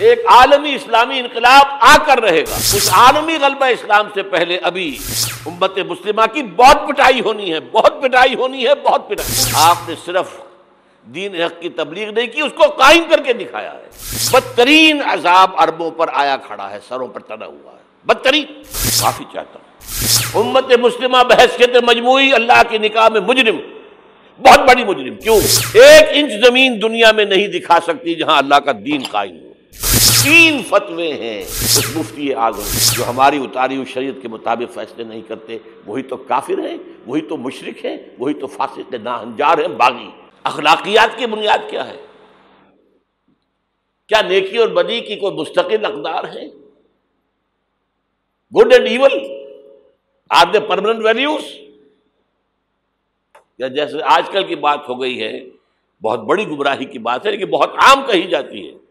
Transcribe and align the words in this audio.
ایک 0.00 0.18
عالمی 0.26 0.74
اسلامی 0.74 1.18
انقلاب 1.18 1.66
آ 1.80 1.96
کر 2.06 2.20
رہے 2.20 2.42
گا۔ 2.42 2.54
اس 2.54 2.90
عالمی 2.92 3.36
غلبہ 3.40 3.66
اسلام 3.66 4.08
سے 4.14 4.22
پہلے 4.22 4.56
ابھی 4.56 4.98
امت 5.46 5.78
مسلمہ 5.78 6.22
کی 6.32 6.42
بہت 6.42 6.88
پٹائی 6.88 7.20
ہونی 7.20 7.52
ہے، 7.52 7.60
بہت 7.60 8.02
پٹائی 8.02 8.34
ہونی 8.34 8.66
ہے، 8.66 8.74
بہت 8.74 9.08
پٹائی۔ 9.08 9.50
آپ 9.54 9.88
نے 9.88 9.94
صرف 10.04 10.26
دین 11.04 11.34
حق 11.34 11.62
کی 11.62 11.68
تبلیغ 11.68 12.10
نہیں 12.10 12.26
کی، 12.26 12.40
اس 12.40 12.52
کو 12.56 12.64
قائم 12.64 13.02
کر 13.10 13.22
کے 13.22 13.32
دکھایا 13.32 13.72
ہے۔ 13.72 13.88
بدترین 14.32 15.02
عذاب 15.04 15.60
اربوں 15.60 15.90
پر 15.90 16.06
آیا 16.12 16.36
کھڑا 16.36 16.70
ہے، 16.70 16.78
سروں 16.88 17.08
پر 17.08 17.20
تنا 17.20 17.46
ہوا 17.46 17.72
ہے۔ 17.72 17.78
بدترین، 18.04 18.44
معافی 19.02 19.24
چاہتا 19.32 19.58
ہوں۔ 19.58 19.70
امت 20.42 20.72
مسلمہ 20.80 21.16
بحثیت 21.28 21.76
مجموعی 21.82 22.32
اللہ 22.32 22.62
کی 22.68 22.78
نکاح 22.78 23.08
میں 23.08 23.20
مجرم۔ 23.20 23.56
بہت 24.38 24.58
بڑی 24.58 24.84
مجرم۔ 24.84 25.14
کیوں؟ 25.14 25.36
ایک 25.72 26.02
انچ 26.10 26.46
زمین 26.46 26.82
دنیا 26.82 27.12
میں 27.12 27.24
نہیں 27.24 27.48
دکھا 27.48 27.78
سکتی 27.86 28.14
جہاں 28.14 28.38
اللہ 28.38 28.54
کا 28.54 28.72
دین 28.72 29.02
قائم 29.10 29.36
ہو۔ 29.36 29.49
تین 30.22 30.62
فتوے 30.62 31.14
ہیں 31.14 31.42
اس 31.42 31.96
مفتی 31.96 32.34
اعظم 32.34 32.94
جو 32.96 33.10
ہماری 33.10 33.36
اتاری 33.36 33.76
ہوئی 33.76 33.86
شریعت 33.86 34.22
کے 34.22 34.28
مطابق 34.28 34.74
فیصلے 34.74 35.04
نہیں 35.04 35.20
کرتے۔ 35.20 35.58
وہی 35.86 36.02
تو 36.02 36.16
کافر 36.16 36.58
ہیں، 36.58 36.76
وہی 37.06 37.20
تو 37.20 37.36
مشرق 37.36 37.84
ہیں، 37.84 37.96
وہی 38.18 38.34
تو 38.34 38.46
فاسق 38.46 38.94
ناہنجار 38.94 39.58
ہیں، 39.58 39.68
باغی۔ 39.68 40.10
اخلاقیات 40.42 41.18
کی 41.18 41.26
بنیاد 41.26 41.58
کیا 41.70 41.88
ہے؟ 41.88 42.06
کیا 44.08 44.22
نیکی 44.22 44.56
اور 44.56 44.68
بدی 44.68 45.00
کی 45.00 45.16
کوئی 45.16 45.34
مستقل 45.34 45.84
اقدار 45.84 46.24
ہے؟ 46.24 46.48
Good 48.58 48.72
and 48.72 48.88
evil 48.88 49.12
are 50.30 50.46
they 50.52 50.60
permanent 50.60 51.04
values. 51.04 51.42
یا 53.58 53.68
جیسے 53.68 53.96
آج 54.04 54.30
کل 54.30 54.46
کی 54.46 54.56
بات 54.56 54.80
ہو 54.88 55.00
گئی 55.00 55.22
ہے، 55.22 55.40
بہت 56.02 56.20
بڑی 56.20 56.46
گمراہی 56.46 56.84
کی 56.84 56.98
بات 56.98 57.26
ہے، 57.26 57.30
لیکن 57.30 57.46
بہت 57.46 57.70
عام 57.74 58.06
کہی 58.06 58.22
جاتی 58.22 58.68
ہے۔ 58.68 58.89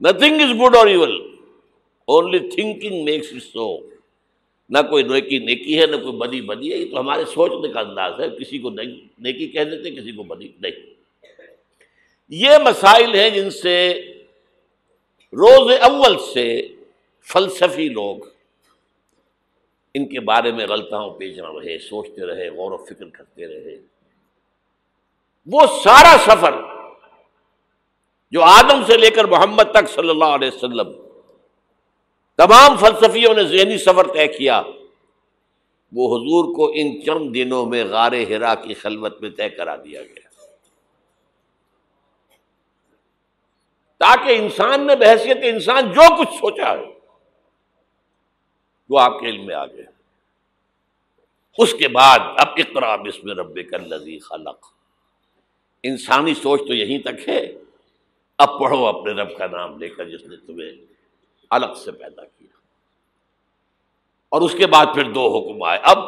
Nothing 0.00 0.40
is 0.40 0.50
good 0.50 0.76
or 0.76 0.86
evil 0.86 1.36
only 2.04 2.38
thinking 2.38 3.04
makes 3.04 3.32
it 3.32 3.42
so 3.42 3.78
نہ 4.70 4.78
کوئی 4.90 5.02
نیکی 5.02 5.38
نیکی 5.38 5.80
ہے، 5.80 5.86
نہ 5.86 5.96
کوئی 5.96 6.12
بدی 6.12 6.40
بدی 6.40 6.72
ہے، 6.72 6.76
یہ 6.76 6.90
تو 6.90 7.00
ہمارے 7.00 7.24
سوچنے 7.24 7.72
کا 7.72 7.80
انداز 7.80 8.12
ہے۔ 8.20 8.30
کسی 8.30 8.58
کو 8.58 8.70
نیکی 9.18 9.48
کہہ 9.48 9.64
دیتے، 9.64 9.90
کسی 9.90 10.12
کو 10.12 10.22
بدی 10.22 10.48
نہیں۔ 10.60 10.94
یہ 12.28 12.50
مسائل 12.64 13.14
ہیں 13.14 13.30
جن 13.30 13.50
سے 13.50 14.02
روز 15.32 15.72
اول 15.80 16.18
سے 16.34 16.68
فلسفی 17.22 17.88
لوگ 17.88 18.16
ان 19.94 20.08
کے 20.08 20.20
بارے 20.20 20.52
میں 20.52 20.66
غلطاؤں 20.66 21.10
پیچنا 21.10 21.48
رہے، 21.48 21.78
سوچتے 21.78 22.26
رہے، 22.26 22.50
غور 22.50 22.72
و 22.72 22.76
فکر 22.76 23.04
کرتے 23.04 23.46
رہے۔ 23.46 23.76
وہ 25.46 25.60
سارا 25.84 26.16
سفر 26.18 26.75
جو 28.30 28.42
آدم 28.42 28.84
سے 28.86 28.96
لے 28.96 29.10
کر 29.10 29.24
محمد 29.24 29.62
تک 29.62 29.90
صلی 29.94 30.08
اللہ 30.08 30.24
علیہ 30.24 30.50
وسلم، 30.54 30.92
تمام 32.36 32.76
فلسفیوں 32.76 33.34
نے 33.34 33.44
ذہنی 33.44 33.78
سفر 33.78 34.06
طے 34.14 34.28
کیا۔ 34.28 34.62
وہ 35.92 36.16
حضور 36.16 36.54
کو 36.56 36.72
ان 36.74 37.02
چند 37.02 37.34
دنوں 37.34 37.66
میں 37.66 37.84
غار 37.84 38.12
ہرا 38.12 38.54
کی 38.54 38.74
خلوت 38.74 39.20
میں 39.20 39.30
طے 39.30 39.48
کرا 39.48 39.76
دیا 39.76 40.02
گیا۔ 40.02 40.28
تاکہ 43.98 44.38
انسان 44.38 44.86
نے 44.86 44.96
بحثیت، 44.96 45.36
انسان 45.42 45.92
جو 45.92 46.16
کچھ 46.18 46.34
سوچا 46.34 46.72
ہے 46.72 46.98
وہ 48.88 49.00
آپ 49.00 49.20
کے 49.20 49.26
علم 49.26 49.46
میں 49.46 49.54
آ 49.54 49.66
گیا۔ 49.66 49.90
اس 51.58 51.74
کے 51.74 51.88
بعد 51.88 52.18
اب 52.18 52.48
اقرا 52.56 52.96
بسم 52.96 53.30
رب 53.30 53.58
کلزی 53.70 54.18
خلق۔ 54.18 54.66
انسانی 55.82 56.34
سوچ 56.34 56.60
تو 56.60 56.74
یہیں 56.74 56.98
تک 56.98 57.28
ہے۔ 57.28 57.52
اب 58.38 58.60
پڑھو 58.60 58.86
اپنے 58.86 59.12
رب 59.12 59.38
کا 59.38 59.46
نام 59.46 59.78
لے 59.78 59.88
کر 59.88 60.08
جس 60.08 60.24
نے 60.24 60.36
تمہیں 60.36 60.72
الگ 61.50 61.74
سے 61.84 61.92
پیدا 61.92 62.24
کیا۔ 62.24 62.56
اور 64.28 64.40
اس 64.40 64.54
کے 64.58 64.66
بعد 64.66 64.86
پھر 64.94 65.12
دو 65.12 65.38
حکم 65.38 65.62
آئے۔ 65.62 65.78
اب 65.82 65.98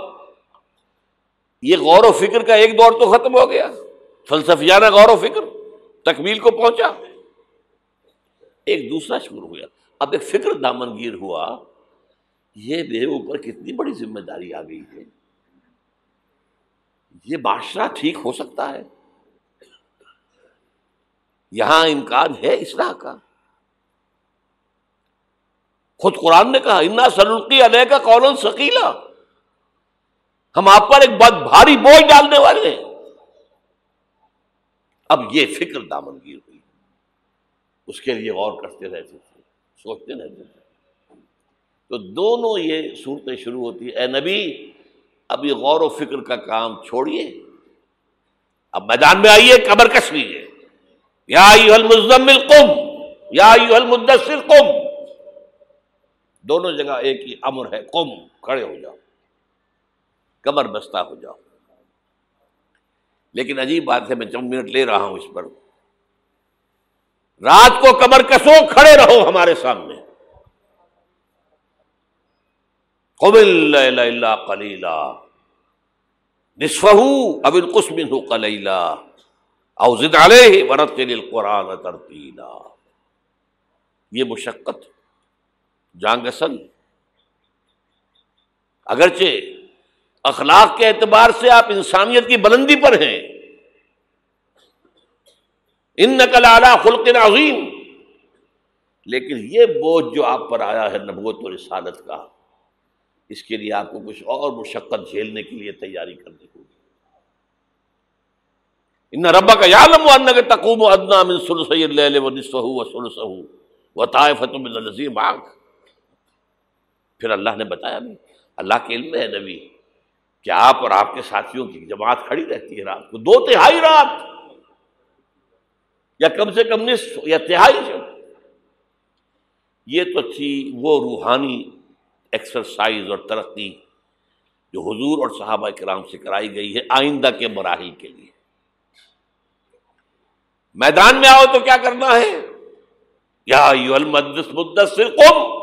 یہ 1.62 1.76
غور 1.76 2.04
و 2.04 2.12
فکر 2.12 2.42
کا 2.42 2.54
ایک 2.54 2.78
دور 2.78 2.92
تو 2.92 3.10
ختم 3.10 3.36
ہو 3.36 3.50
گیا۔ 3.50 3.70
فلسفیانہ 4.28 4.90
غور 4.90 5.08
و 5.08 5.16
فکر 5.16 5.40
تکمیل 6.04 6.38
کو 6.38 6.50
پہنچا۔ 6.50 6.86
ایک 8.66 8.90
دوسرا 8.90 9.18
شروع 9.18 9.48
ہوا 9.48 9.58
اب 9.98 10.12
ایک 10.12 10.22
فکر 10.22 10.52
دامن 10.52 10.98
گیر 10.98 11.14
ہوا۔ 11.14 11.64
یہ 12.54 12.82
میرے 12.82 13.04
اوپر 13.04 13.36
کتنی 13.38 13.72
بڑی 13.72 13.92
ذمہ 13.92 14.20
داری 14.20 14.52
آ 14.52 14.62
گئی 14.62 14.82
ہے۔ 14.92 15.04
یہ 17.24 17.36
بادشاہ 17.36 17.86
ٹھیک 17.86 18.16
ہو 18.24 18.32
سکتا 18.32 18.72
ہے؟ 18.72 18.82
یہاں 21.50 21.86
امکان 21.86 22.44
ہے 22.44 22.54
اصلاح 22.54 22.92
کا۔ 22.92 23.16
خود 25.98 26.16
قرآن 26.16 26.52
نے 26.52 26.58
کہا، 26.58 26.78
انا 26.78 27.10
سلوکی 27.10 27.66
علیہ 27.66 27.84
کا 27.84 27.98
کون 27.98 28.36
سکیلا 28.36 28.92
ہم 30.56 30.68
آپ 30.68 30.92
پر 30.92 31.00
ایک 31.00 31.10
بہت 31.10 31.32
بھاری 31.32 31.76
بوجھ 31.76 32.02
ڈالنے 32.02 32.38
والے 32.38 32.76
ہیں۔ 32.76 32.84
اب 35.08 35.20
یہ 35.32 35.46
فکر 35.46 35.80
دامن 35.80 36.18
گیر 36.24 36.36
ہوئی۔ 36.36 36.58
اس 37.86 38.00
کے 38.00 38.12
لیے 38.12 38.30
غور 38.30 38.62
کرتے 38.62 38.88
رہتے 38.88 39.18
تھے، 39.18 39.40
سوچتے 39.82 40.24
رہتے 40.24 40.44
تھے۔ 40.44 40.60
تو 41.88 41.98
دونوں 41.98 42.64
یہ 42.64 42.94
صورتیں 42.94 43.36
شروع 43.36 43.60
ہوتی۔ 43.60 43.86
اے 43.86 44.06
نبی 44.06 44.72
اب 45.28 45.44
یہ 45.44 45.54
غور 45.54 45.80
و 45.80 45.88
فکر 45.88 46.20
کا 46.20 46.36
کام 46.36 46.84
چھوڑیے۔ 46.84 47.42
اب 48.72 48.84
میدان 48.84 49.22
میں 49.22 49.30
آئیے، 49.30 49.54
قبر 49.56 49.88
کس 49.88 50.12
لیجیے 50.12 50.47
یا 51.28 51.74
المزمل 51.74 52.48
قم، 52.48 52.70
یا 53.30 53.52
المدثر 53.52 54.40
قم۔ 54.40 54.66
دونوں 56.40 56.72
جگہ 56.72 56.92
ایک 56.92 57.20
ہی 57.20 57.34
امر 57.42 57.72
ہے، 57.72 57.82
قم، 57.82 58.08
کھڑے 58.40 58.62
ہو 58.62 58.74
جاؤ 58.82 58.94
کمر 60.40 60.64
بستہ 60.64 60.96
ہو 60.96 61.14
جاؤ۔ 61.14 61.34
لیکن 63.32 63.58
عجیب 63.58 63.84
بات 63.84 64.10
ہے، 64.10 64.14
میں 64.14 64.26
چند 64.26 64.54
منٹ 64.54 64.70
لے 64.70 64.86
رہا 64.86 64.96
ہوں 64.96 65.18
اس 65.18 65.24
پر۔ 65.34 65.42
رات 67.42 67.80
کو 67.80 67.98
کمر 67.98 68.22
کسو 68.22 68.66
کھڑے 68.66 68.96
رہو 68.96 69.28
ہمارے 69.28 69.54
سامنے۔ 69.54 69.94
قبل 73.18 73.76
کلیلہ 74.46 75.12
نصف 76.56 76.84
ابل 77.44 77.72
قسم 77.72 78.26
کلیلہ 78.26 78.94
اوزد 79.78 80.14
علیہ 80.14 80.70
ورت 80.70 81.00
قرآن 81.30 81.82
ترتیلا۔ 81.82 82.68
یہ 84.12 84.24
مشقت 84.24 84.86
جانگسن 86.00 86.56
اگرچہ 88.86 89.40
اخلاق 90.24 90.78
کے 90.78 90.88
اعتبار 90.88 91.30
سے 91.40 91.50
آپ 91.50 91.64
انسانیت 91.68 92.28
کی 92.28 92.36
بلندی 92.36 92.76
پر 92.76 93.00
ہیں۔ 93.00 93.28
ان 95.96 96.16
نقل 96.16 96.44
اعلیٰ 96.44 96.82
خلق 96.82 97.08
عظیم۔ 97.08 97.82
لیکن 99.06 99.36
یہ 99.50 99.66
بوجھ 99.66 100.14
جو 100.14 100.24
آپ 100.24 100.50
پر 100.50 100.60
آیا 100.60 100.92
ہے 100.92 100.98
نبوت 100.98 101.36
و 101.38 101.54
رسالت 101.54 102.06
کا، 102.06 102.28
اس 103.28 103.42
کے 103.42 103.56
لیے 103.56 103.72
آپ 103.72 103.90
کو 103.90 104.00
کچھ 104.00 104.22
اور 104.22 104.52
مشقت 104.52 105.10
جھیلنے 105.10 105.42
کے 105.42 105.56
لیے 105.56 105.72
تیاری 105.72 106.14
کرنی 106.14 106.46
ہوگی۔ 106.56 106.67
ان 109.12 109.26
ربا 109.26 109.54
کا 109.54 109.66
یادم 109.66 110.02
و 110.06 110.32
کے 110.34 110.42
تقوم 110.48 110.82
و 110.82 110.86
ادنا 110.86 111.22
من 111.22 111.38
سلسئی 111.46 111.84
اللہ 111.84 112.18
و 112.18 112.30
نصف 112.30 112.54
و 112.54 112.84
سلس 112.84 113.18
و 113.18 114.58
من 114.58 114.76
النظیر 114.76 115.08
باغ 115.10 115.38
پھر 117.20 117.30
اللہ 117.30 117.56
نے 117.56 117.64
بتایا 117.64 117.98
نہیں 117.98 118.14
اللہ 118.58 118.86
کے 118.86 118.94
علم 118.94 119.14
ہے 119.14 119.26
نبی، 119.28 119.58
کہ 120.46 120.50
آپ 120.50 120.76
اور 120.76 120.90
آپ 120.90 121.14
کے 121.14 121.22
ساتھیوں 121.22 121.66
کی 121.66 121.84
جماعت 121.86 122.26
کھڑی 122.26 122.44
رہتی 122.46 122.78
ہے 122.78 122.84
رات 122.84 123.10
کو، 123.10 123.18
دو 123.18 123.34
تہائی 123.46 123.80
رات۔ 123.80 124.10
یا 126.20 126.28
کم 126.28 126.50
سے 126.52 126.64
کم 126.64 126.88
نصف، 126.88 127.18
یا 127.28 127.38
تہائی 127.38 127.98
یہ 129.86 130.04
تو 130.04 130.22
تھی 130.32 130.50
وہ 130.74 131.00
روحانی 131.00 131.62
ایکسرسائز 132.32 133.10
اور 133.10 133.18
ترقی 133.28 133.70
جو 134.74 134.80
حضور 134.80 135.18
اور 135.18 135.38
صحابہ 135.38 135.68
کرام 135.70 136.02
سے 136.10 136.18
کرائی 136.18 136.54
گئی 136.54 136.74
ہے 136.76 136.80
آئندہ 136.90 137.30
کے 137.38 137.48
مراحل 137.48 137.90
کے 137.90 138.08
لیے۔ 138.08 138.37
میدان 140.78 141.20
میں 141.20 141.28
آؤ 141.28 141.44
تو 141.52 141.60
کیا 141.60 141.76
کرنا 141.76 142.06
ہے؟ 142.06 142.40
یا 143.46 143.72
مدثر 144.06 145.08
قم! 145.08 145.58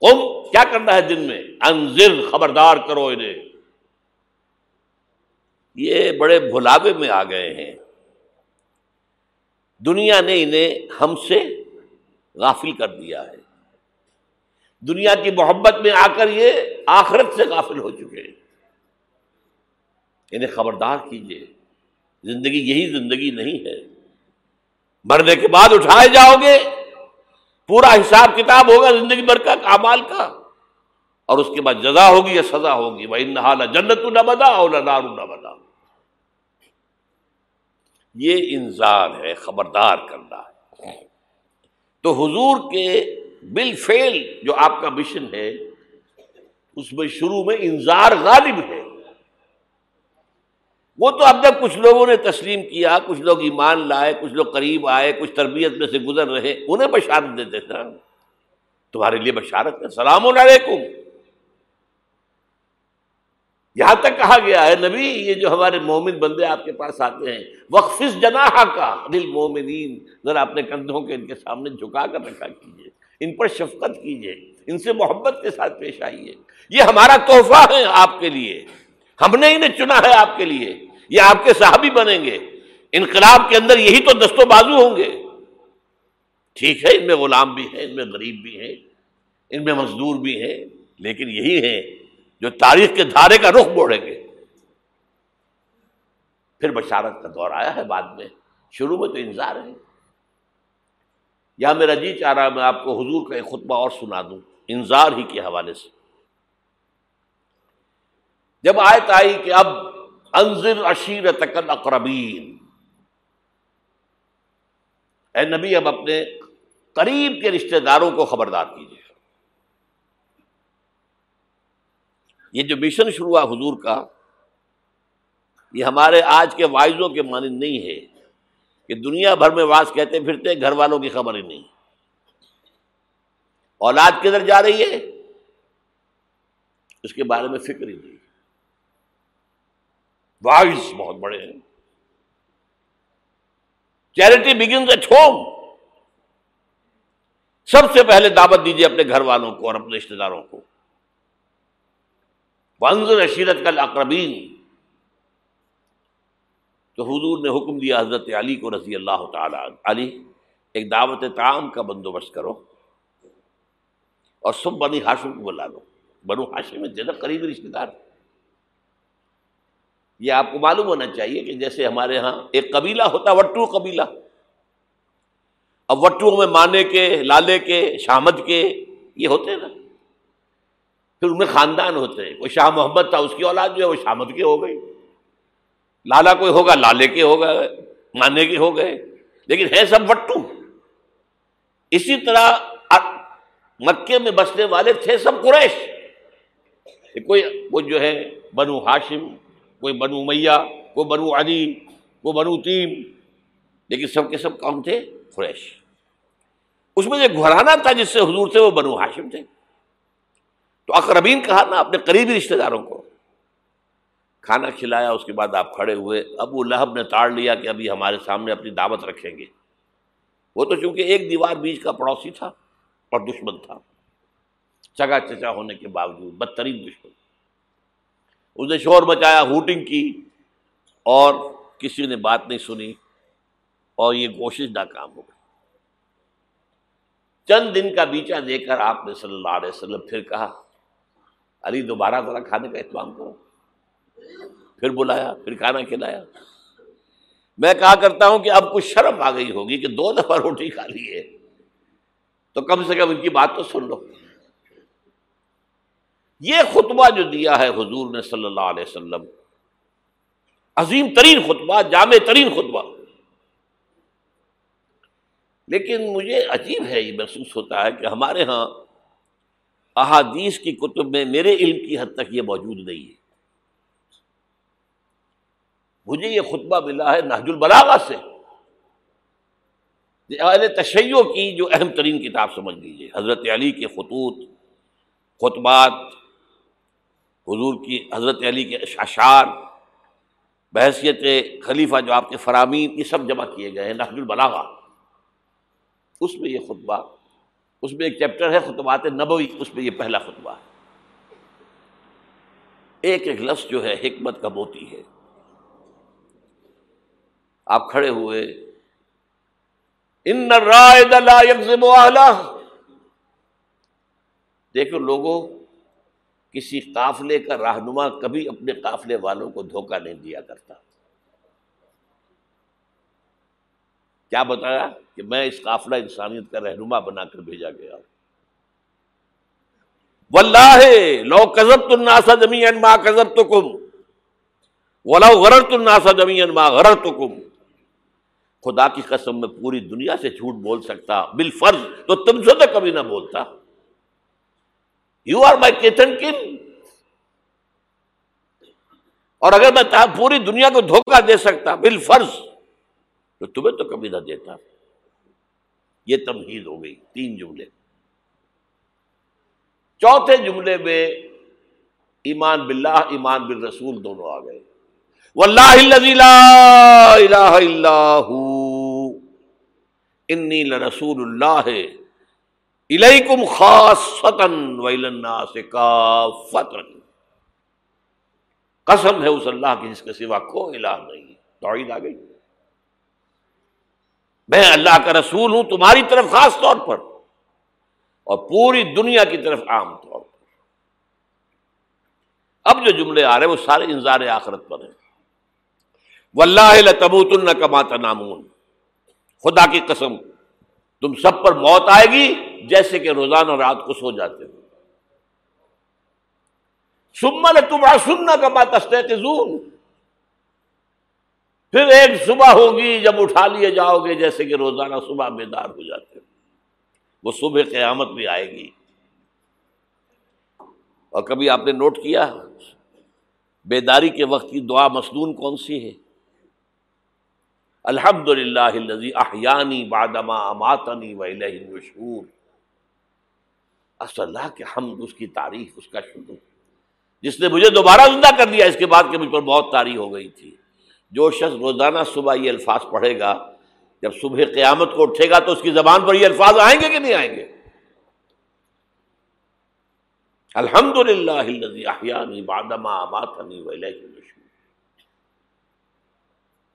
قم 0.00 0.50
کیا 0.50 0.64
کرنا 0.72 0.94
ہے 0.94 1.00
دن 1.00 1.20
میں؟ 1.20 1.42
انزر 1.60 2.30
خبردار 2.30 2.76
کرو 2.88 3.06
انہیں۔ 3.06 3.34
یہ 5.74 6.12
بڑے 6.12 6.40
بھلاوے 6.40 6.92
میں 6.92 7.08
آ 7.08 7.24
گئے 7.24 7.54
ہیں۔ 7.54 7.74
دنیا 9.78 10.20
نے 10.20 10.42
انہیں 10.42 10.74
ہم 11.00 11.14
سے 11.28 11.64
غافل 12.34 12.72
کر 12.72 12.88
دیا 12.88 13.26
ہے۔ 13.26 13.36
دنیا 14.80 15.14
کی 15.14 15.30
محبت 15.30 15.74
میں 15.74 15.90
آ 15.90 16.06
کر 16.16 16.28
یہ 16.28 16.52
آخرت 16.86 17.34
سے 17.36 17.44
غافل 17.44 17.78
ہو 17.78 17.90
چکے 17.90 18.30
انہیں 20.30 20.50
خبردار 20.50 20.98
کیجیے 21.10 21.61
زندگی 22.22 22.70
یہی 22.70 22.90
زندگی 22.90 23.30
نہیں 23.30 23.66
ہے۔ 23.66 24.02
مرنے 25.04 25.36
کے 25.36 25.48
بعد 25.48 25.68
اٹھائے 25.72 26.08
جاؤ 26.08 26.34
گے۔ 26.42 26.58
پورا 27.68 27.94
حساب 27.94 28.36
کتاب 28.36 28.70
ہوگا 28.72 28.90
زندگی 28.90 29.22
بھر 29.22 29.38
کا 29.38 29.54
کامال 29.54 30.00
کا۔ 30.00 30.22
اور 31.26 31.38
اس 31.38 31.46
کے 31.54 31.62
بعد 31.62 31.74
جزا 31.82 32.08
ہوگی 32.08 32.34
یا 32.34 32.42
سزا 32.42 32.74
ہوگی۔ 32.74 33.06
وہ 33.06 33.16
انحال 33.16 33.58
جنت 33.74 33.98
نہ 33.98 34.22
بدا 34.22 34.46
اور 34.46 34.70
نار 34.70 35.02
نہ 35.02 35.26
بدا 35.26 35.62
یہ 38.14 38.56
انذار 38.56 39.10
ہے، 39.10 39.34
خبردار 39.34 39.96
کرنا 40.08 40.36
ہے۔ 40.38 41.04
تو 42.02 42.12
حضور 42.12 42.72
کے 42.72 43.20
بل 43.42 43.74
فیل 43.74 44.40
جو 44.42 44.54
آپ 44.54 44.80
کا 44.80 44.88
مشن 44.88 45.34
ہے، 45.34 45.50
اس 46.76 46.92
میں 46.92 47.08
شروع 47.08 47.44
میں 47.44 47.56
انذار 47.60 48.12
غالب 48.22 48.58
ہے۔ 48.70 48.81
وہ 51.02 51.10
تو 51.10 51.24
اب 51.24 51.42
تک 51.42 51.60
کچھ 51.60 51.78
لوگوں 51.78 52.06
نے 52.06 52.16
تسلیم 52.16 52.62
کیا، 52.62 52.98
کچھ 53.06 53.20
لوگ 53.20 53.42
ایمان 53.42 53.88
لائے، 53.88 54.14
کچھ 54.20 54.32
لوگ 54.32 54.44
قریب 54.44 54.88
آئے، 54.88 55.12
کچھ 55.12 55.32
تربیت 55.32 55.72
میں 55.72 55.86
سے 55.86 55.98
گزر 55.98 56.28
رہے، 56.28 56.60
انہیں 56.68 56.88
بشارت 56.88 57.38
دیتے 57.38 57.60
تھے 57.60 57.74
تمہارے 58.92 59.16
لیے 59.16 59.32
بشارت 59.32 59.82
ہے۔ 59.82 59.88
سلام 59.88 60.26
علیکم۔ 60.26 61.02
یہاں 63.76 63.94
تک 63.94 64.18
کہا 64.18 64.36
گیا 64.46 64.66
ہے، 64.66 64.74
نبی، 64.88 65.06
یہ 65.06 65.34
جو 65.34 65.54
ہمارے 65.54 65.78
مومن 65.78 66.12
بندے 66.12 66.44
آپ 66.44 66.64
کے 66.64 66.72
پاس 66.72 67.00
آتے 67.00 67.32
ہیں 67.32 67.44
وقف 67.70 68.02
جناح 68.20 68.64
کا 68.64 69.06
دل 69.12 69.26
مومنین 69.26 69.98
ذرا 70.24 70.40
اپنے 70.40 70.62
کندھوں 70.62 71.00
کے 71.00 71.14
ان 71.14 71.26
کے 71.26 71.34
سامنے 71.34 71.70
جھکا 71.70 72.06
کر 72.06 72.20
رکھا 72.26 72.48
کیجیے 72.48 72.90
ان 73.20 73.36
پر 73.36 73.48
شفقت 73.48 74.02
کیجیے 74.02 74.52
ان 74.66 74.78
سے 74.78 74.92
محبت 74.92 75.38
کے 75.42 75.50
ساتھ 75.50 75.80
پیش 75.80 76.02
آئیے۔ 76.02 76.34
یہ 76.70 76.82
ہمارا 76.82 77.16
تحفہ 77.16 77.72
ہے 77.72 77.84
آپ 77.88 78.20
کے 78.20 78.30
لیے۔ 78.30 78.64
ہم 79.20 79.36
نے 79.36 79.54
انہیں 79.54 79.78
چنا 79.78 79.98
ہے 79.98 80.12
آپ 80.16 80.36
کے 80.36 80.44
لیے۔ 80.44 80.91
یہ 81.08 81.20
آپ 81.20 81.44
کے 81.44 81.52
صحابی 81.52 81.90
بنیں 81.90 82.24
گے۔ 82.24 82.38
انقلاب 82.92 83.50
کے 83.50 83.56
اندر 83.56 83.78
یہی 83.78 84.00
تو 84.00 84.18
دست 84.18 84.32
و 84.32 84.46
بازو 84.46 84.88
ہوں 84.88 84.96
گے۔ 84.96 85.22
ٹھیک 86.52 86.84
ہے، 86.84 86.96
ان 86.96 87.06
میں 87.06 87.16
غلام 87.16 87.54
بھی 87.54 87.66
ہیں، 87.66 87.82
ان 87.82 87.96
میں 87.96 88.04
غریب 88.04 88.42
بھی 88.42 88.60
ہیں، 88.60 88.76
ان 89.50 89.64
میں 89.64 89.74
مزدور 89.74 90.16
بھی 90.16 90.42
ہیں، 90.42 90.64
لیکن 90.98 91.28
یہی 91.28 91.64
ہیں 91.64 91.82
جو 92.40 92.50
تاریخ 92.50 92.90
کے 92.96 93.04
دھارے 93.04 93.38
کا 93.38 93.50
رخ 93.50 93.68
موڑیں 93.68 94.06
گے۔ 94.06 94.26
پھر 96.60 96.70
بشارت 96.70 97.22
کا 97.22 97.28
دور 97.28 97.50
آیا 97.50 97.76
ہے 97.76 97.84
بعد 97.84 98.02
میں۔ 98.02 98.26
شروع 98.70 98.98
میں 98.98 99.08
تو 99.08 99.14
انتظار 99.14 99.56
ہے۔ 99.56 99.72
یا 101.58 101.72
میرا 101.72 101.94
جی 101.94 102.18
چاہ 102.18 102.32
رہا 102.32 102.48
میں 102.48 102.62
آپ 102.62 102.84
کو 102.84 103.00
حضور 103.00 103.28
کا 103.28 103.34
ایک 103.34 103.44
خطبہ 103.44 103.74
اور 103.74 103.90
سنا 103.90 104.22
دوں 104.22 104.38
انتظار 104.68 105.12
ہی 105.12 105.22
کے 105.22 105.40
حوالے 105.40 105.74
سے۔ 105.74 105.88
جب 108.62 108.80
آیت 108.80 109.10
آئی 109.10 109.34
کہ 109.44 109.52
اب 109.52 109.91
انضر 110.32 110.84
اشیر 110.84 111.32
تکن 111.32 111.70
اقربین 111.70 112.58
اے 115.34 115.44
نبی، 115.44 115.76
اب 115.76 115.88
اپنے 115.88 116.24
قریب 116.92 117.32
کے 117.42 117.50
رشتہ 117.50 117.76
داروں 117.76 118.10
کو 118.10 118.24
خبردار 118.24 118.66
کیجیے 118.66 119.00
یہ 122.52 122.62
جو 122.62 122.76
مشن 122.76 123.10
شروع 123.10 123.28
ہوا 123.28 123.42
حضور 123.42 123.82
کا، 123.82 124.04
یہ 125.72 125.84
ہمارے 125.84 126.20
آج 126.22 126.54
کے 126.56 126.64
وائزوں 126.64 127.08
کے 127.08 127.22
مانند 127.22 127.60
نہیں 127.60 127.78
ہے 127.82 128.00
کہ 128.88 128.94
دنیا 128.94 129.34
بھر 129.34 129.50
میں 129.50 129.64
واز 129.64 129.92
کہتے 129.94 130.20
پھرتے 130.20 130.60
گھر 130.60 130.72
والوں 130.72 130.98
کی 130.98 131.08
خبر 131.08 131.34
ہی 131.34 131.42
نہیں۔ 131.42 131.62
اولاد 133.78 134.20
کدھر 134.20 134.46
جا 134.46 134.62
رہی 134.62 134.82
ہے؟ 134.82 134.96
اس 137.02 137.14
کے 137.14 137.24
بارے 137.24 137.48
میں 137.48 137.58
فکر 137.58 137.88
ہی 137.88 137.96
نہیں۔ 138.04 138.11
وائز 140.44 140.92
بہت 140.96 141.16
بڑے 141.16 141.38
ہیں۔ 141.38 141.58
چیریٹی 144.12 144.54
بگنز 144.54 144.90
ایٹ 144.90 145.12
ہوم 145.12 145.62
سب 147.64 147.92
سے 147.92 148.04
پہلے 148.04 148.28
دعوت 148.28 148.64
دیجیے 148.64 148.86
اپنے 148.86 149.02
گھر 149.08 149.20
والوں 149.20 149.54
کو 149.54 149.66
اور 149.66 149.74
اپنے 149.74 149.96
رشتے 149.96 150.16
داروں 150.16 150.42
کو۔ 150.42 150.60
ونظر 152.80 153.20
اشیرت 153.20 153.56
کل 153.64 153.78
اقربین 153.78 154.56
تو 156.96 157.02
حضور 157.02 157.38
نے 157.38 157.48
حکم 157.48 157.78
دیا 157.78 158.00
حضرت 158.00 158.28
علی 158.38 158.56
کو 158.56 158.70
رضی 158.70 158.94
اللہ 158.94 159.26
تعالی 159.32 159.56
علی، 159.84 160.24
ایک 160.74 160.90
دعوت 160.90 161.20
تعام 161.36 161.70
کا 161.70 161.82
بندوبست 161.82 162.34
کرو 162.34 162.64
اور 164.40 164.52
سب 164.52 164.72
بنی 164.72 165.02
ہاشم 165.02 165.32
کو 165.32 165.40
بلا 165.40 165.66
لو۔ 165.66 165.80
بنو 166.26 166.44
ہاشم 166.44 166.80
میں 166.80 166.88
زیادہ 166.88 167.16
قریبی 167.16 167.50
رشتے 167.50 167.68
دار۔ 167.68 167.86
یہ 170.22 170.32
آپ 170.32 170.52
کو 170.52 170.58
معلوم 170.58 170.86
ہونا 170.86 171.06
چاہیے 171.06 171.40
کہ 171.40 171.52
جیسے 171.52 171.86
ہمارے 171.86 172.18
ہاں 172.18 172.42
ایک 172.52 172.72
قبیلہ 172.72 173.02
ہوتا 173.02 173.32
وٹو 173.32 173.64
قبیلہ۔ 173.64 174.02
اب 175.88 176.02
وٹو 176.02 176.36
میں 176.36 176.46
مانے 176.46 176.84
کے، 176.84 177.16
لالے 177.22 177.58
کے، 177.58 177.98
شامد 177.98 178.46
کے، 178.46 178.84
یہ 179.16 179.28
ہوتے 179.28 179.56
نا۔ 179.56 179.68
پھر 181.20 181.28
ان 181.28 181.38
میں 181.38 181.46
خاندان 181.46 181.96
ہوتے 181.96 182.24
ہیں۔ 182.24 182.38
کوئی 182.38 182.48
شاہ 182.48 182.70
محمد 182.70 183.02
تھا، 183.10 183.18
اس 183.18 183.34
کی 183.36 183.42
اولاد 183.42 183.68
جو 183.68 183.82
ہے، 183.82 183.88
وہ 183.88 183.94
شامد 183.94 184.36
کے 184.36 184.42
ہو 184.42 184.62
گئی۔ 184.62 184.76
لالا 186.04 186.34
کوئی 186.34 186.50
ہوگا، 186.50 186.74
لالے 186.74 187.08
کے 187.08 187.22
ہو 187.22 187.40
گئے 187.40 187.76
مانے 188.14 188.46
کے 188.46 188.56
ہو 188.56 188.76
گئے۔ 188.76 188.98
لیکن 189.46 189.66
ہے 189.76 189.86
سب 189.86 190.10
وٹو۔ 190.10 190.64
اسی 191.90 192.16
طرح 192.16 192.58
مکے 193.80 194.18
میں 194.18 194.30
بسنے 194.30 194.64
والے 194.64 194.92
تھے 194.92 195.18
سب 195.18 195.32
قریش۔ 195.42 195.72
کوئی، 197.26 197.68
وہ 197.72 197.80
جو 197.80 198.00
ہے، 198.00 198.30
بنو 198.54 198.78
ہاشم 198.78 199.34
کوئی 199.82 199.94
بنو 199.94 200.24
میاں، 200.24 200.58
کوئی 200.94 201.08
بنو 201.08 201.36
علی 201.36 201.74
وہ 202.24 202.32
بنو 202.32 202.62
تیم۔ 202.62 203.02
لیکن 203.88 204.06
سب 204.06 204.30
کے 204.30 204.38
سب 204.38 204.60
کون 204.60 204.82
تھے؟ 204.82 205.12
قریش۔ 205.34 205.82
اس 206.96 207.06
میں 207.06 207.28
جو 207.28 207.42
گھرانا 207.42 207.74
تھا 207.74 207.92
جس 207.92 208.08
سے 208.08 208.20
حضور 208.20 208.48
تھے، 208.48 208.60
وہ 208.60 208.70
بنو 208.70 208.98
ہاشم 208.98 209.30
تھے۔ 209.30 209.42
تو 210.86 210.94
اقربین 210.94 211.42
کہا 211.42 211.64
نا 211.70 211.76
اپنے 211.76 211.98
قریبی 211.98 212.36
رشتے 212.36 212.56
داروں 212.56 212.82
کو، 212.82 213.02
کھانا 214.40 214.70
کھلایا، 214.70 215.12
اس 215.12 215.24
کے 215.24 215.32
بعد 215.32 215.48
آپ 215.48 215.74
کھڑے 215.74 215.94
ہوئے، 215.94 216.24
ابو 216.38 216.62
لہب 216.62 216.94
نے 216.94 217.02
تاڑ 217.02 217.30
لیا 217.30 217.54
کہ 217.54 217.68
ابھی 217.68 217.90
ہمارے 217.90 218.16
سامنے 218.24 218.52
اپنی 218.52 218.70
دعوت 218.70 219.04
رکھیں 219.04 219.38
گے۔ 219.38 219.44
وہ 220.56 220.64
تو 220.64 220.74
چونکہ 220.74 221.00
ایک 221.00 221.30
دیوار 221.30 221.56
بیچ 221.56 221.82
کا 221.82 221.92
پڑوسی 221.92 222.30
تھا 222.30 222.46
اور 223.10 223.20
دشمن 223.20 223.58
تھا۔ 223.58 223.78
چگا 224.98 225.20
چچا 225.20 225.50
ہونے 225.50 225.74
کے 225.74 225.88
باوجود، 225.88 226.32
بدترین 226.32 226.86
دشمن۔ 226.86 227.21
اس 228.54 228.70
نے 228.70 228.78
شور 228.78 229.02
مچایا، 229.02 229.42
ہوٹنگ 229.42 229.84
کی 229.84 230.20
اور 231.02 231.34
کسی 231.78 232.06
نے 232.06 232.16
بات 232.16 232.48
نہیں 232.48 232.58
سنی 232.58 232.92
اور 233.94 234.14
یہ 234.14 234.28
کوشش 234.28 234.66
ناکام 234.74 235.10
ہو 235.10 235.22
گئی۔ 235.22 235.32
چند 237.48 237.74
دن 237.74 237.94
کا 237.94 238.04
بیچا 238.04 238.36
دے 238.46 238.58
کر 238.58 238.80
آپ 238.80 239.04
نے 239.06 239.14
صلی 239.14 239.34
اللہ 239.34 239.48
علیہ 239.48 239.68
وسلم 239.68 240.00
پھر 240.00 240.20
کہا، 240.20 240.62
علی 241.62 241.82
دوبارہ 241.82 242.20
ذرا 242.26 242.38
کھانے 242.38 242.68
کا 242.68 242.78
اہتمام 242.78 243.14
کرو۔ 243.14 243.32
پھر 244.80 244.90
بلایا، 244.90 245.34
پھر 245.44 245.54
کھانا 245.54 245.80
کھلایا۔ 245.80 246.24
میں 247.58 247.74
کہا 247.74 247.94
کرتا 247.94 248.28
ہوں 248.28 248.38
کہ 248.38 248.50
اب 248.50 248.74
کچھ 248.74 248.86
شرم 248.86 249.22
آ 249.22 249.30
گئی 249.30 249.50
ہوگی 249.50 249.78
کہ 249.78 249.86
دو 249.86 250.12
دفعہ 250.12 250.36
روٹی 250.36 250.70
کھا 250.70 250.86
لی 250.86 251.16
ہے۔ 251.16 251.22
تو 252.52 252.60
کم 252.60 252.84
سے 252.84 252.94
کم 252.94 253.10
ان 253.10 253.20
کی 253.20 253.28
بات 253.28 253.50
تو 253.56 253.62
سن 253.62 253.84
لو۔ 253.84 254.06
یہ 256.42 256.56
خطبہ 256.72 257.10
جو 257.10 257.22
دیا 257.22 257.58
ہے 257.58 257.68
حضور 257.68 258.14
نے 258.14 258.22
صلی 258.22 258.44
اللہ 258.44 258.60
علیہ 258.60 258.82
وسلم، 258.82 259.24
عظیم 260.76 261.06
ترین 261.16 261.42
خطبہ، 261.42 261.82
جامع 261.82 262.26
ترین 262.26 262.48
خطبہ۔ 262.48 262.82
لیکن 265.68 266.12
مجھے 266.12 266.46
عجیب 266.46 266.86
ہے، 266.86 267.00
یہ 267.00 267.12
محسوس 267.18 267.56
ہوتا 267.56 267.86
ہے 267.86 267.92
کہ 267.92 268.06
ہمارے 268.06 268.44
ہاں 268.44 268.66
احادیث 269.96 270.58
کی 270.58 270.72
کتب 270.72 271.10
میں 271.10 271.24
میرے 271.24 271.54
علم 271.54 271.88
کی 271.88 271.98
حد 271.98 272.14
تک 272.14 272.34
یہ 272.34 272.42
موجود 272.42 272.78
نہیں 272.78 273.08
ہے۔ 273.08 273.14
مجھے 276.06 276.28
یہ 276.28 276.40
خطبہ 276.40 276.80
ملا 276.80 277.12
ہے 277.12 277.20
نہج 277.20 277.42
البلاغا 277.46 277.96
سے۔ 277.98 278.14
اہل 280.40 280.82
تشیع 280.82 281.22
کی 281.22 281.56
جو 281.56 281.68
اہم 281.72 281.88
ترین 281.88 282.30
کتاب، 282.30 282.48
سمجھ 282.54 282.78
لیجیے 282.78 283.08
حضرت 283.14 283.48
علی 283.54 283.72
کے 283.72 283.86
خطوط، 283.86 284.48
خطبات 285.40 285.92
حضور 287.48 287.84
کی 287.84 288.08
حضرت 288.14 288.44
علی 288.48 288.64
کے 288.64 288.76
اشعار 288.76 289.46
بحثیت 290.72 291.18
خلیفہ 291.64 292.00
جو 292.06 292.12
آپ 292.12 292.28
کے 292.28 292.36
فرامین، 292.36 292.98
یہ 292.98 293.04
سب 293.04 293.28
جمع 293.28 293.44
کیے 293.44 293.74
گئے 293.74 293.84
ہیں، 293.84 293.94
نحج 293.94 294.08
البلاغا 294.08 294.62
اس 296.20 296.34
میں 296.34 296.50
یہ 296.50 296.58
خطبہ، 296.58 297.16
اس 297.82 297.92
میں 297.92 298.06
ایک 298.06 298.18
چیپٹر 298.18 298.50
ہے، 298.52 298.60
خطبات 298.60 299.06
نبوی، 299.06 299.46
اس 299.58 299.74
میں 299.74 299.84
یہ 299.84 299.90
پہلا 299.90 300.18
خطبہ۔ 300.18 300.50
ہے 300.50 300.72
ایک 303.00 303.28
ایک 303.28 303.40
لفظ 303.40 303.66
جو 303.66 303.84
ہے، 303.84 303.94
حکمت 303.94 304.42
کا 304.42 304.48
موتی 304.48 304.92
ہے۔ 304.92 305.02
آپ 307.66 307.90
کھڑے 307.90 308.08
ہوئے۔ 308.08 308.42
ان 310.24 310.48
دیکھو 314.74 314.98
لوگوں 314.98 315.61
کسی 316.54 316.80
قافلے 316.92 317.38
کا 317.38 317.56
رہنما 317.58 318.08
کبھی 318.20 318.48
اپنے 318.48 318.72
قافلے 318.80 319.16
والوں 319.22 319.50
کو 319.50 319.62
دھوکہ 319.62 319.98
نہیں 319.98 320.14
دیا 320.14 320.40
کرتا۔ 320.40 320.74
کیا 324.32 324.42
بتایا 324.42 324.88
کہ 325.16 325.22
میں 325.22 325.44
اس 325.46 325.60
قافلہ 325.62 325.94
انسانیت 325.94 326.50
کا 326.50 326.60
رہنما 326.60 326.98
بنا 327.06 327.24
کر 327.24 327.38
بھیجا 327.38 327.70
گیا 327.70 327.94
ہوں؟ 327.94 328.02
واللہ 330.32 331.22
لو 331.24 331.44
کزب 331.54 331.90
الناسا 331.92 332.34
زمین 332.44 332.80
ما 332.80 332.96
کزب 333.04 333.34
تو 333.36 333.44
کم 333.44 333.66
ولو 335.06 335.32
غرر 335.40 335.72
الناسا 335.72 336.12
زمین 336.22 336.50
ما 336.54 336.68
غرر 336.76 336.94
تو 337.04 337.10
کم 337.18 337.40
خدا 338.64 338.86
کی 338.94 339.02
قسم 339.08 339.40
میں 339.40 339.48
پوری 339.60 339.80
دنیا 339.88 340.16
سے 340.22 340.28
جھوٹ 340.30 340.54
بول 340.62 340.80
سکتا 340.82 341.24
بال 341.36 341.50
فرض 341.58 341.80
تو 342.06 342.14
تم 342.24 342.42
سے 342.42 342.54
تو 342.58 342.72
کبھی 342.74 342.90
نہ 342.90 343.00
بولتا۔ 343.08 343.42
یو 345.24 345.42
آر 345.42 345.56
مائی 345.56 345.72
کیتن 345.80 346.16
کن 346.18 346.56
اور 349.38 349.52
اگر 349.52 349.72
میں 349.72 349.82
پوری 350.16 350.38
دنیا 350.38 350.68
کو 350.70 350.80
دھوکہ 350.80 351.20
دے 351.20 351.36
سکتا 351.36 351.74
بال 351.74 351.98
فرض، 351.98 352.30
تو 353.38 353.46
تمہیں 353.46 353.76
تو 353.76 353.84
کبھی 353.84 354.08
نہ 354.08 354.16
دیتا۔ 354.16 354.52
یہ 356.06 356.16
تمہید 356.26 356.66
ہو 356.66 356.82
گئی، 356.82 356.94
تین 356.94 357.36
جملے۔ 357.36 357.64
چوتھے 360.00 360.36
جملے 360.36 360.76
میں 360.76 361.06
ایمان 362.24 362.66
باللہ، 362.66 363.02
ایمان 363.10 363.46
بالرسول 363.46 364.04
دونوں 364.04 364.32
آ 364.32 364.38
گئے۔ 364.38 364.58
لا 366.14 367.14
الہ 367.14 367.36
الا 367.36 368.18
انی 370.28 370.64
لرسول 370.64 371.42
اللہ۔ 371.42 372.01
الیکم 372.94 373.44
خاصتا 373.44 374.44
ویلناس 374.84 375.56
کافتا 375.72 376.80
قسم 378.84 379.22
ہے 379.22 379.28
اس 379.28 379.46
اللہ 379.46 379.74
کی 379.80 379.88
جس 379.88 380.02
کے 380.02 380.12
سوا 380.12 380.38
کوئی 380.38 380.76
الہ 380.76 380.96
نہیں 381.02 381.34
توحید 381.60 381.90
آ 381.90 381.98
گئی۔ 381.98 382.14
میں 384.48 384.72
اللہ 384.72 384.96
کا 385.04 385.12
رسول 385.12 385.52
ہوں، 385.52 385.62
تمہاری 385.62 386.02
طرف 386.08 386.30
خاص 386.30 386.56
طور 386.56 386.76
پر، 386.76 386.98
اور 388.24 388.38
پوری 388.48 388.82
دنیا 388.82 389.24
کی 389.24 389.36
طرف 389.36 389.60
عام 389.66 389.96
طور 389.96 390.20
پر۔ 390.20 390.38
اب 392.64 392.84
جو 392.86 392.90
جملے 392.90 393.24
آ 393.24 393.38
رہے 393.38 393.46
ہیں، 393.46 393.52
وہ 393.52 393.56
سارے 393.56 393.84
انظار 393.84 394.20
آخرت 394.20 394.68
پر 394.68 394.80
ہیں۔ 394.80 394.90
واللہ 396.34 396.92
تبوت 397.00 397.32
الن 397.32 397.60
کماتا 397.60 397.96
نامون 397.96 398.42
خدا 399.44 399.72
کی 399.72 399.80
قسم، 399.80 400.16
تم 401.00 401.14
سب 401.14 401.46
پر 401.46 401.52
موت 401.52 401.82
آئے 401.88 402.06
گی 402.12 402.51
جیسے 402.68 402.98
کہ 402.98 403.08
روزانہ 403.08 403.52
رات 403.52 403.76
کو 403.86 403.92
سو 403.92 404.10
جاتے 404.10 404.44
ہو۔ 404.44 404.62
سمن 407.14 407.54
تم 407.70 407.86
سننا 408.04 408.36
کما 408.36 408.64
تستون 408.64 409.70
پھر 411.70 411.86
ایک 411.86 412.26
صبح 412.26 412.52
ہوگی 412.52 413.00
جب 413.00 413.20
اٹھا 413.20 413.46
لیے 413.46 413.70
جاؤ 413.70 413.98
گے 413.98 414.14
جیسے 414.14 414.44
کہ 414.44 414.54
روزانہ 414.54 414.94
صبح 415.08 415.28
بیدار 415.28 415.64
ہو 415.64 415.82
جاتے 415.82 416.18
وہ 417.24 417.32
صبح 417.32 417.60
قیامت 417.70 418.08
بھی 418.08 418.26
آئے 418.26 418.50
گی۔ 418.50 418.70
اور 421.10 421.22
کبھی 421.22 421.50
آپ 421.50 421.60
نے 421.64 421.72
نوٹ 421.72 421.96
کیا 421.96 422.34
بیداری 423.64 424.08
کے 424.08 424.24
وقت 424.24 424.50
کی 424.50 424.60
دعا 424.60 424.88
مصنون 424.88 425.34
کون 425.34 425.56
سی 425.56 425.84
ہے؟ 425.84 425.92
الحمد 427.84 428.28
للہ 428.28 428.60
احیانی 429.14 429.84
بادما 429.84 430.48
اماتنی 430.48 431.14
وشور 431.14 432.41
اللہ 434.18 434.48
کے 434.54 434.64
حمد، 434.76 434.96
اس 434.98 435.14
کی 435.14 435.26
تعریف 435.26 435.72
اس 435.76 435.88
کا 435.88 436.00
شکر۔ 436.00 436.34
جس 437.22 437.40
نے 437.40 437.48
مجھے 437.48 437.70
دوبارہ 437.70 438.00
زندہ 438.00 438.36
کر 438.38 438.46
دیا 438.46 438.66
اس 438.66 438.76
کے 438.78 438.86
بعد 438.86 439.02
کہ 439.12 439.18
مجھ 439.18 439.28
پر 439.28 439.40
بہت 439.40 439.72
تاریخ 439.72 439.96
ہو 439.96 440.14
گئی 440.14 440.28
تھی۔ 440.28 440.56
جو 441.10 441.30
شخص 441.30 441.52
روزانہ 441.52 441.98
صبح 442.14 442.34
یہ 442.34 442.50
الفاظ 442.50 442.80
پڑھے 442.90 443.18
گا، 443.18 443.52
جب 444.02 444.10
صبح 444.20 444.38
قیامت 444.54 444.94
کو 444.96 445.02
اٹھے 445.02 445.30
گا 445.30 445.38
تو 445.38 445.52
اس 445.52 445.62
کی 445.62 445.70
زبان 445.70 446.06
پر 446.06 446.14
یہ 446.14 446.26
الفاظ 446.26 446.58
آئیں 446.58 446.80
گے 446.80 446.88
کہ 446.88 446.98
نہیں 446.98 447.14
آئیں 447.14 447.36
گے؟ 447.36 447.56
الحمد 450.54 450.96
للہ 451.08 451.66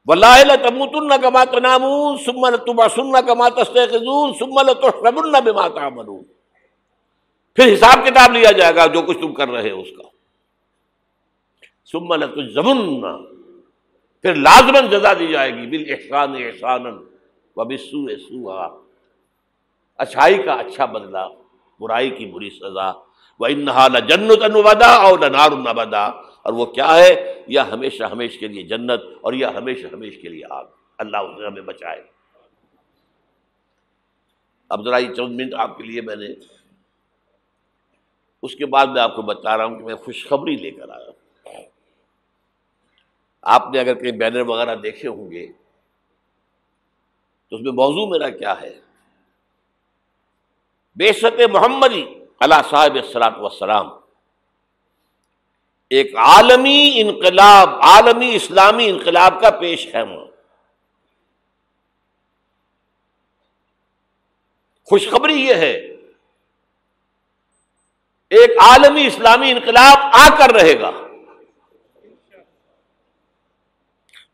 ولا 0.07 0.55
تموتن 0.55 1.22
کما 1.22 1.43
تنامون، 1.43 2.17
ثم 2.17 2.46
لتبعثن 2.46 3.25
کما 3.27 3.50
تستيقظون 3.50 4.34
ثم 4.34 4.60
لتحرمن 4.60 5.31
بما 5.43 5.67
تعملون۔ 5.67 6.37
پھر 7.57 7.73
حساب 7.73 8.05
کتاب 8.05 8.31
لیا 8.31 8.51
جائے 8.51 8.75
گا 8.75 8.85
جو 8.85 9.01
کچھ 9.01 9.17
تم 9.17 9.33
کر 9.33 9.49
رہے 9.49 9.71
ہو 9.71 9.81
اس 9.81 9.87
کا۔ 9.97 10.03
ثم 11.91 12.13
لتجزمن 12.13 13.01
پھر 14.21 14.35
لازمن 14.35 14.89
جزا 14.89 15.13
دی 15.13 15.27
جائے 15.27 15.51
گی۔ 15.51 15.67
بال 15.67 15.85
احسان 15.89 16.35
احسان 16.35 16.85
و 17.55 17.65
بسو 17.65 18.17
سوا 18.17 18.81
اچھائی 19.97 20.43
کا 20.43 20.53
اچھا 20.53 20.85
بدلا 20.85 21.27
برائی 21.79 22.09
کی 22.09 22.25
بری 22.25 22.49
سزا۔ 22.49 22.91
وہ 23.39 23.45
انہا 23.49 23.87
نہ 23.87 23.99
جنت 23.99 24.43
انودا 24.43 24.95
اور 24.95 25.19
نہ 25.19 25.25
نار 25.25 25.51
بدا 25.51 26.05
اور 26.43 26.53
وہ 26.53 26.65
کیا 26.65 26.95
ہے؟ 26.95 27.43
یا 27.47 27.71
ہمیشہ 27.71 28.03
ہمیش 28.03 28.39
کے 28.39 28.47
لیے 28.47 28.63
جنت 28.63 29.01
اور 29.21 29.33
یا 29.33 29.49
ہمیشہ 29.49 29.87
ہمیش 29.93 30.17
کے 30.21 30.29
لیے 30.29 30.43
آگ۔ 30.49 30.65
اللہ 30.97 31.17
اسے 31.17 31.47
ہمیں 31.47 31.61
بچائے۔ 31.61 32.03
اب 34.69 34.85
ذرا 34.85 34.97
یہ 34.97 35.13
چند 35.13 35.35
منٹ 35.35 35.53
آپ 35.53 35.77
کے 35.77 35.83
لیے 35.83 36.01
میں 36.01 36.15
نے 36.15 36.56
اس 38.48 38.56
کے 38.56 38.66
بعد 38.66 38.88
میں 38.88 39.01
آپ 39.01 39.16
کو 39.16 39.22
بتا 39.22 39.58
رہا 39.58 39.66
ہوں 39.66 39.77
کہ 39.80 39.86
میں 39.86 39.96
خوشخبری 39.96 40.56
لے 40.56 40.72
کر 40.72 40.89
آیا 40.89 41.12
آپ 43.44 43.70
نے 43.74 43.80
اگر 43.80 43.94
کہیں 43.94 44.12
بینر 44.12 44.42
وغیرہ 44.42 44.75
دیکھے 44.75 45.08
ہوں 45.08 45.32
گے، 45.32 45.46
تو 47.48 47.56
اس 47.56 47.62
میں 47.62 47.72
موضوع 47.72 48.06
میرا 48.10 48.30
کیا 48.30 48.62
ہے؟ 48.62 48.74
بے 50.98 51.13
شک 51.13 51.39
محمدی 51.51 52.04
اللہ 52.39 52.62
صاحب 52.70 52.96
السلاط 52.96 53.38
وسلام 53.38 53.88
ایک 55.89 56.16
عالمی 56.16 56.92
انقلاب، 56.96 57.70
عالمی 57.70 58.36
اسلامی 58.36 58.89
انقلاب 58.89 59.42
کا 59.42 59.50
پیش 59.60 59.86
ہے۔ 59.96 60.04
خوشخبری 64.88 65.39
یہ 65.42 65.54
ہے 65.54 65.97
ایک 68.29 68.50
عالمی 68.50 69.07
اسلامی 69.07 69.51
انقلاب 69.51 69.98
آ 70.01 70.38
کر 70.38 70.53
رہے 70.53 70.79
گا۔ 70.79 70.91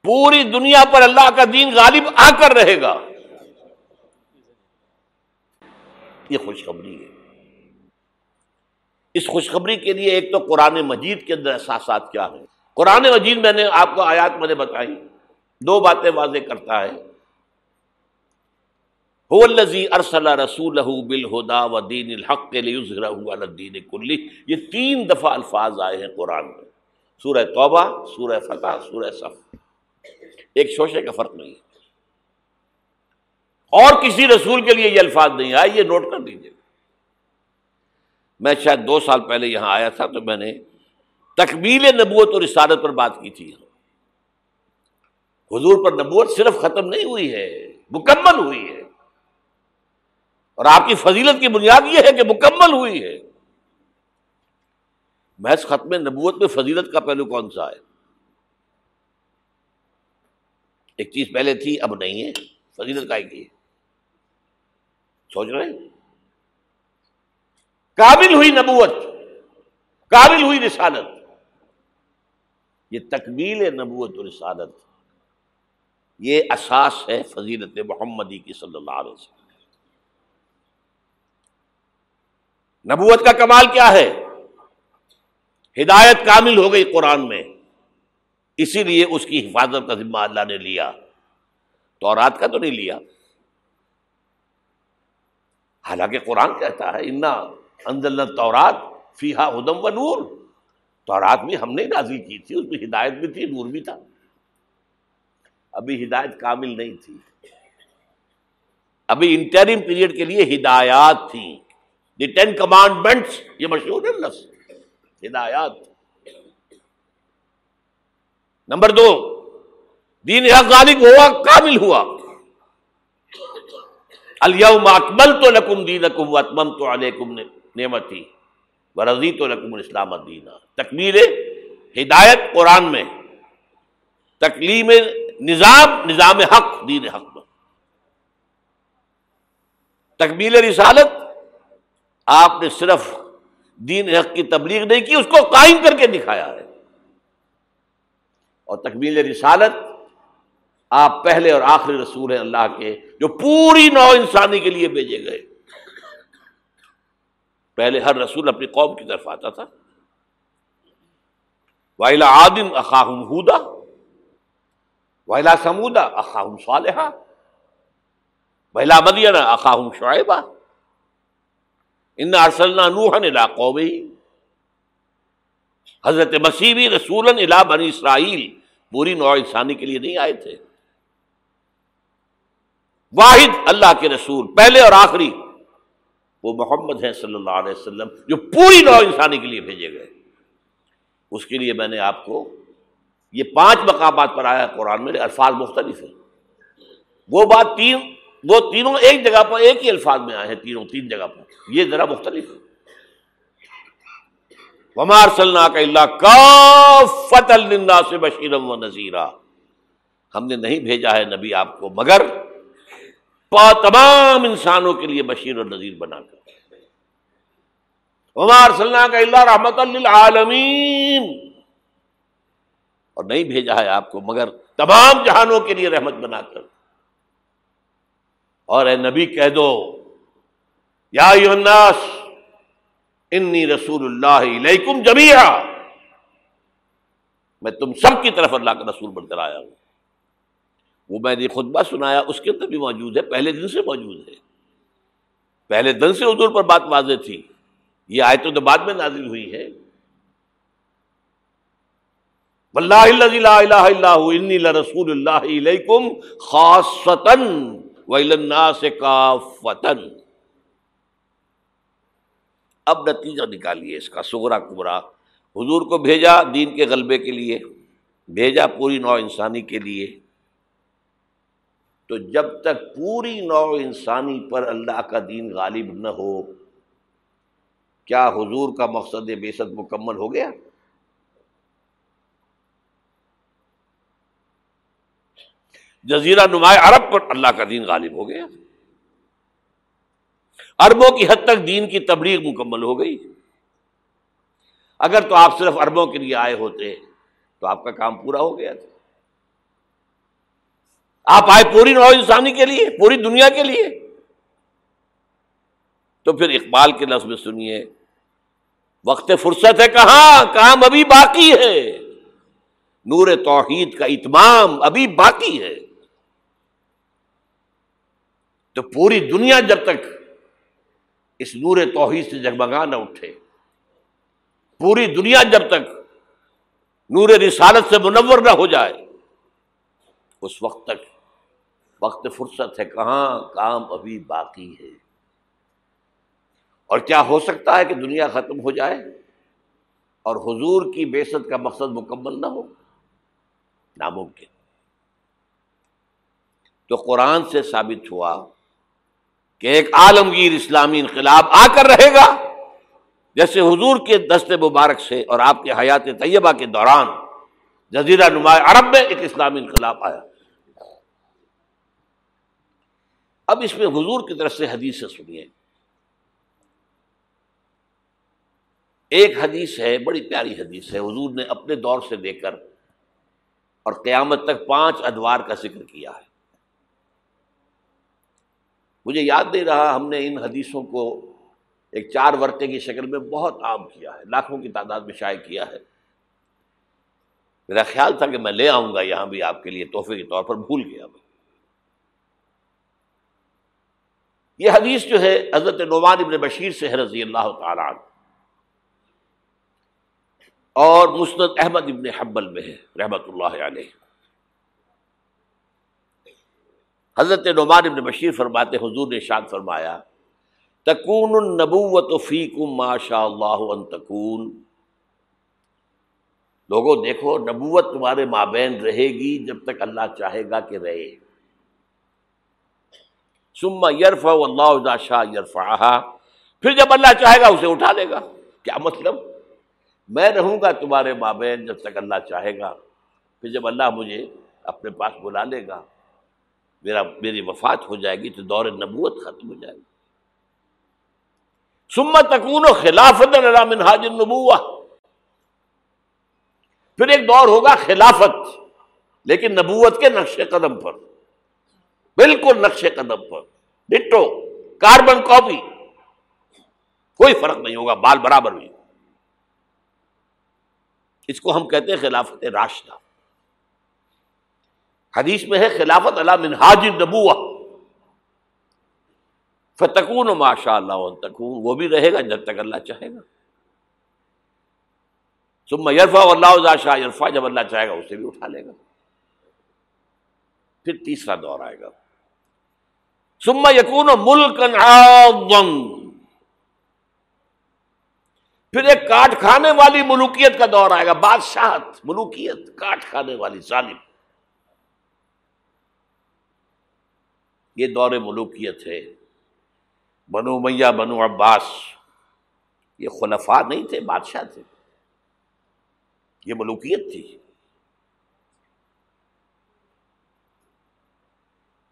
پوری 0.03 0.43
دنیا 0.43 0.83
پر 0.93 1.01
اللہ 1.01 1.29
کا 1.35 1.43
دین 1.53 1.73
غالب 1.75 2.03
آ 2.15 2.29
کر 2.39 2.51
رہے 2.51 2.81
گا۔ 2.81 2.99
یہ 6.29 6.37
خوشخبری 6.45 7.05
ہے۔ 7.05 7.09
اس 9.13 9.27
خوشخبری 9.27 9.75
کے 9.75 9.93
لیے 9.93 10.11
ایک 10.11 10.31
تو 10.31 10.37
قرآن 10.37 10.73
مجید 10.73 11.27
کے 11.27 11.33
اندر 11.33 11.53
احساسات 11.53 12.11
کیا 12.11 12.25
ہیں۔ 12.25 12.45
قرآن 12.73 13.03
مجید 13.03 13.37
میں 13.37 13.53
نے 13.53 13.63
آپ 13.71 13.95
کو 13.95 14.01
آیات 14.01 14.31
میں 14.39 14.47
نے 14.47 14.55
بتائی۔ 14.55 15.07
دو 15.61 15.79
باتیں 15.79 16.11
واضح 16.15 16.37
کرتا 16.49 16.81
ہے۔ 16.81 17.12
ارسل 19.33 20.27
رسول 20.39 20.81
بالہدا 21.07 21.63
و 21.65 21.79
دین 21.81 22.11
الحق 22.13 22.55
الدین 23.31 23.79
کلی 23.91 24.17
یہ 24.47 24.55
تین 24.71 25.09
دفعہ 25.09 25.31
الفاظ 25.33 25.79
آئے 25.81 25.97
ہیں 25.97 26.07
قرآن 26.15 26.45
میں. 26.47 26.65
سورہ 27.25 27.43
توبہ، 27.53 28.05
سورہ 28.15 28.39
فتح، 28.39 28.77
سورہ 28.91 29.11
صف. 29.11 29.55
ایک 30.55 30.69
شوشے 30.71 31.01
کا 31.01 31.11
فرق 31.11 31.35
نہیں 31.35 31.49
ہے. 31.49 31.61
اور 33.73 34.01
کسی 34.01 34.27
رسول 34.27 34.61
کے 34.65 34.73
لیے 34.73 34.89
یہ 34.89 34.99
الفاظ 34.99 35.31
نہیں 35.37 35.53
آئے، 35.53 35.69
یہ 35.75 35.83
نوٹ 35.83 36.11
کر 36.11 36.19
دیجیے 36.19 36.51
میں 38.39 38.53
شاید 38.63 38.87
دو 38.87 38.99
سال 38.99 39.21
پہلے 39.27 39.47
یہاں 39.47 39.71
آیا 39.73 39.89
تھا 39.89 40.05
تو 40.05 40.21
میں 40.21 40.37
نے 40.37 40.51
تکمیل 41.37 41.85
نبوت 41.95 42.33
اور 42.33 42.41
رسالت 42.41 42.83
پر 42.83 42.91
بات 42.91 43.21
کی 43.21 43.29
تھی 43.29 43.51
حضور 45.51 45.83
پر 45.85 46.03
نبوت 46.03 46.31
صرف 46.37 46.61
ختم 46.61 46.87
نہیں 46.87 47.03
ہوئی 47.03 47.33
ہے، 47.33 47.47
مکمل 47.91 48.39
ہوئی 48.39 48.67
ہے. 48.69 48.82
اور 50.55 50.65
آپ 50.65 50.87
کی 50.87 50.95
فضیلت 50.95 51.39
کی 51.39 51.47
بنیاد 51.47 51.81
یہ 51.85 51.97
ہے 51.97 52.11
کہ 52.11 52.23
مکمل 52.23 52.73
ہوئی 52.73 53.03
ہے۔ 53.03 53.19
محض 55.39 55.65
ختم 55.65 55.93
نبوت 55.93 56.35
میں 56.35 56.47
فضیلت 56.47 56.91
کا 56.93 56.99
پہلو 56.99 57.25
کون 57.25 57.49
سا 57.49 57.69
ہے؟ 57.69 57.75
ایک 60.97 61.11
چیز 61.11 61.27
پہلے 61.33 61.55
تھی، 61.55 61.81
اب 61.81 61.95
نہیں 61.95 62.23
ہے۔ 62.23 62.31
فضیلت 62.75 63.09
کا 63.09 63.19
کی 63.19 63.43
سوچ 65.29 65.47
رہے 65.47 65.89
قابل 67.93 68.33
ہوئی 68.33 68.51
نبوت، 68.51 68.89
قابل 70.09 70.43
ہوئی 70.43 70.59
رسالت۔ 70.59 71.07
یہ 72.91 72.99
تکمیل 73.11 73.75
نبوت 73.75 74.17
و 74.17 74.27
رسالت، 74.27 74.69
یہ 76.19 76.43
اساس 76.49 77.09
ہے 77.09 77.23
فضیلت 77.23 77.77
محمدی 77.77 78.37
کی 78.37 78.53
صلی 78.53 78.75
اللہ 78.75 78.91
علیہ 78.91 79.11
وسلم۔ 79.11 79.42
نبوت 82.91 83.25
کا 83.25 83.31
کمال 83.31 83.65
کیا 83.73 83.91
ہے؟ 83.91 84.25
ہدایت 85.81 86.25
کامل 86.25 86.57
ہو 86.57 86.73
گئی 86.73 86.83
قرآن 86.83 87.27
میں۔ 87.27 87.43
اسی 88.57 88.83
لیے 88.83 89.05
اس 89.05 89.25
کی 89.25 89.47
حفاظت 89.47 89.87
کا 89.87 89.93
ذمہ 89.93 90.17
اللہ 90.17 90.39
نے 90.47 90.57
لیا۔ 90.57 90.91
تورات 92.01 92.39
کا 92.39 92.47
تو 92.47 92.57
نہیں 92.57 92.71
لیا۔ 92.71 92.99
حالانکہ 95.89 96.19
قرآن 96.19 96.59
کہتا 96.59 96.93
ہے، 96.93 97.09
انا 97.09 97.31
اندر 97.85 98.25
تورات 98.25 98.75
فیحا 99.17 99.49
ہدم 99.49 99.77
و 99.77 99.89
نور 99.89 100.47
تورات 101.07 101.39
بھی 101.41 101.57
ہم 101.57 101.71
نے 101.71 101.85
نازل 101.85 102.17
کی 102.17 102.39
تھی، 102.39 102.59
اس 102.59 102.65
میں 102.65 102.87
ہدایت 102.87 103.13
بھی 103.13 103.27
تھی، 103.27 103.45
نور 103.45 103.65
بھی 103.65 103.81
تھا۔ 103.81 103.99
ابھی 105.71 106.03
ہدایت 106.03 106.39
کامل 106.39 106.77
نہیں 106.77 107.05
تھی۔ 107.05 107.17
ابھی 109.07 109.35
انٹرم 109.35 109.81
پیریڈ 109.81 110.17
کے 110.17 110.25
لیے 110.25 110.55
ہدایات 110.55 111.31
تھیں۔ 111.31 111.62
دی 112.19 112.27
ٹین 112.27 112.55
کمانڈمنٹس 112.55 113.39
یہ 113.59 113.67
مشہور 113.67 114.03
ہے 114.03 114.17
لفظ 114.19 114.45
ہدایات 115.23 115.71
نمبر 118.69 118.89
دو 118.89 119.07
دین 120.25 120.45
حق 120.45 120.71
غالب 120.71 121.05
ہوا 121.05 121.27
کامل 121.43 121.77
ہوا 121.77 122.03
الم 124.41 124.87
اکمل 124.87 125.31
تو 125.43 125.49
لکم 125.51 125.83
دین 125.85 126.05
اکم 126.05 126.35
اتمم 126.35 126.77
تو 126.77 126.93
علیکم 126.93 127.39
نعمتی 127.75 128.23
ورضی 128.95 129.31
تو 129.31 129.47
لکم 129.47 129.73
الاسلام 129.73 130.15
دینا 130.25 130.57
تکمیل 130.83 131.17
ہدایت 131.97 132.53
قرآن 132.53 132.91
میں 132.91 133.03
تکلیم 134.41 134.91
نظام 135.41 136.09
نظام 136.09 136.39
حق 136.53 136.87
دین 136.87 137.07
حق 137.07 137.35
میں 137.35 137.41
تکمیل 140.19 140.55
رسالت 140.55 141.22
آپ 142.25 142.61
نے 142.61 142.69
صرف 142.69 143.15
دین 143.75 144.15
حق 144.15 144.35
کی 144.35 144.43
تبلیغ 144.43 144.83
نہیں 144.83 145.01
کی، 145.01 145.15
اس 145.15 145.25
کو 145.25 145.49
قائم 145.49 145.77
کر 145.83 145.97
کے 145.97 146.07
دکھایا 146.07 146.47
ہے۔ 146.47 146.63
اور 148.63 148.77
تکمیل 148.77 149.17
رسالت 149.17 149.71
آپ 150.89 151.23
پہلے 151.23 151.51
اور 151.51 151.61
آخری 151.61 151.97
رسول 151.97 152.31
ہیں 152.31 152.39
اللہ 152.39 152.77
کے، 152.77 153.01
جو 153.19 153.27
پوری 153.27 153.89
نو 153.89 154.09
انسانی 154.09 154.59
کے 154.59 154.69
لیے 154.69 154.87
بھیجے 154.87 155.31
گئے۔ 155.31 155.41
پہلے 157.75 157.99
ہر 157.99 158.15
رسول 158.15 158.49
اپنی 158.49 158.67
قوم 158.67 158.95
کی 158.95 159.05
طرف 159.05 159.27
آتا 159.27 159.49
تھا۔ 159.49 159.63
وائلا 161.99 162.25
عادم 162.25 162.75
اخاہم 162.75 163.23
ہودا 163.23 163.83
وائلا 165.27 165.55
سمودا 165.63 166.01
اخاہم 166.01 166.57
صالحہ 166.57 167.09
وائلا 168.75 168.99
مدینہ 168.99 169.37
اخاہم 169.37 169.89
شعیبہ 169.99 170.52
ان 172.17 172.35
ارسلنا 172.35 172.87
نوحن 172.87 173.23
الا 173.23 173.47
قومی 173.47 174.07
حضرت 176.05 176.33
مسیبی 176.33 176.89
رسول 176.89 177.27
الا 177.27 177.63
بنی 177.63 177.89
اسرائیل 177.89 178.59
پوری 178.91 179.13
نوع 179.13 179.31
انسانی 179.31 179.75
کے 179.75 179.85
لیے 179.85 179.99
نہیں 179.99 180.17
آئے 180.17 180.33
تھے۔ 180.33 180.55
واحد 183.13 183.47
اللہ 183.65 183.99
کے 183.99 184.09
رسول، 184.09 184.55
پہلے 184.55 184.79
اور 184.79 184.91
آخری۔ 184.91 185.31
وہ 186.43 186.53
محمد 186.53 187.03
ہیں 187.03 187.13
صلی 187.13 187.35
اللہ 187.35 187.49
علیہ 187.49 187.71
وسلم، 187.71 188.07
جو 188.27 188.35
پوری 188.35 188.81
نو 188.81 188.91
انسانی 188.91 189.37
کے 189.37 189.47
لیے 189.47 189.61
بھیجے 189.61 189.93
گئے۔ 189.93 190.07
اس 191.31 191.45
کے 191.45 191.57
لیے 191.57 191.73
میں 191.73 191.87
نے 191.87 191.99
آپ 191.99 192.25
کو 192.25 192.49
یہ 193.31 193.43
پانچ 193.55 193.79
مقامات 193.79 194.29
پر 194.35 194.45
آیا 194.45 194.67
قرآن 194.67 195.05
میں 195.05 195.19
الفاظ 195.19 195.53
مختلف 195.53 196.01
ہیں۔ 196.01 196.13
وہ 197.29 197.45
بات 197.45 197.67
تین 197.77 198.13
وہ 198.43 198.71
تینوں 198.71 198.95
ایک 199.01 199.23
جگہ 199.23 199.43
پر 199.43 199.59
ایک 199.59 199.83
ہی 199.83 199.89
الفاظ 199.89 200.19
میں 200.19 200.35
آئے 200.35 200.47
ہیں، 200.47 200.55
تینوں، 200.55 200.85
تین 200.85 201.07
جگہ 201.07 201.27
پر۔ 201.27 201.41
یہ 201.69 201.83
ذرا 201.91 202.05
مختلف 202.05 202.49
ہے۔ 202.49 202.63
ومار 204.95 205.27
صلی 205.35 205.57
کا 205.73 205.79
اللہ 205.79 206.05
کا 206.05 206.99
فتح 207.05 207.53
سے 208.09 208.17
بشیرم 208.17 208.69
و 208.69 208.75
نذیرہ 208.75 209.27
ہم 210.35 210.47
نے 210.47 210.55
نہیں 210.55 210.79
بھیجا 210.79 211.15
ہے 211.15 211.23
نبی 211.23 211.53
آپ 211.53 211.79
کو، 211.79 211.89
مگر 211.89 212.21
تمام 213.83 214.43
انسانوں 214.43 214.93
کے 214.93 215.07
لیے 215.07 215.23
بشیر 215.23 215.57
اور 215.57 215.65
نذیر 215.65 215.93
بنا 215.97 216.19
کر۔ 216.19 216.35
عمار 218.35 218.69
صلی 218.77 219.11
کا 219.11 219.17
اللہ 219.17 219.43
رحمت 219.43 219.79
للعالمین 219.79 221.51
اور 223.13 223.23
نہیں 223.23 223.43
بھیجا 223.43 223.75
ہے 223.75 223.87
آپ 223.87 224.11
کو، 224.11 224.21
مگر 224.21 224.49
تمام 224.49 225.23
جہانوں 225.23 225.59
کے 225.59 225.73
لیے 225.73 225.89
رحمت 225.89 226.13
بنا 226.13 226.41
کر۔ 226.41 226.72
اور 228.65 228.85
اے 228.85 228.95
نبی 228.95 229.25
کہہ 229.25 229.49
دو، 229.49 230.03
یا 231.11 231.29
الناس، 231.29 231.95
انی 233.31 233.67
رسول 233.67 234.05
اللہ 234.05 234.57
علیکم 234.57 235.03
جمیا 235.03 235.63
میں 237.61 237.71
تم 237.71 237.93
سب 237.93 238.23
کی 238.23 238.31
طرف 238.31 238.53
اللہ 238.53 238.69
کا 238.69 238.83
رسول 238.83 239.11
بن 239.11 239.27
کر 239.27 239.37
آیا 239.37 239.59
ہوں۔ 239.59 239.69
وہ 241.09 241.19
میں 241.19 241.35
نے 241.35 241.47
خطبہ 241.47 241.81
سنایا، 241.89 242.21
اس 242.27 242.41
کے 242.41 242.51
اندر 242.51 242.67
بھی 242.67 242.77
موجود 242.77 243.17
ہے، 243.17 243.21
پہلے 243.21 243.51
دن 243.51 243.67
سے 243.67 243.81
موجود 243.81 244.29
ہے۔ 244.29 244.33
پہلے 245.67 245.93
دن 245.93 246.13
سے 246.13 246.25
حضور 246.25 246.49
پر 246.49 246.63
بات 246.63 246.81
واضح 246.89 247.13
تھی۔ 247.25 247.41
یہ 248.07 248.23
آئے 248.23 248.37
تو 248.37 248.61
بعد 248.61 248.77
میں 248.77 248.93
نازل 248.93 249.27
ہوئی 249.27 249.53
ہے۔ 249.53 249.67
رسول 254.65 255.11
اللہ 255.11 255.29
علیکم 255.29 256.09
خاصتاً۔ 256.37 257.43
اب 262.85 263.09
نتیجہ 263.09 263.43
نکالیے 263.43 263.97
اس 263.97 264.09
کا، 264.09 264.23
سغرا 264.23 264.59
کبرا۔ 264.59 264.97
حضور 265.55 265.81
کو 265.81 265.97
بھیجا 265.97 266.43
دین 266.53 266.75
کے 266.75 266.85
غلبے 266.85 267.17
کے 267.17 267.31
لیے، 267.31 267.59
بھیجا 268.27 268.67
پوری 268.67 268.97
نو 268.97 269.11
انسانی 269.11 269.61
کے 269.61 269.79
لیے۔ 269.79 270.19
تو 272.07 272.17
جب 272.17 272.61
تک 272.61 272.95
پوری 272.95 273.39
نو 273.39 273.71
انسانی 273.71 274.47
پر 274.51 274.67
اللہ 274.67 275.01
کا 275.01 275.19
دین 275.19 275.53
غالب 275.53 275.93
نہ 275.93 276.07
ہو، 276.07 276.43
کیا 278.05 278.29
حضور 278.29 278.77
کا 278.77 278.85
مقصد 278.85 279.29
بے 279.41 279.51
مکمل 279.59 280.15
ہو 280.15 280.33
گیا؟ 280.33 280.51
جزیرہ 286.03 286.47
نمایاں 286.47 286.83
عرب 286.83 287.13
پر 287.13 287.19
اللہ 287.29 287.47
کا 287.47 287.63
دین 287.69 287.83
غالب 287.83 288.11
ہو 288.11 288.29
گیا۔ 288.29 288.45
اربوں 290.79 291.17
کی 291.17 291.25
حد 291.25 291.45
تک 291.45 291.67
دین 291.67 291.89
کی 291.89 291.99
تبلیغ 291.99 292.49
مکمل 292.49 292.83
ہو 292.83 292.99
گئی۔ 292.99 293.17
اگر 294.99 295.29
تو 295.29 295.35
آپ 295.35 295.59
صرف 295.59 295.73
اربوں 295.77 296.07
کے 296.07 296.17
لیے 296.17 296.35
آئے 296.35 296.53
ہوتے، 296.53 296.95
تو 297.59 297.67
آپ 297.67 297.83
کا 297.83 297.91
کام 297.91 298.17
پورا 298.17 298.39
ہو 298.39 298.59
گیا۔ 298.59 298.73
تھا 298.73 298.87
آپ 301.25 301.51
آئے 301.51 301.63
پوری 301.73 301.93
نو 301.93 302.03
انسانی 302.03 302.51
کے 302.51 302.65
لیے، 302.65 302.89
پوری 302.99 303.15
دنیا 303.15 303.49
کے 303.49 303.63
لیے۔ 303.63 304.07
تو 306.23 306.33
پھر 306.33 306.49
اقبال 306.49 306.91
کے 306.91 307.05
لفظ 307.05 307.25
میں 307.25 307.37
سنیے، 307.37 307.85
وقت 309.05 309.31
فرصت 309.41 309.79
ہے 309.79 309.87
کہاں؟ 309.87 310.53
کام 310.53 310.83
ابھی 310.83 311.03
باقی 311.03 311.53
ہے۔ 311.53 311.91
نور 313.05 313.27
توحید 313.45 313.97
کا 313.97 314.05
اتمام 314.05 314.81
ابھی 314.81 315.07
باقی 315.07 315.63
ہے۔ 315.63 315.92
تو 318.75 318.81
پوری 318.81 319.19
دنیا 319.31 319.59
جب 319.59 319.83
تک 319.83 320.07
اس 321.39 321.55
نور 321.55 321.77
توحید 321.93 322.29
سے 322.29 322.39
جگمگا 322.39 322.85
نہ 322.85 322.95
اٹھے، 322.95 323.33
پوری 324.77 325.05
دنیا 325.05 325.43
جب 325.43 325.67
تک 325.67 325.89
نور 327.09 327.29
رسالت 327.29 327.89
سے 327.89 327.99
منور 327.99 328.37
نہ 328.37 328.49
ہو 328.49 328.67
جائے، 328.67 328.93
اس 330.41 330.63
وقت 330.63 330.87
تک 330.87 331.05
وقت 332.01 332.27
فرصت 332.35 332.79
ہے 332.79 332.85
کہاں 332.85 333.39
کام 333.41 333.93
ابھی 333.93 334.19
باقی 334.19 334.75
ہے۔ 334.79 334.89
اور 336.85 336.99
کیا 336.99 337.21
ہو 337.21 337.39
سکتا 337.39 337.77
ہے 337.77 337.85
کہ 337.85 337.95
دنیا 337.95 338.27
ختم 338.27 338.59
ہو 338.59 338.71
جائے 338.71 338.97
اور 340.23 340.35
حضور 340.35 340.93
کی 340.93 341.05
بیست 341.05 341.49
کا 341.49 341.57
مقصد 341.57 341.91
مکمل 341.91 342.41
نہ 342.41 342.45
ہو؟ 342.45 342.63
ناممکن۔ 343.97 344.45
تو 346.89 346.95
قرآن 346.95 347.49
سے 347.49 347.61
ثابت 347.61 348.11
ہوا 348.11 348.45
کہ 349.63 349.67
ایک 349.67 349.89
عالمگیر 349.93 350.51
اسلامی 350.51 350.99
انقلاب 350.99 351.45
آ 351.49 351.67
کر 351.75 351.85
رہے 351.85 352.13
گا، 352.13 352.53
جیسے 353.35 353.59
حضور 353.59 354.07
کے 354.07 354.17
دست 354.17 354.51
مبارک 354.51 354.99
سے 354.99 355.21
اور 355.21 355.39
آپ 355.39 355.63
کے 355.63 355.71
حیات 355.71 356.05
طیبہ 356.05 356.51
کے 356.51 356.65
دوران 356.65 357.07
جزیرہ 357.91 358.29
نمایاں 358.29 358.65
عرب 358.65 358.85
میں 358.85 359.01
ایک 359.01 359.17
اسلامی 359.21 359.59
انقلاب 359.59 360.03
آیا۔ 360.03 360.19
اب 363.47 363.61
اس 363.63 363.77
میں 363.77 363.87
حضور 363.87 364.27
کی 364.27 364.33
طرف 364.33 364.53
سے 364.53 364.65
حدیث 364.65 364.99
سے 364.99 365.07
سنیے۔ 365.07 365.45
ایک 369.09 369.37
حدیث 369.37 369.79
ہے، 369.79 369.97
بڑی 369.97 370.21
پیاری 370.21 370.53
حدیث 370.53 370.93
ہے، 370.93 370.99
حضور 370.99 371.29
نے 371.33 371.43
اپنے 371.43 371.75
دور 371.75 371.99
سے 372.09 372.15
لے 372.15 372.33
کر 372.33 372.53
اور 373.83 373.93
قیامت 373.93 374.43
تک 374.43 374.67
پانچ 374.67 374.95
ادوار 375.03 375.39
کا 375.39 375.53
ذکر 375.53 375.83
کیا 375.83 376.11
ہے۔ 376.11 376.32
مجھے 379.05 379.21
یاد 379.21 379.45
نہیں 379.53 379.63
رہا 379.63 379.95
ہم 379.95 380.09
نے 380.09 380.27
ان 380.27 380.37
حدیثوں 380.37 380.83
کو 380.83 381.33
ایک 381.91 382.11
چار 382.11 382.33
ورقے 382.33 382.67
کی 382.67 382.79
شکل 382.79 383.05
میں 383.05 383.19
بہت 383.19 383.63
عام 383.63 383.87
کیا 383.87 384.13
ہے، 384.13 384.21
لاکھوں 384.25 384.57
کی 384.57 384.69
تعداد 384.69 385.01
میں 385.01 385.13
شائع 385.13 385.37
کیا 385.37 385.67
ہے۔ 385.67 385.77
میرا 387.69 387.83
خیال 387.83 388.17
تھا 388.17 388.25
کہ 388.25 388.37
میں 388.37 388.51
لے 388.51 388.69
آؤں 388.69 388.93
گا، 388.93 389.01
یہاں 389.01 389.25
بھی 389.25 389.41
آپ 389.41 389.63
کے 389.63 389.69
لیے 389.69 389.85
تحفے 389.85 390.17
کے 390.17 390.23
طور 390.23 390.43
پر 390.43 390.55
بھول 390.55 390.81
گیا 390.81 391.07
میں۔ 391.07 391.19
یہ 394.59 394.71
حدیث 394.71 395.05
جو 395.05 395.21
ہے، 395.21 395.51
حضرت 395.55 395.81
نعمان 395.81 396.17
ابن 396.19 396.37
بشیر 396.37 396.71
سے 396.71 396.87
ہے 396.87 396.95
رضی 396.95 397.21
اللہ 397.21 397.51
تعالیٰ 397.59 397.89
عنہ۔ 397.89 397.99
اور 400.73 401.07
مسند 401.07 401.59
احمد 401.59 401.81
ابن 401.81 402.09
حبل 402.09 402.47
میں 402.47 402.61
ہے 402.61 402.75
رحمۃ 402.99 403.17
اللہ 403.27 403.63
علیہ۔ 403.63 404.12
حضرت 407.19 407.47
نعمان 407.47 407.85
ابن 407.85 408.03
بشیر 408.03 408.31
فرماتے 408.31 408.77
حضور 408.77 409.07
نے 409.07 409.19
شاد 409.19 409.41
فرمایا، 409.49 409.99
تکون 410.85 411.31
النبوت 411.35 412.21
فیکم 412.21 412.75
ما 412.75 412.97
شاء 412.97 413.25
اللہ 413.25 413.45
ان 413.45 413.83
تکون۔ 413.83 414.63
لوگوں، 416.69 417.03
دیکھو، 417.03 417.37
نبوت 417.37 417.93
تمہارے 417.93 418.25
مابین 418.25 418.81
رہے 418.81 419.07
گی 419.07 419.45
جب 419.45 419.63
تک 419.63 419.81
اللہ 419.81 420.01
چاہے 420.17 420.49
گا 420.49 420.59
کہ 420.59 420.75
رہے۔ 420.75 421.15
سما 423.61 423.91
یرف 423.91 424.25
اللہ 424.25 424.97
شاہ 424.97 425.25
یرفا 425.33 425.99
پھر 426.61 426.71
جب 426.71 426.93
اللہ 426.93 427.13
چاہے 427.19 427.41
گا، 427.41 427.47
اسے 427.47 427.65
اٹھا 427.65 427.91
لے 427.91 428.09
گا۔ 428.09 428.19
کیا 428.63 428.77
مطلب؟ 428.77 429.15
میں 430.09 430.29
رہوں 430.29 430.61
گا 430.61 430.71
تمہارے 430.71 431.13
مابین 431.13 431.65
جب 431.65 431.79
تک 431.79 431.97
اللہ 431.97 432.15
چاہے 432.29 432.59
گا۔ 432.59 432.73
پھر 433.41 433.49
جب 433.49 433.67
اللہ 433.67 433.89
مجھے 433.89 434.25
اپنے 434.63 434.89
پاس 434.89 435.13
بلا 435.23 435.43
لے 435.43 435.67
گا۔ 435.67 435.81
میرا 436.83 437.01
میری 437.21 437.41
وفات 437.41 437.79
ہو 437.89 437.95
جائے 437.95 438.15
گی 438.15 438.29
تو 438.29 438.41
دور 438.41 438.65
نبوت 438.65 439.25
ختم 439.25 439.49
ہو 439.49 439.53
جائے 439.53 439.75
گی۔ 439.75 439.81
سمت 441.89 442.29
تکون 442.29 442.63
و 442.69 442.73
خلافت 442.73 443.35
حاج 443.81 444.05
نبوا 444.05 444.83
پھر 446.97 447.07
ایک 447.07 447.27
دور 447.27 447.47
ہوگا 447.47 447.75
خلافت، 447.75 448.59
لیکن 449.25 449.51
نبوت 449.51 449.99
کے 449.99 450.09
نقش 450.09 450.39
قدم 450.51 450.79
پر۔ 450.79 450.93
بالکل 452.17 452.61
نقش 452.61 452.85
قدم 452.95 453.29
پر۔ 453.29 453.41
Ditto, 453.89 454.45
carbon 454.77 455.21
copy. 455.21 455.61
کوئی 457.17 457.33
فرق 457.33 457.57
نہیں 457.57 457.75
ہوگا، 457.75 457.93
بال 457.93 458.19
برابر 458.19 458.51
بھی 458.51 458.69
اس 461.27 461.41
کو 461.41 461.55
ہم 461.55 461.67
کہتے 461.67 461.91
ہیں 461.91 461.97
خلافت 461.97 462.43
راشدہ۔ 462.43 462.93
حدیث 465.17 465.43
میں 465.43 465.59
ہے 465.59 465.69
خلافت 465.69 466.19
اللہ 466.19 466.35
منہاج 466.35 466.85
نبوا 466.85 467.53
فتکون 469.79 470.27
ماشاء 470.27 470.73
اللہ 470.73 471.09
تکون، 471.21 471.59
وہ 471.63 471.75
بھی 471.75 471.89
رہے 471.89 472.13
گا 472.13 472.21
جب 472.21 472.43
تک 472.43 472.59
اللہ 472.59 472.77
چاہے 472.77 473.15
گا۔ 473.15 473.19
ثم 475.69 475.89
یرفا 475.89 476.21
اللہ 476.21 476.75
شاہ 476.83 476.97
یرفا 476.97 477.29
جب 477.29 477.45
اللہ 477.45 477.59
چاہے 477.71 477.87
گا 477.87 477.93
اسے 477.93 478.15
بھی 478.15 478.27
اٹھا 478.27 478.47
لے 478.47 478.65
گا۔ 478.65 478.71
پھر 480.83 480.97
تیسرا 481.05 481.35
دور 481.35 481.59
آئے 481.59 481.79
گا۔ 481.79 481.89
سما 483.45 483.71
یقون 483.71 484.07
ملک 484.17 484.59
پھر 488.71 488.83
ایک 488.83 489.07
کاٹ 489.07 489.39
کھانے 489.39 489.71
والی 489.71 490.03
ملوکیت 490.03 490.59
کا 490.59 490.65
دور 490.71 490.91
آئے 490.91 491.05
گا، 491.05 491.13
بادشاہت، 491.13 491.83
ملوکیت 492.03 492.75
کاٹ 492.75 493.01
کھانے 493.01 493.35
والی 493.35 493.59
ظالم۔ 493.59 494.12
یہ 497.75 497.87
دور 497.87 498.11
ملوکیت 498.11 498.87
ہے۔ 498.87 499.13
بنو 500.31 500.59
میاں 500.59 500.91
بنو 500.91 501.25
عباس، 501.25 501.63
یہ 502.99 503.09
خلفاء 503.09 503.67
نہیں 503.67 503.87
تھے، 503.87 503.99
بادشاہ 503.99 504.43
تھے۔ 504.43 504.61
یہ 506.45 506.53
ملوکیت 506.57 507.11
تھی۔ 507.11 507.37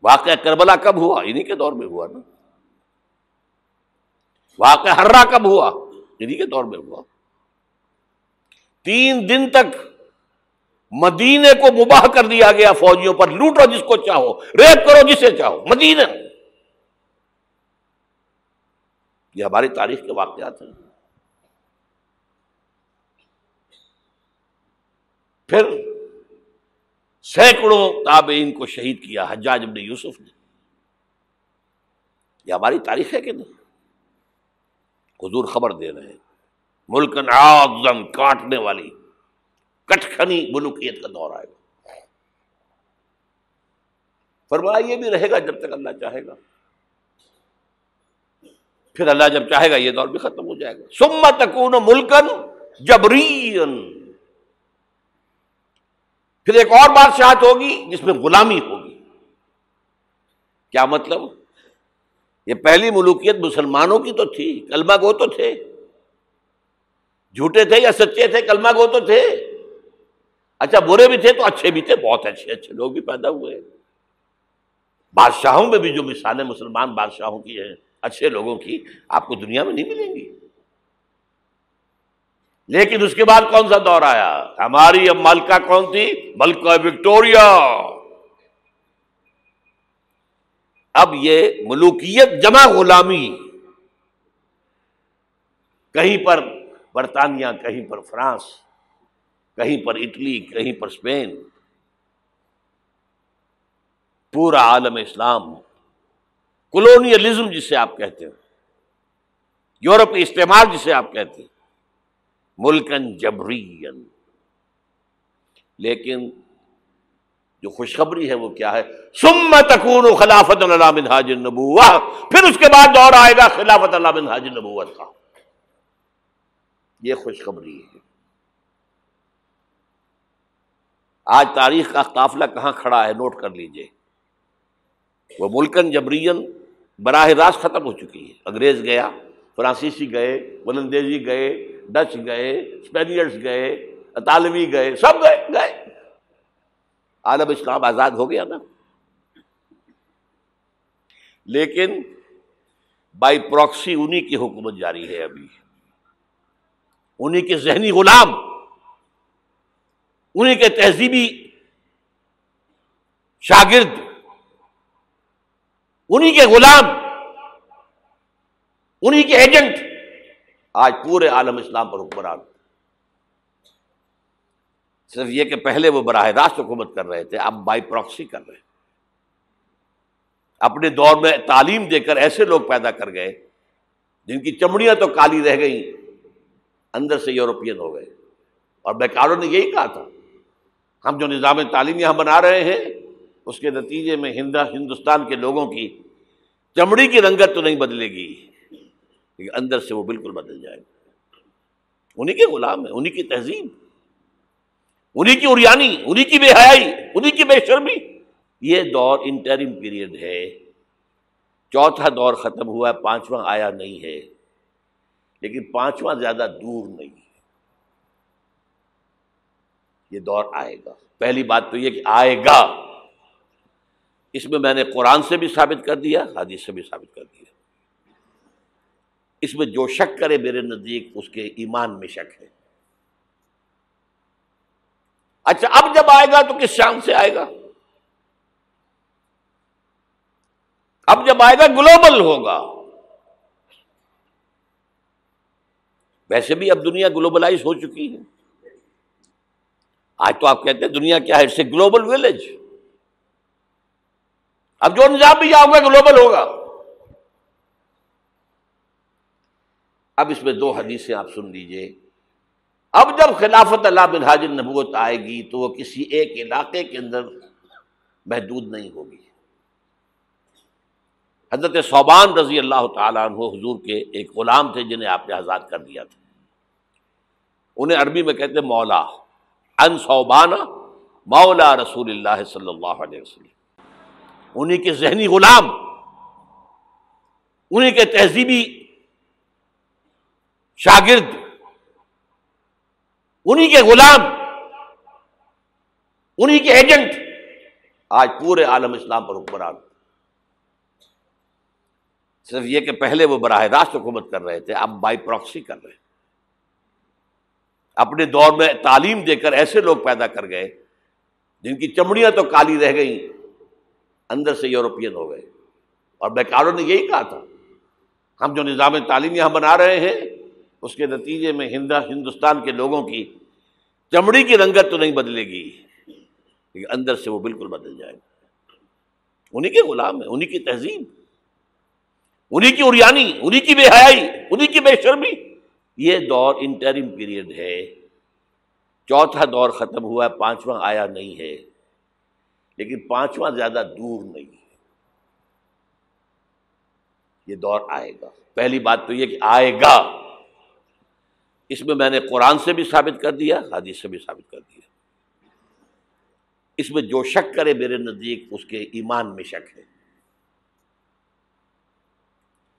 واقعہ 0.04 0.36
کربلا 0.36 0.76
کب 0.76 0.96
ہوا؟ 0.96 1.22
انہیں 1.22 1.44
کے 1.44 1.56
دور 1.56 1.74
میں 1.74 1.88
ہوا 1.88 2.08
نا۔ 2.08 2.20
واقعہ 4.60 4.92
ہررا 4.92 5.24
کب 5.32 5.46
ہوا؟ 5.46 5.70
انہیں 6.20 6.38
کے 6.38 6.46
دور 6.46 6.64
میں 6.64 6.78
ہوا۔ 6.78 7.04
تین 8.84 9.30
دن 9.30 9.50
تک 9.50 9.91
مدینے 10.92 11.54
کو 11.54 11.74
مباح 11.74 12.08
کر 12.08 12.26
دیا 12.26 12.52
گیا 12.52 12.74
فوجیوں 12.74 13.14
پر، 13.14 13.28
لوٹو 13.28 13.76
جس 13.76 13.82
کو 13.82 13.98
چاہو، 13.98 14.42
ریپ 14.42 14.88
کرو 14.88 15.12
جسے 15.12 15.38
چاہو، 15.38 15.66
مدینہ۔ 15.70 16.02
یہ 19.36 19.44
ہماری 19.44 19.70
تاریخ 19.70 20.00
کے 20.06 20.14
واقعات 20.14 20.62
ہیں۔ 20.62 20.72
پھر 25.48 25.92
سینکڑوں 27.24 27.94
تابعین 27.94 28.52
کو 28.52 28.66
شہید 28.66 29.04
کیا 29.04 29.26
حجاج 29.30 29.64
ابن 29.64 29.78
یوسف 29.78 30.20
نے۔ 30.20 30.30
یہ 32.46 32.54
ہماری 32.54 32.80
تاریخ 32.80 33.14
ہے 33.14 33.22
کہ 33.22 33.32
نہیں؟ 33.32 33.54
حضور 35.24 35.46
خبر 35.46 35.72
دے 35.72 35.92
رہے 35.92 36.08
ہیں۔ 36.08 36.18
ملک 36.90 37.18
اعظم 37.32 38.12
کاٹنے 38.12 38.58
والی۔ 38.58 38.90
کٹکھنی 39.92 40.52
ملوکیت 40.54 41.02
کا 41.02 41.08
دور 41.08 41.36
آئے 41.36 41.46
گا۔ 41.48 41.62
فرمایا 44.50 44.86
یہ 44.86 44.96
بھی 44.96 45.10
رہے 45.10 45.30
گا 45.30 45.40
جب 45.40 45.60
تک 45.60 45.74
اللہ 45.74 45.90
چاہے 46.00 46.26
گا۔ 46.26 46.36
پھر 48.94 49.08
اللہ 49.08 49.28
جب 49.34 49.50
چاہے 49.50 49.72
گا، 49.72 49.76
یہ 49.76 49.92
دور 49.92 50.08
بھی 50.08 50.20
ختم 50.20 50.46
ہو 50.46 50.56
جائے 50.56 50.80
گا۔ 50.80 50.84
سمت 51.00 51.40
تکون 51.40 51.72
ملکن 51.72 52.28
جبرین 52.80 53.94
پھر 56.46 56.54
ایک 56.54 56.72
اور 56.72 56.90
بادشاہت 56.90 57.44
ہوگی 57.44 57.86
جس 57.92 58.04
میں 58.04 58.14
غلامی 58.14 58.60
ہوگی۔ 58.60 59.00
کیا 60.70 60.86
مطلب؟ 60.86 61.22
یہ 62.48 62.54
پہلی 62.54 62.92
ملوکیت 62.92 63.36
مسلمانوں 63.36 64.00
کی 64.00 64.12
تو 64.12 64.26
تھی، 64.26 64.60
کلمہ 64.60 64.94
گو 65.02 65.14
تو 65.14 65.28
تھے۔ 65.28 65.74
جھوٹے 67.36 67.66
تھے 67.66 67.82
یا 67.82 67.92
سچے 67.92 68.28
تھے، 68.28 68.42
کلمہ 68.42 68.70
گو 68.76 68.88
تو 68.88 69.00
تھے۔ 69.00 69.51
اچھا 70.62 70.80
برے 70.80 71.08
بھی 71.08 71.18
تھے 71.18 71.34
تو 71.34 71.46
اچھے 71.46 71.72
بھی 71.72 71.82
تھے، 71.82 71.96
بہت 71.96 72.26
اچھے 72.26 72.52
اچھے 72.52 72.74
لوگ 72.74 72.92
بھی 72.92 73.02
پیدا 73.02 73.30
ہوئے۔ 73.30 73.62
بادشاہوں 75.14 75.68
میں 75.68 75.80
بھی 75.80 75.94
جو 75.94 76.04
مثالیں 76.04 76.44
مسلمان 76.44 76.96
بادشاہوں 76.96 77.40
کی 77.40 77.62
ہیں، 77.62 77.76
اچھے 78.02 78.30
لوگوں 78.30 78.56
کی، 78.56 78.84
آپ 79.10 79.28
کو 79.28 79.36
دنیا 79.36 79.64
میں 79.64 79.74
نہیں 79.74 79.90
ملیں 79.90 80.16
گی۔ 80.16 80.40
لیکن 82.68 83.04
اس 83.04 83.16
کے 83.16 83.26
بعد 83.26 83.42
کون 83.42 83.70
سا 83.70 83.78
دور 83.78 84.02
آیا؟ 84.02 84.54
ہماری 84.60 85.10
اب 85.10 85.18
ملکہ 85.18 85.68
کون 85.68 85.92
تھی؟ 85.92 86.34
ملکہ 86.36 86.88
وکٹوریا۔ 86.88 87.78
اب 90.94 91.10
یہ 91.14 91.52
ملوکیت 91.68 92.44
جمع 92.44 92.68
غلامی، 92.68 93.38
کہیں 95.94 96.26
پر 96.26 96.48
برطانیہ، 96.94 97.46
کہیں 97.62 97.90
پر 97.90 98.00
فرانس۔ 98.02 98.42
کہیں 99.56 99.86
پر 99.86 99.96
اٹلی، 99.96 100.40
کہیں 100.40 100.74
پر 100.74 100.88
اسپین 100.88 101.44
پورا 104.32 104.62
عالم 104.62 104.96
اسلام 104.96 105.56
کولونیلزم 106.70 107.52
جسے 107.52 107.76
آپ 107.76 107.98
کہتے 107.98 108.26
ہیں 108.26 108.32
یورپی 109.82 110.22
استعمال 110.22 110.78
جسے 110.78 110.94
آپ 110.94 111.14
کہتے 111.14 111.42
ہیں 111.42 111.50
ملکن 112.58 113.18
جبرین 113.18 114.04
لیکن 115.78 116.30
جو 117.62 117.70
خوشخبری 117.70 118.30
ہے 118.30 118.34
وہ 118.34 118.50
کیا 118.50 118.72
ہے؟ 118.72 118.84
سم 119.14 119.56
تکون 119.70 120.16
خلافت 120.16 120.64
اللہ 120.64 120.92
بن 120.92 121.08
حاجر 121.08 121.36
نبوا 121.36 121.98
پھر 122.32 122.44
اس 122.44 122.58
کے 122.58 122.66
بعد 122.74 122.88
دور 122.96 123.14
آئے 123.14 123.34
گا 123.38 123.48
خلافت 123.48 123.94
اللہ 123.94 124.08
بن 124.08 124.28
حاجر 124.28 124.52
نبوت 124.52 124.98
کا 124.98 125.04
یہ 127.02 127.16
خوشخبری 127.16 127.78
ہے۔ 127.78 128.11
آج 131.34 131.48
تاریخ 131.56 131.94
کا 131.94 132.04
قافلہ 132.04 132.46
کہاں 132.54 132.72
کھڑا 132.72 133.08
ہے 133.08 133.14
نوٹ 133.14 133.36
کر 133.36 133.50
لیجیے۔ 133.50 133.88
وہ 135.40 135.50
ملکن 135.52 135.92
جبرین 135.92 136.52
براہ 137.00 137.28
راست 137.28 137.60
ختم 137.60 137.86
ہو 137.86 137.92
چکی 137.92 138.30
ہے۔ 138.30 138.34
انگریز 138.46 138.84
گیا، 138.84 139.10
فرانسیسی 139.56 140.14
گئے 140.14 140.60
ولندیزی 140.66 141.26
گئے، 141.26 141.68
ڈچ 141.90 142.18
گئے 142.26 142.60
اسپینئرس 142.60 143.34
گئے، 143.44 143.96
اطالوی 144.16 144.74
گئے، 144.74 144.96
سب 144.96 145.16
گئے 145.24 145.48
گئے۔ 145.54 145.86
عالم 147.24 147.50
اسلام 147.50 147.84
آزاد 147.84 148.12
ہو 148.12 148.32
گیا 148.32 148.44
نا۔ 148.44 148.58
لیکن 151.46 152.02
بائی 153.20 153.40
پروکسی 153.40 153.94
انہی 153.94 154.22
کی 154.22 154.36
حکومت 154.36 154.74
جاری 154.74 155.18
ہے 155.18 155.24
ابھی۔ 155.24 155.48
انہی 157.20 157.42
کے 157.42 157.58
ذہنی 157.58 157.92
غلام 157.92 158.51
انہی 160.36 160.56
کے 160.56 160.70
تہذیبی 160.70 161.52
شاگرد، 163.40 164.00
انہی 166.10 166.32
کے 166.32 166.46
غلام، 166.46 166.86
انہی 169.02 169.24
کے 169.24 169.38
ایجنٹ 169.38 169.78
آج 170.74 170.94
پورے 171.04 171.28
عالم 171.28 171.58
اسلام 171.58 171.90
پر 171.90 172.00
حکمران 172.00 172.40
صرف 175.08 175.28
یہ 175.30 175.44
کہ 175.44 175.56
پہلے 175.56 175.90
وہ 175.90 176.02
براہ 176.02 176.26
راست 176.26 176.60
حکومت 176.60 176.96
کر 176.96 177.06
رہے 177.06 177.24
تھے، 177.24 177.38
اب 177.38 177.54
بائی 177.54 177.82
پروکسی 177.82 178.26
کر 178.26 178.40
رہے 178.48 178.58
اپنے 180.60 180.90
دور 180.90 181.22
میں 181.22 181.38
تعلیم 181.48 181.88
دے 181.88 182.00
کر 182.00 182.18
ایسے 182.18 182.46
لوگ 182.46 182.62
پیدا 182.62 182.92
کر 182.92 183.14
گئے 183.14 183.48
جن 184.26 184.40
کی 184.40 184.52
چمڑیاں 184.52 184.96
تو 184.96 185.08
کالی 185.08 185.44
رہ 185.44 185.56
گئیں، 185.56 186.08
اندر 186.94 187.20
سے 187.20 187.32
یورپین 187.32 187.78
ہو 187.78 187.96
گئے۔ 187.96 188.06
اور 188.82 188.96
بیکاروں 188.96 189.36
نے 189.36 189.46
یہی 189.46 189.72
کہا 189.72 189.86
تھا۔ 189.86 190.06
ہم 191.06 191.18
جو 191.18 191.28
نظام 191.28 191.62
تعلیم 191.62 192.00
یہاں 192.00 192.14
بنا 192.14 192.42
رہے 192.42 192.64
ہیں، 192.64 192.86
اس 193.46 193.60
کے 193.60 193.70
نتیجے 193.70 194.16
میں 194.16 194.34
ہندوستان 194.34 195.30
کے 195.30 195.36
لوگوں 195.36 195.68
کی 195.72 195.98
چمڑی 196.76 197.08
کی 197.08 197.22
رنگت 197.22 197.50
تو 197.56 197.62
نہیں 197.62 197.76
بدلے 197.76 198.08
گی۔ 198.12 198.48
لیکن 199.40 199.56
اندر 199.56 199.80
سے 199.80 199.94
وہ 199.94 200.04
بالکل 200.04 200.32
بدل 200.32 200.62
جائے 200.62 200.78
گا۔ 200.78 201.38
انہیں 202.18 202.36
کے 202.36 202.46
غلام 202.46 202.86
ہے 202.86 202.92
انہیں 202.92 203.14
کی 203.14 203.24
تہذیب۔ 203.24 203.66
انہیں 205.16 205.40
کی 205.40 205.46
اریانی 205.50 205.96
انہیں 206.06 206.26
کی 206.26 206.40
بے 206.40 206.46
حیائی 206.46 206.84
انہیں 207.16 207.38
کی 207.38 207.44
بے 207.44 207.66
شرمی۔ 207.66 208.20
یہ 208.62 208.82
دور 208.82 209.20
انٹرم 209.20 209.82
پیریڈ 209.82 210.16
ہے۔ 210.22 210.50
چوتھا 211.72 212.10
دور 212.10 212.34
ختم 212.34 212.68
ہوا 212.68 212.90
ہے 212.90 213.02
پانچواں 213.02 213.44
آیا 213.48 213.70
نہیں 213.70 214.04
ہے۔ 214.04 214.22
لیکن 215.42 215.72
پانچواں 215.72 216.16
زیادہ 216.16 216.48
دور 216.62 216.88
نہیں۔ 216.88 217.08
ہے 217.08 217.21
یہ 220.12 220.20
دور 220.20 220.46
آئے 220.54 220.76
گا۔ 220.86 220.94
پہلی 221.18 221.44
بات 221.44 221.64
تو 221.72 221.78
یہ 221.78 221.90
کہ 221.90 222.02
آئے 222.06 222.38
گا۔ 222.38 222.92
اس 224.34 224.46
میں 224.46 224.60
میں 224.60 224.74
نے 224.74 224.84
قرآن 224.84 225.24
سے 225.24 225.38
بھی 225.38 225.48
ثابت 225.48 225.86
کر 225.86 225.96
دیا، 225.96 226.26
حدیث 226.36 226.66
سے 226.66 226.72
بھی 226.72 226.82
ثابت 226.82 227.16
کر 227.16 227.24
دیا۔ 227.24 227.54
اس 229.42 229.56
میں 229.56 229.66
جو 229.66 229.88
شک 229.88 230.20
کرے 230.20 230.38
میرے 230.38 230.62
نزدیک، 230.62 231.08
اس 231.16 231.30
کے 231.30 231.42
ایمان 231.42 232.00
میں 232.00 232.08
شک 232.08 232.42
ہے۔ 232.42 232.48
اچھا 235.44 235.68
اب 235.72 235.96
جب 235.96 236.04
آئے 236.10 236.28
گا 236.32 236.42
تو 236.42 236.58
کس 236.58 236.70
شام 236.70 237.00
سے 237.02 237.14
آئے 237.14 237.36
گا؟ 237.36 237.46
اب 241.08 241.28
جب 241.28 241.42
آئے 241.42 241.56
گا، 241.60 241.68
گلوبل 241.68 242.20
ہوگا۔ 242.20 242.62
ویسے 246.30 246.56
بھی 246.56 246.72
اب 246.72 246.86
دنیا 246.86 247.10
گلوبلائز 247.10 247.62
ہو 247.62 247.74
چکی 247.74 248.18
ہے۔ 248.18 248.41
آج 250.28 250.34
تو 250.40 250.48
آپ 250.48 250.64
کہتے 250.64 250.80
ہیں 250.80 250.88
دنیا 250.88 251.20
کیا 251.20 251.38
ہے 251.38 251.44
اٹس 251.44 251.60
اے 251.60 251.66
گلوبل 251.66 252.02
ولیج 252.06 252.56
اب 254.80 254.98
جو 254.98 255.02
نظام 255.16 255.40
بھی 255.40 255.54
آؤ 255.54 255.66
گا 255.66 255.80
گلوبل 255.80 256.20
ہوگا۔ 256.20 256.46
اب 260.18 260.30
اس 260.30 260.44
میں 260.44 260.54
دو 260.54 260.72
حدیثیں 260.72 261.16
آپ 261.16 261.26
سن 261.36 261.52
لیجیے۔ 261.52 261.94
اب 262.92 263.20
جب 263.20 263.38
خلافت 263.38 263.86
اللہ 263.86 264.08
بن 264.12 264.24
حاجر 264.24 264.48
نبوت 264.48 264.96
آئے 264.96 265.18
گی 265.24 265.44
تو 265.44 265.60
وہ 265.60 265.68
کسی 265.68 266.02
ایک 266.02 266.32
علاقے 266.46 266.84
کے 266.84 266.98
اندر 266.98 267.24
محدود 268.26 268.68
نہیں 268.68 268.92
ہوگی۔ 268.92 269.18
حضرت 271.54 271.86
صوبان 271.86 272.34
رضی 272.34 272.60
اللہ 272.60 272.88
تعالیٰ 272.96 273.26
عنہ 273.26 273.36
حضور 273.36 273.80
کے 273.86 273.98
ایک 273.98 274.38
غلام 274.38 274.74
تھے 274.74 274.84
جنہیں 274.84 275.10
آپ 275.10 275.28
نے 275.28 275.34
آزاد 275.34 275.60
کر 275.70 275.80
دیا 275.80 276.04
تھا۔ 276.04 276.22
انہیں 277.78 278.02
عربی 278.02 278.24
میں 278.24 278.34
کہتے 278.34 278.62
مولا۔ 278.62 279.06
ان 279.86 279.98
صوبانہ 279.98 280.56
مولا 281.26 281.76
رسول 281.78 282.10
اللہ 282.10 282.44
صلی 282.44 282.68
اللہ 282.68 283.04
علیہ 283.04 283.22
وسلم۔ 283.22 283.48
انہیں 284.56 284.84
کے 284.84 284.94
ذہنی 284.94 285.28
غلام 285.28 285.70
انہیں 287.72 287.92
کے 287.92 288.06
تہذیبی 288.06 288.88
شاگرد 290.76 291.36
انہیں 293.46 293.70
کے 293.70 293.82
غلام 293.82 294.22
انہیں 296.38 296.60
کے 296.60 296.74
ایجنٹ 296.74 297.14
آج 298.10 298.30
پورے 298.42 298.64
عالم 298.64 298.94
اسلام 298.94 299.26
پر 299.26 299.36
حکمران۔ 299.36 299.76
صرف 302.44 302.64
یہ 302.66 302.80
کہ 302.80 302.92
پہلے 302.92 303.26
وہ 303.26 303.38
براہ 303.38 303.64
راست 303.64 303.96
حکومت 303.96 304.32
کر 304.32 304.42
رہے 304.42 304.60
تھے، 304.60 304.74
اب 304.74 304.90
بائی 304.90 305.18
پروکسی 305.18 305.62
کر 305.62 305.84
رہے 305.84 306.01
اپنے 307.96 308.26
دور 308.26 308.58
میں 308.58 308.74
تعلیم 308.74 309.22
دے 309.22 309.36
کر 309.36 309.54
ایسے 309.54 309.82
لوگ 309.82 309.98
پیدا 309.98 310.28
کر 310.28 310.50
گئے 310.50 310.84
جن 311.64 311.76
کی 311.76 311.88
چمڑیاں 311.88 312.32
تو 312.32 312.44
کالی 312.44 312.80
رہ 312.80 312.92
گئیں، 312.92 313.20
اندر 314.30 314.54
سے 314.54 314.68
یورپین 314.68 315.14
ہو 315.14 315.30
گئے۔ 315.30 315.42
اور 316.18 316.32
بیکاروں 316.32 316.72
نے 316.72 316.82
یہی 316.82 317.08
کہا 317.08 317.22
تھا، 317.22 317.42
ہم 318.42 318.54
جو 318.54 318.64
نظام 318.64 318.98
تعلیم 318.98 319.36
یہاں 319.36 319.50
بنا 319.50 319.78
رہے 319.78 320.00
ہیں، 320.00 320.22
اس 320.82 320.96
کے 320.96 321.06
نتیجے 321.06 321.52
میں 321.52 321.70
ہندوستان 321.70 322.62
کے 322.62 322.72
لوگوں 322.72 323.08
کی 323.08 323.34
چمڑی 324.12 324.44
کی 324.44 324.58
رنگت 324.58 324.92
تو 324.92 324.98
نہیں 324.98 325.12
بدلے 325.12 325.46
گی، 325.46 325.70
لیکن 326.08 326.92
اندر 326.92 327.16
سے 327.16 327.30
وہ 327.30 327.40
بالکل 327.40 327.68
بدل 327.68 327.98
جائے 327.98 328.14
گا۔ 328.14 328.20
انہیں 329.54 329.72
کے 329.72 329.82
غلام 329.82 330.22
ہے 330.22 330.28
انہیں 330.28 330.50
کی 330.50 330.60
تہذیب 330.60 331.04
انہیں 332.52 332.76
کی 332.76 332.82
اریانی 332.86 333.34
انہیں 333.42 333.62
کی 333.62 333.76
بے 333.76 333.88
حیائی 333.88 334.30
انہیں 334.52 334.74
کی 334.74 334.80
بے 334.80 335.02
شرمی۔ 335.02 335.51
یہ 336.02 336.20
دور 336.20 336.56
انٹرم 336.60 337.16
پیریڈ 337.16 337.52
ہے۔ 337.52 337.96
چوتھا 339.06 339.46
دور 339.46 339.70
ختم 339.70 340.04
ہوا 340.04 340.26
ہے 340.26 340.38
پانچواں 340.38 340.80
آیا 340.84 341.06
نہیں 341.06 341.40
ہے۔ 341.40 341.58
لیکن 342.78 343.08
پانچواں 343.08 343.52
زیادہ 343.52 343.84
دور 343.98 344.24
نہیں 344.24 344.52
ہے۔ 344.52 344.76
یہ 347.48 347.56
دور 347.56 347.82
آئے 347.90 348.12
گا۔ 348.22 348.30
پہلی 348.54 348.80
بات 348.80 349.08
تو 349.08 349.14
یہ 349.14 349.26
کہ 349.26 349.38
آئے 349.42 349.74
گا۔ 349.74 350.22
اس 351.70 351.82
میں 351.82 351.96
میں 351.96 352.10
نے 352.10 352.20
قرآن 352.20 352.60
سے 352.60 352.74
بھی 352.74 352.84
ثابت 352.84 353.22
کر 353.22 353.32
دیا، 353.32 353.62
حدیث 353.74 354.02
سے 354.02 354.08
بھی 354.08 354.20
ثابت 354.20 354.52
کر 354.52 354.60
دیا۔ 354.60 354.82
اس 356.78 356.92
میں 356.92 357.02
جو 357.02 357.24
شک 357.24 357.56
کرے 357.56 357.74
میرے 357.74 357.98
نزدیک، 357.98 358.44
اس 358.52 358.66
کے 358.66 358.78
ایمان 358.78 359.36
میں 359.36 359.44
شک 359.44 359.78
ہے۔ 359.78 359.84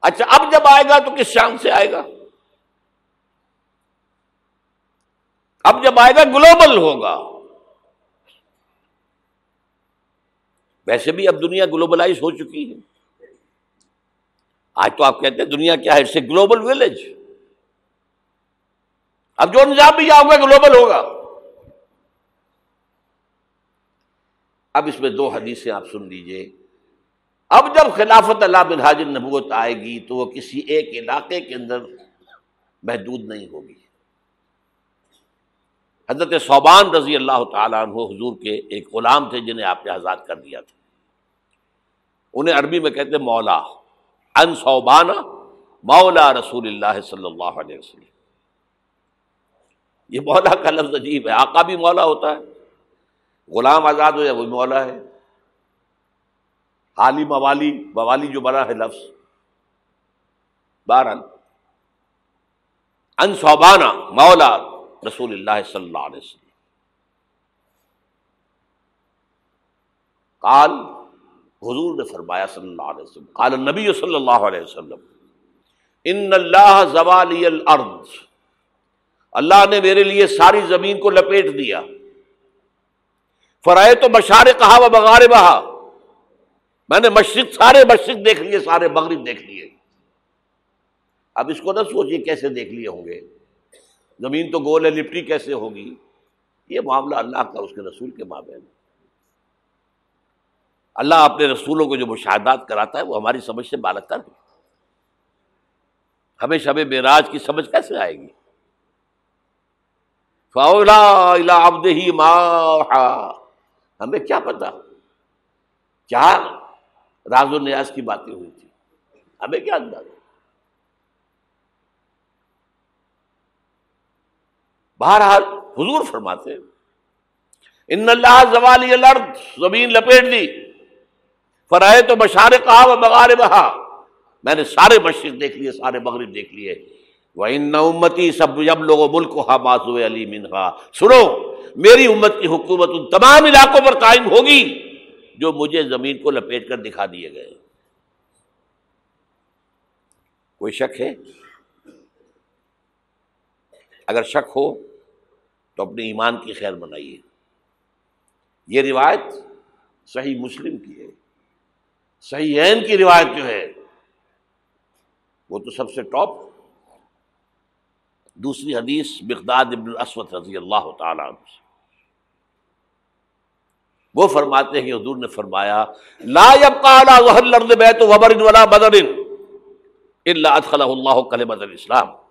اچھا 0.00 0.24
اب 0.28 0.52
جب 0.52 0.60
آئے 0.64 0.84
گا 0.88 0.98
تو 0.98 1.10
کس 1.18 1.26
شام 1.26 1.56
سے 1.56 1.70
آئے 1.70 1.92
گا؟ 1.92 2.02
اب 5.64 5.84
جب 5.84 5.98
آئے 5.98 6.12
گا 6.16 6.24
گلوبل 6.24 6.76
ہوگا۔ 6.78 7.18
ویسے 10.86 11.12
بھی 11.12 11.28
اب 11.28 11.42
دنیا 11.42 11.66
گلوبلائز 11.66 12.16
ہو 12.16 12.30
چکی 12.30 12.72
ہے۔ 12.72 12.78
آج 14.74 14.90
تو 14.98 15.04
آپ 15.04 15.20
کہتے 15.20 15.36
ہیں 15.36 15.44
دنیا 15.44 15.76
کیا 15.76 15.94
ہے 15.94 16.00
اٹس 16.00 16.10
اے 16.14 16.22
گلوبل 16.22 16.60
ولیج 16.60 17.14
اب 19.36 19.52
جو 19.54 19.58
نظام 19.64 19.96
بھی 19.96 20.10
آؤ 20.10 20.22
گا 20.22 20.36
گلوبل 20.36 20.76
ہوگا۔ 20.76 21.22
اب 24.74 24.86
اس 24.86 25.00
میں 25.00 25.10
دو 25.10 25.28
حدیثیں 25.28 25.72
آپ 25.72 25.84
سن 25.92 26.08
لیجیے۔ 26.08 26.50
اب 27.48 27.76
جب 27.76 27.96
خلافت 27.96 28.42
اللہ 28.42 28.64
بن 28.68 28.80
حاجر 28.80 29.04
نبوت 29.04 29.52
آئے 29.52 29.74
گی 29.74 30.00
تو 30.00 30.16
وہ 30.16 30.30
کسی 30.30 30.60
ایک 30.60 31.02
علاقے 31.02 31.40
کے 31.40 31.54
اندر 31.54 31.80
محدود 32.82 33.20
نہیں 33.20 33.48
ہوگی۔ 33.48 33.81
حضرت 36.10 36.42
صوبان 36.42 36.90
رضی 36.90 37.16
اللہ 37.16 37.44
تعالیٰ 37.52 37.82
عنہ 37.82 37.92
حضور 37.92 38.42
کے 38.42 38.54
ایک 38.56 38.94
غلام 38.94 39.30
تھے 39.30 39.40
جنہیں 39.40 39.66
آپ 39.66 39.86
نے 39.86 39.92
آزاد 39.92 40.16
کر 40.26 40.36
دیا 40.36 40.60
تھا۔ 40.60 40.76
انہیں 42.34 42.58
عربی 42.58 42.80
میں 42.80 42.90
کہتے 42.90 43.18
مولا۔ 43.18 43.56
ان 44.36 44.54
صوبان 44.54 45.06
مولا 45.82 46.32
رسول 46.32 46.68
اللہ 46.68 47.00
صلی 47.00 47.26
اللہ 47.26 47.44
علیہ 47.44 47.78
وسلم۔ 47.78 48.04
یہ 50.08 50.20
مولا 50.20 50.54
کا 50.54 50.70
لفظ 50.70 50.94
عجیب 50.94 51.28
ہے۔ 51.28 51.32
آقا 51.32 51.62
بھی 51.62 51.76
مولا 51.76 52.04
ہوتا 52.04 52.30
ہے۔ 52.30 52.38
غلام 53.54 53.86
آزاد 53.86 54.12
ہو 54.12 54.22
یا 54.22 54.32
وہ 54.32 54.42
مولا 54.42 54.84
ہے۔ 54.84 54.98
حالی 56.98 57.24
موالی 57.24 57.84
موالی 57.94 58.26
جو 58.26 58.40
بڑا 58.40 58.66
ہے 58.66 58.74
لفظ۔ 58.74 58.96
بہرحال۔ 60.88 61.18
ان 63.18 63.34
صوبانہ 63.34 63.92
مولا۔ 64.10 64.71
رسول 65.06 65.32
اللہ 65.32 65.62
صلی 65.72 65.84
اللہ 65.84 65.98
علیہ 65.98 66.16
وسلم۔ 66.16 66.48
قال، 70.38 70.70
حضور 71.62 71.94
نے 71.94 72.12
فرمایا 72.12 72.46
صلی 72.46 72.68
اللہ 72.68 72.82
علیہ 72.82 73.02
وسلم، 73.02 73.24
قال 73.32 73.52
النبی 73.52 73.92
صلی 73.92 74.14
اللہ 74.14 74.30
علیہ 74.30 74.60
وسلم، 74.60 74.98
ان 76.04 76.32
اللہ 76.32 76.84
زوالی 76.92 77.46
الارض۔ 77.46 78.08
اللہ 79.32 79.64
نے 79.70 79.80
میرے 79.80 80.04
لیے 80.04 80.26
ساری 80.26 80.60
زمین 80.60 81.00
کو 81.00 81.10
لپیٹ 81.10 81.44
دیا۔ 81.44 81.80
فرائے 83.64 83.94
تو 83.94 84.08
مشار 84.08 84.46
کہا 84.58 84.86
و 84.86 84.88
بغار 84.88 85.28
بہا 85.30 85.70
میں 86.88 87.00
نے 87.00 87.08
مشرق، 87.08 87.52
سارے 87.52 87.84
مشرق 87.84 88.16
دیکھ 88.26 88.40
لیے، 88.40 88.60
سارے 88.60 88.88
مغرب 88.88 89.26
دیکھ 89.26 89.42
لیے۔ 89.42 89.70
اب 91.34 91.50
اس 91.50 91.60
کو 91.60 91.72
نہ 91.72 91.80
سوچیے 91.80 92.18
کیسے 92.18 92.48
دیکھ 92.48 92.74
لیے 92.74 92.88
ہوں 92.88 93.04
گے۔ 93.04 93.20
زمین 94.22 94.50
تو 94.50 94.58
گول 94.64 94.84
ہے، 94.84 94.90
لپٹی 94.90 95.22
کیسے 95.22 95.52
ہوگی؟ 95.52 95.94
یہ 96.70 96.80
معاملہ 96.84 97.16
اللہ 97.16 97.42
کا، 97.52 97.60
اس 97.60 97.72
کے 97.74 97.80
رسول 97.88 98.10
کے 98.10 98.24
مابین 98.24 98.60
اللہ 100.96 101.22
اپنے 101.24 101.46
رسولوں 101.52 101.86
کو 101.88 101.96
جو 101.96 102.06
مشاہدات 102.06 102.66
کراتا 102.68 102.98
ہے، 102.98 103.04
وہ 103.04 103.16
ہماری 103.16 103.40
سمجھ 103.40 103.66
سے 103.66 103.76
بالک 103.76 104.08
کر 104.08 104.18
ہمیں 106.40 106.58
شب 106.58 106.78
معراج 106.90 107.28
کی 107.30 107.38
سمجھ 107.38 107.68
کیسے 107.70 107.96
آئے 107.98 108.14
گی؟ 108.20 108.28
عبد 110.56 111.86
ہی 111.86 112.08
ہمیں 114.00 114.18
کیا 114.18 114.38
پتا 114.44 114.70
کیا 116.10 116.28
راز 117.26 117.52
و 117.52 117.58
نیاز 117.58 117.90
کی 117.94 118.02
باتیں 118.02 118.32
ہوئی 118.32 118.50
تھی 118.50 118.68
ہمیں 119.40 119.58
کیا 119.58 119.74
انداز 119.74 120.04
بہرحال 125.02 125.42
حضور 125.78 126.04
فرماتے 126.10 126.54
ان 127.88 128.08
اللہ 128.08 128.42
زوالی 128.52 128.92
الارض، 128.92 129.38
زمین 129.60 129.92
لپیٹ 129.92 130.24
دی 130.32 130.46
فرائے 131.70 132.02
تو 132.02 132.16
مشارے 132.16 132.58
کہا 132.64 132.84
و 132.86 132.96
بغار 132.96 133.30
بہا 133.38 133.64
میں 134.44 134.54
نے 134.54 134.64
سارے 134.64 134.98
مشرق 134.98 135.40
دیکھ 135.40 135.56
لیے، 135.56 135.72
سارے 135.72 135.98
مغرب 135.98 136.34
دیکھ 136.34 136.54
لیے۔ 136.54 136.74
وہ 137.36 137.46
ان 137.46 137.74
امتی 137.74 138.30
سب 138.32 138.62
جب 138.66 138.82
لوگ 138.84 139.00
ملک 139.14 139.36
ہا 139.48 139.56
باسو 139.56 139.96
علی 140.06 140.24
منہا 140.26 140.68
سنو، 140.92 141.22
میری 141.76 142.06
امت 142.06 142.32
کی 142.40 142.46
حکومت 142.46 142.88
ان 142.92 143.08
تمام 143.10 143.44
علاقوں 143.44 143.80
پر 143.86 143.98
قائم 143.98 144.30
ہوگی 144.30 144.62
جو 145.38 145.52
مجھے 145.52 145.82
زمین 145.88 146.18
کو 146.22 146.30
لپیٹ 146.30 146.68
کر 146.68 146.76
دکھا 146.76 147.06
دیے 147.12 147.32
گئے۔ 147.34 147.50
کوئی 150.60 150.72
شک 150.72 151.00
ہے؟ 151.00 151.14
اگر 154.06 154.22
شک 154.22 154.50
ہو 154.56 154.72
تو 155.82 155.88
اپنے 155.88 156.02
ایمان 156.06 156.36
کی 156.36 156.52
خیر 156.52 156.74
بنائیے 156.74 157.16
یہ 158.68 158.82
روایت 158.82 159.34
صحیح 160.08 160.38
مسلم 160.40 160.76
کی 160.78 161.00
ہے۔ 161.00 161.06
صحیح 162.20 162.62
عین 162.62 162.86
کی 162.86 162.98
روایت 162.98 163.36
جو 163.36 163.44
ہے، 163.46 163.72
وہ 165.50 165.58
تو 165.58 165.70
سب 165.70 165.90
سے 165.90 166.02
ٹاپ 166.02 166.30
دوسری 168.34 168.74
حدیث 168.74 169.10
بغداد 169.22 169.64
ابن 169.64 169.88
الاسود 169.88 170.32
رضی 170.34 170.56
اللہ 170.56 170.90
تعالیٰ 170.98 171.26
عنہ 171.28 171.60
وہ 174.14 174.28
فرماتے 174.28 174.80
ہیں، 174.82 174.92
حضور 174.92 175.16
نے 175.16 175.26
فرمایا، 175.26 175.84
لا 176.20 176.48
يبقى 176.54 176.92
على 177.00 177.14
ظهر 177.26 177.42
الارض 177.42 177.76
بيت 177.84 178.02
وبر 178.02 178.40
ولا 178.42 178.64
بدر 178.64 178.94
الا 180.26 180.56
ادخله 180.56 180.90
الله 180.92 181.22
كلمه 181.30 181.60
الاسلام 181.70 182.21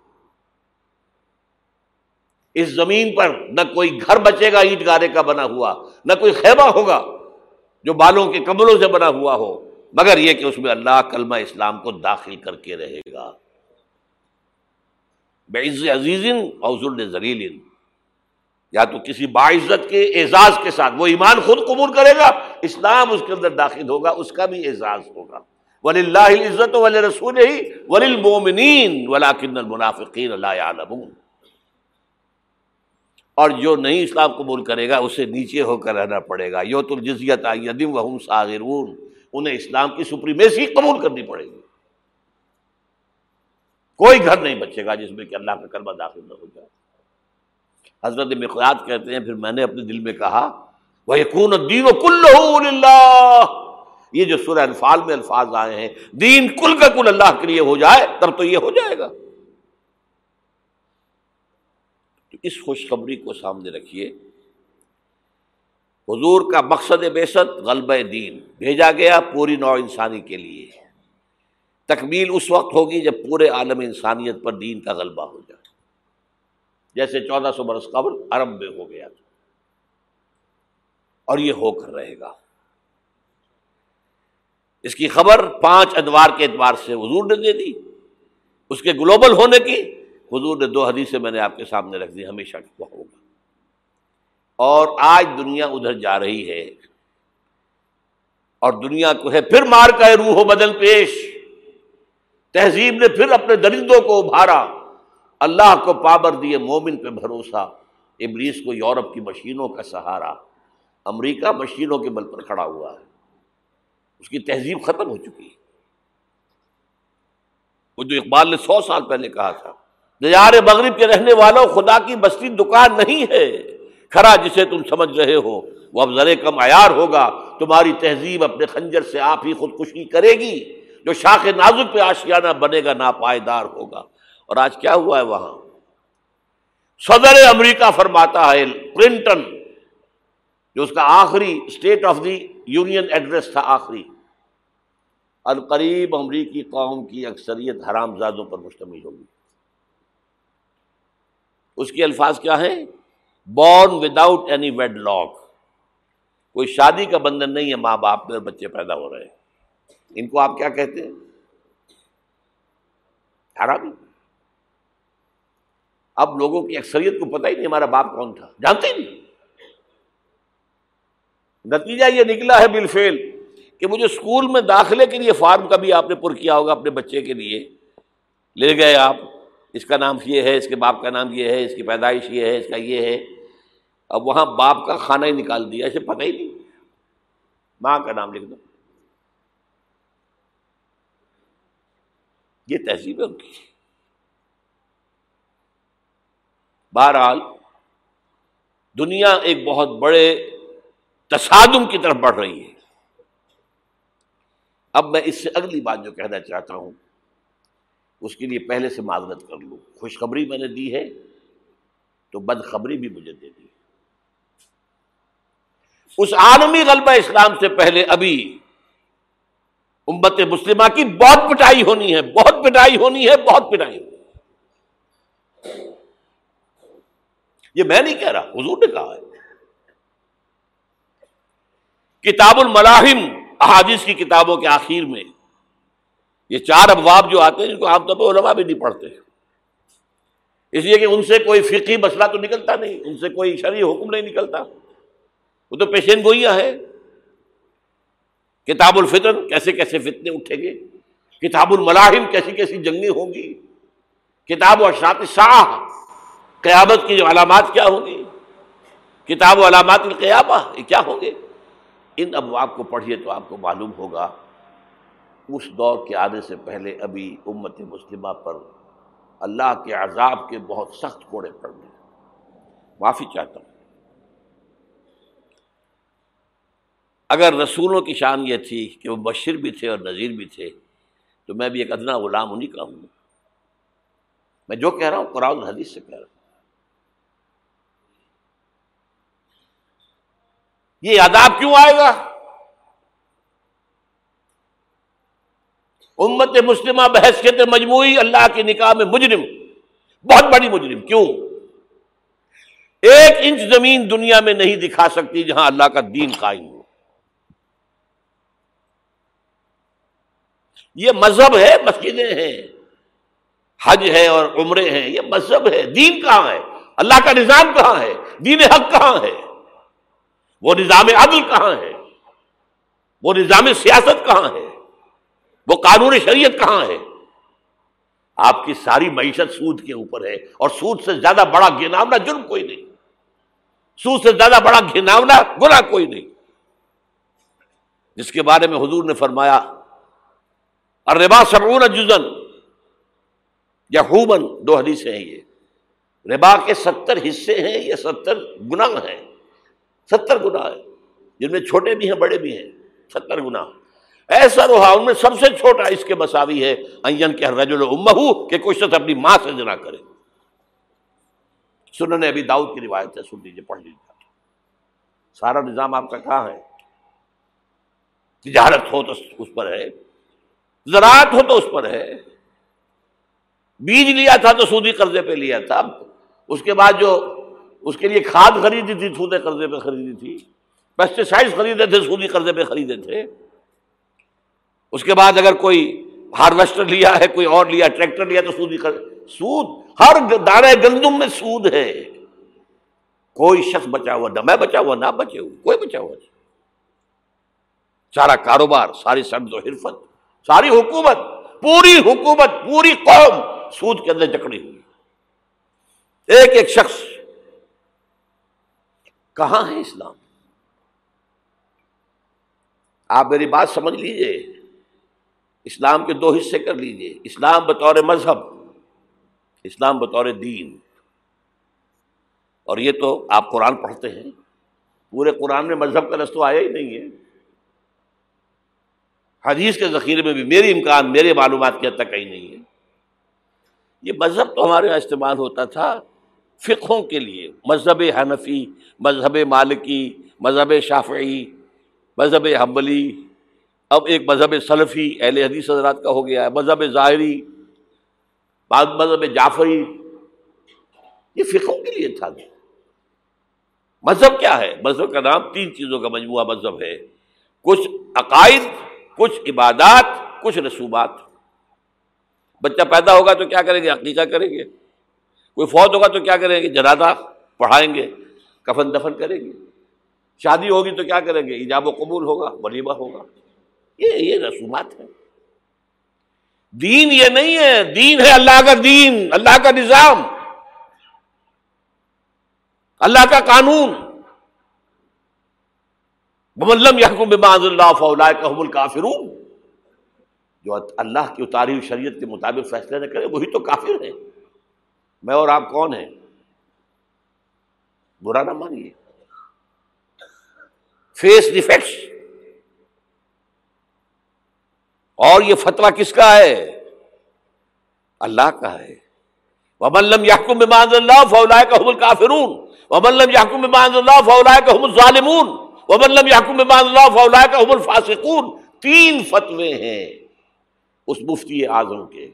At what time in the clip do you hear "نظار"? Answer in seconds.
120.22-120.52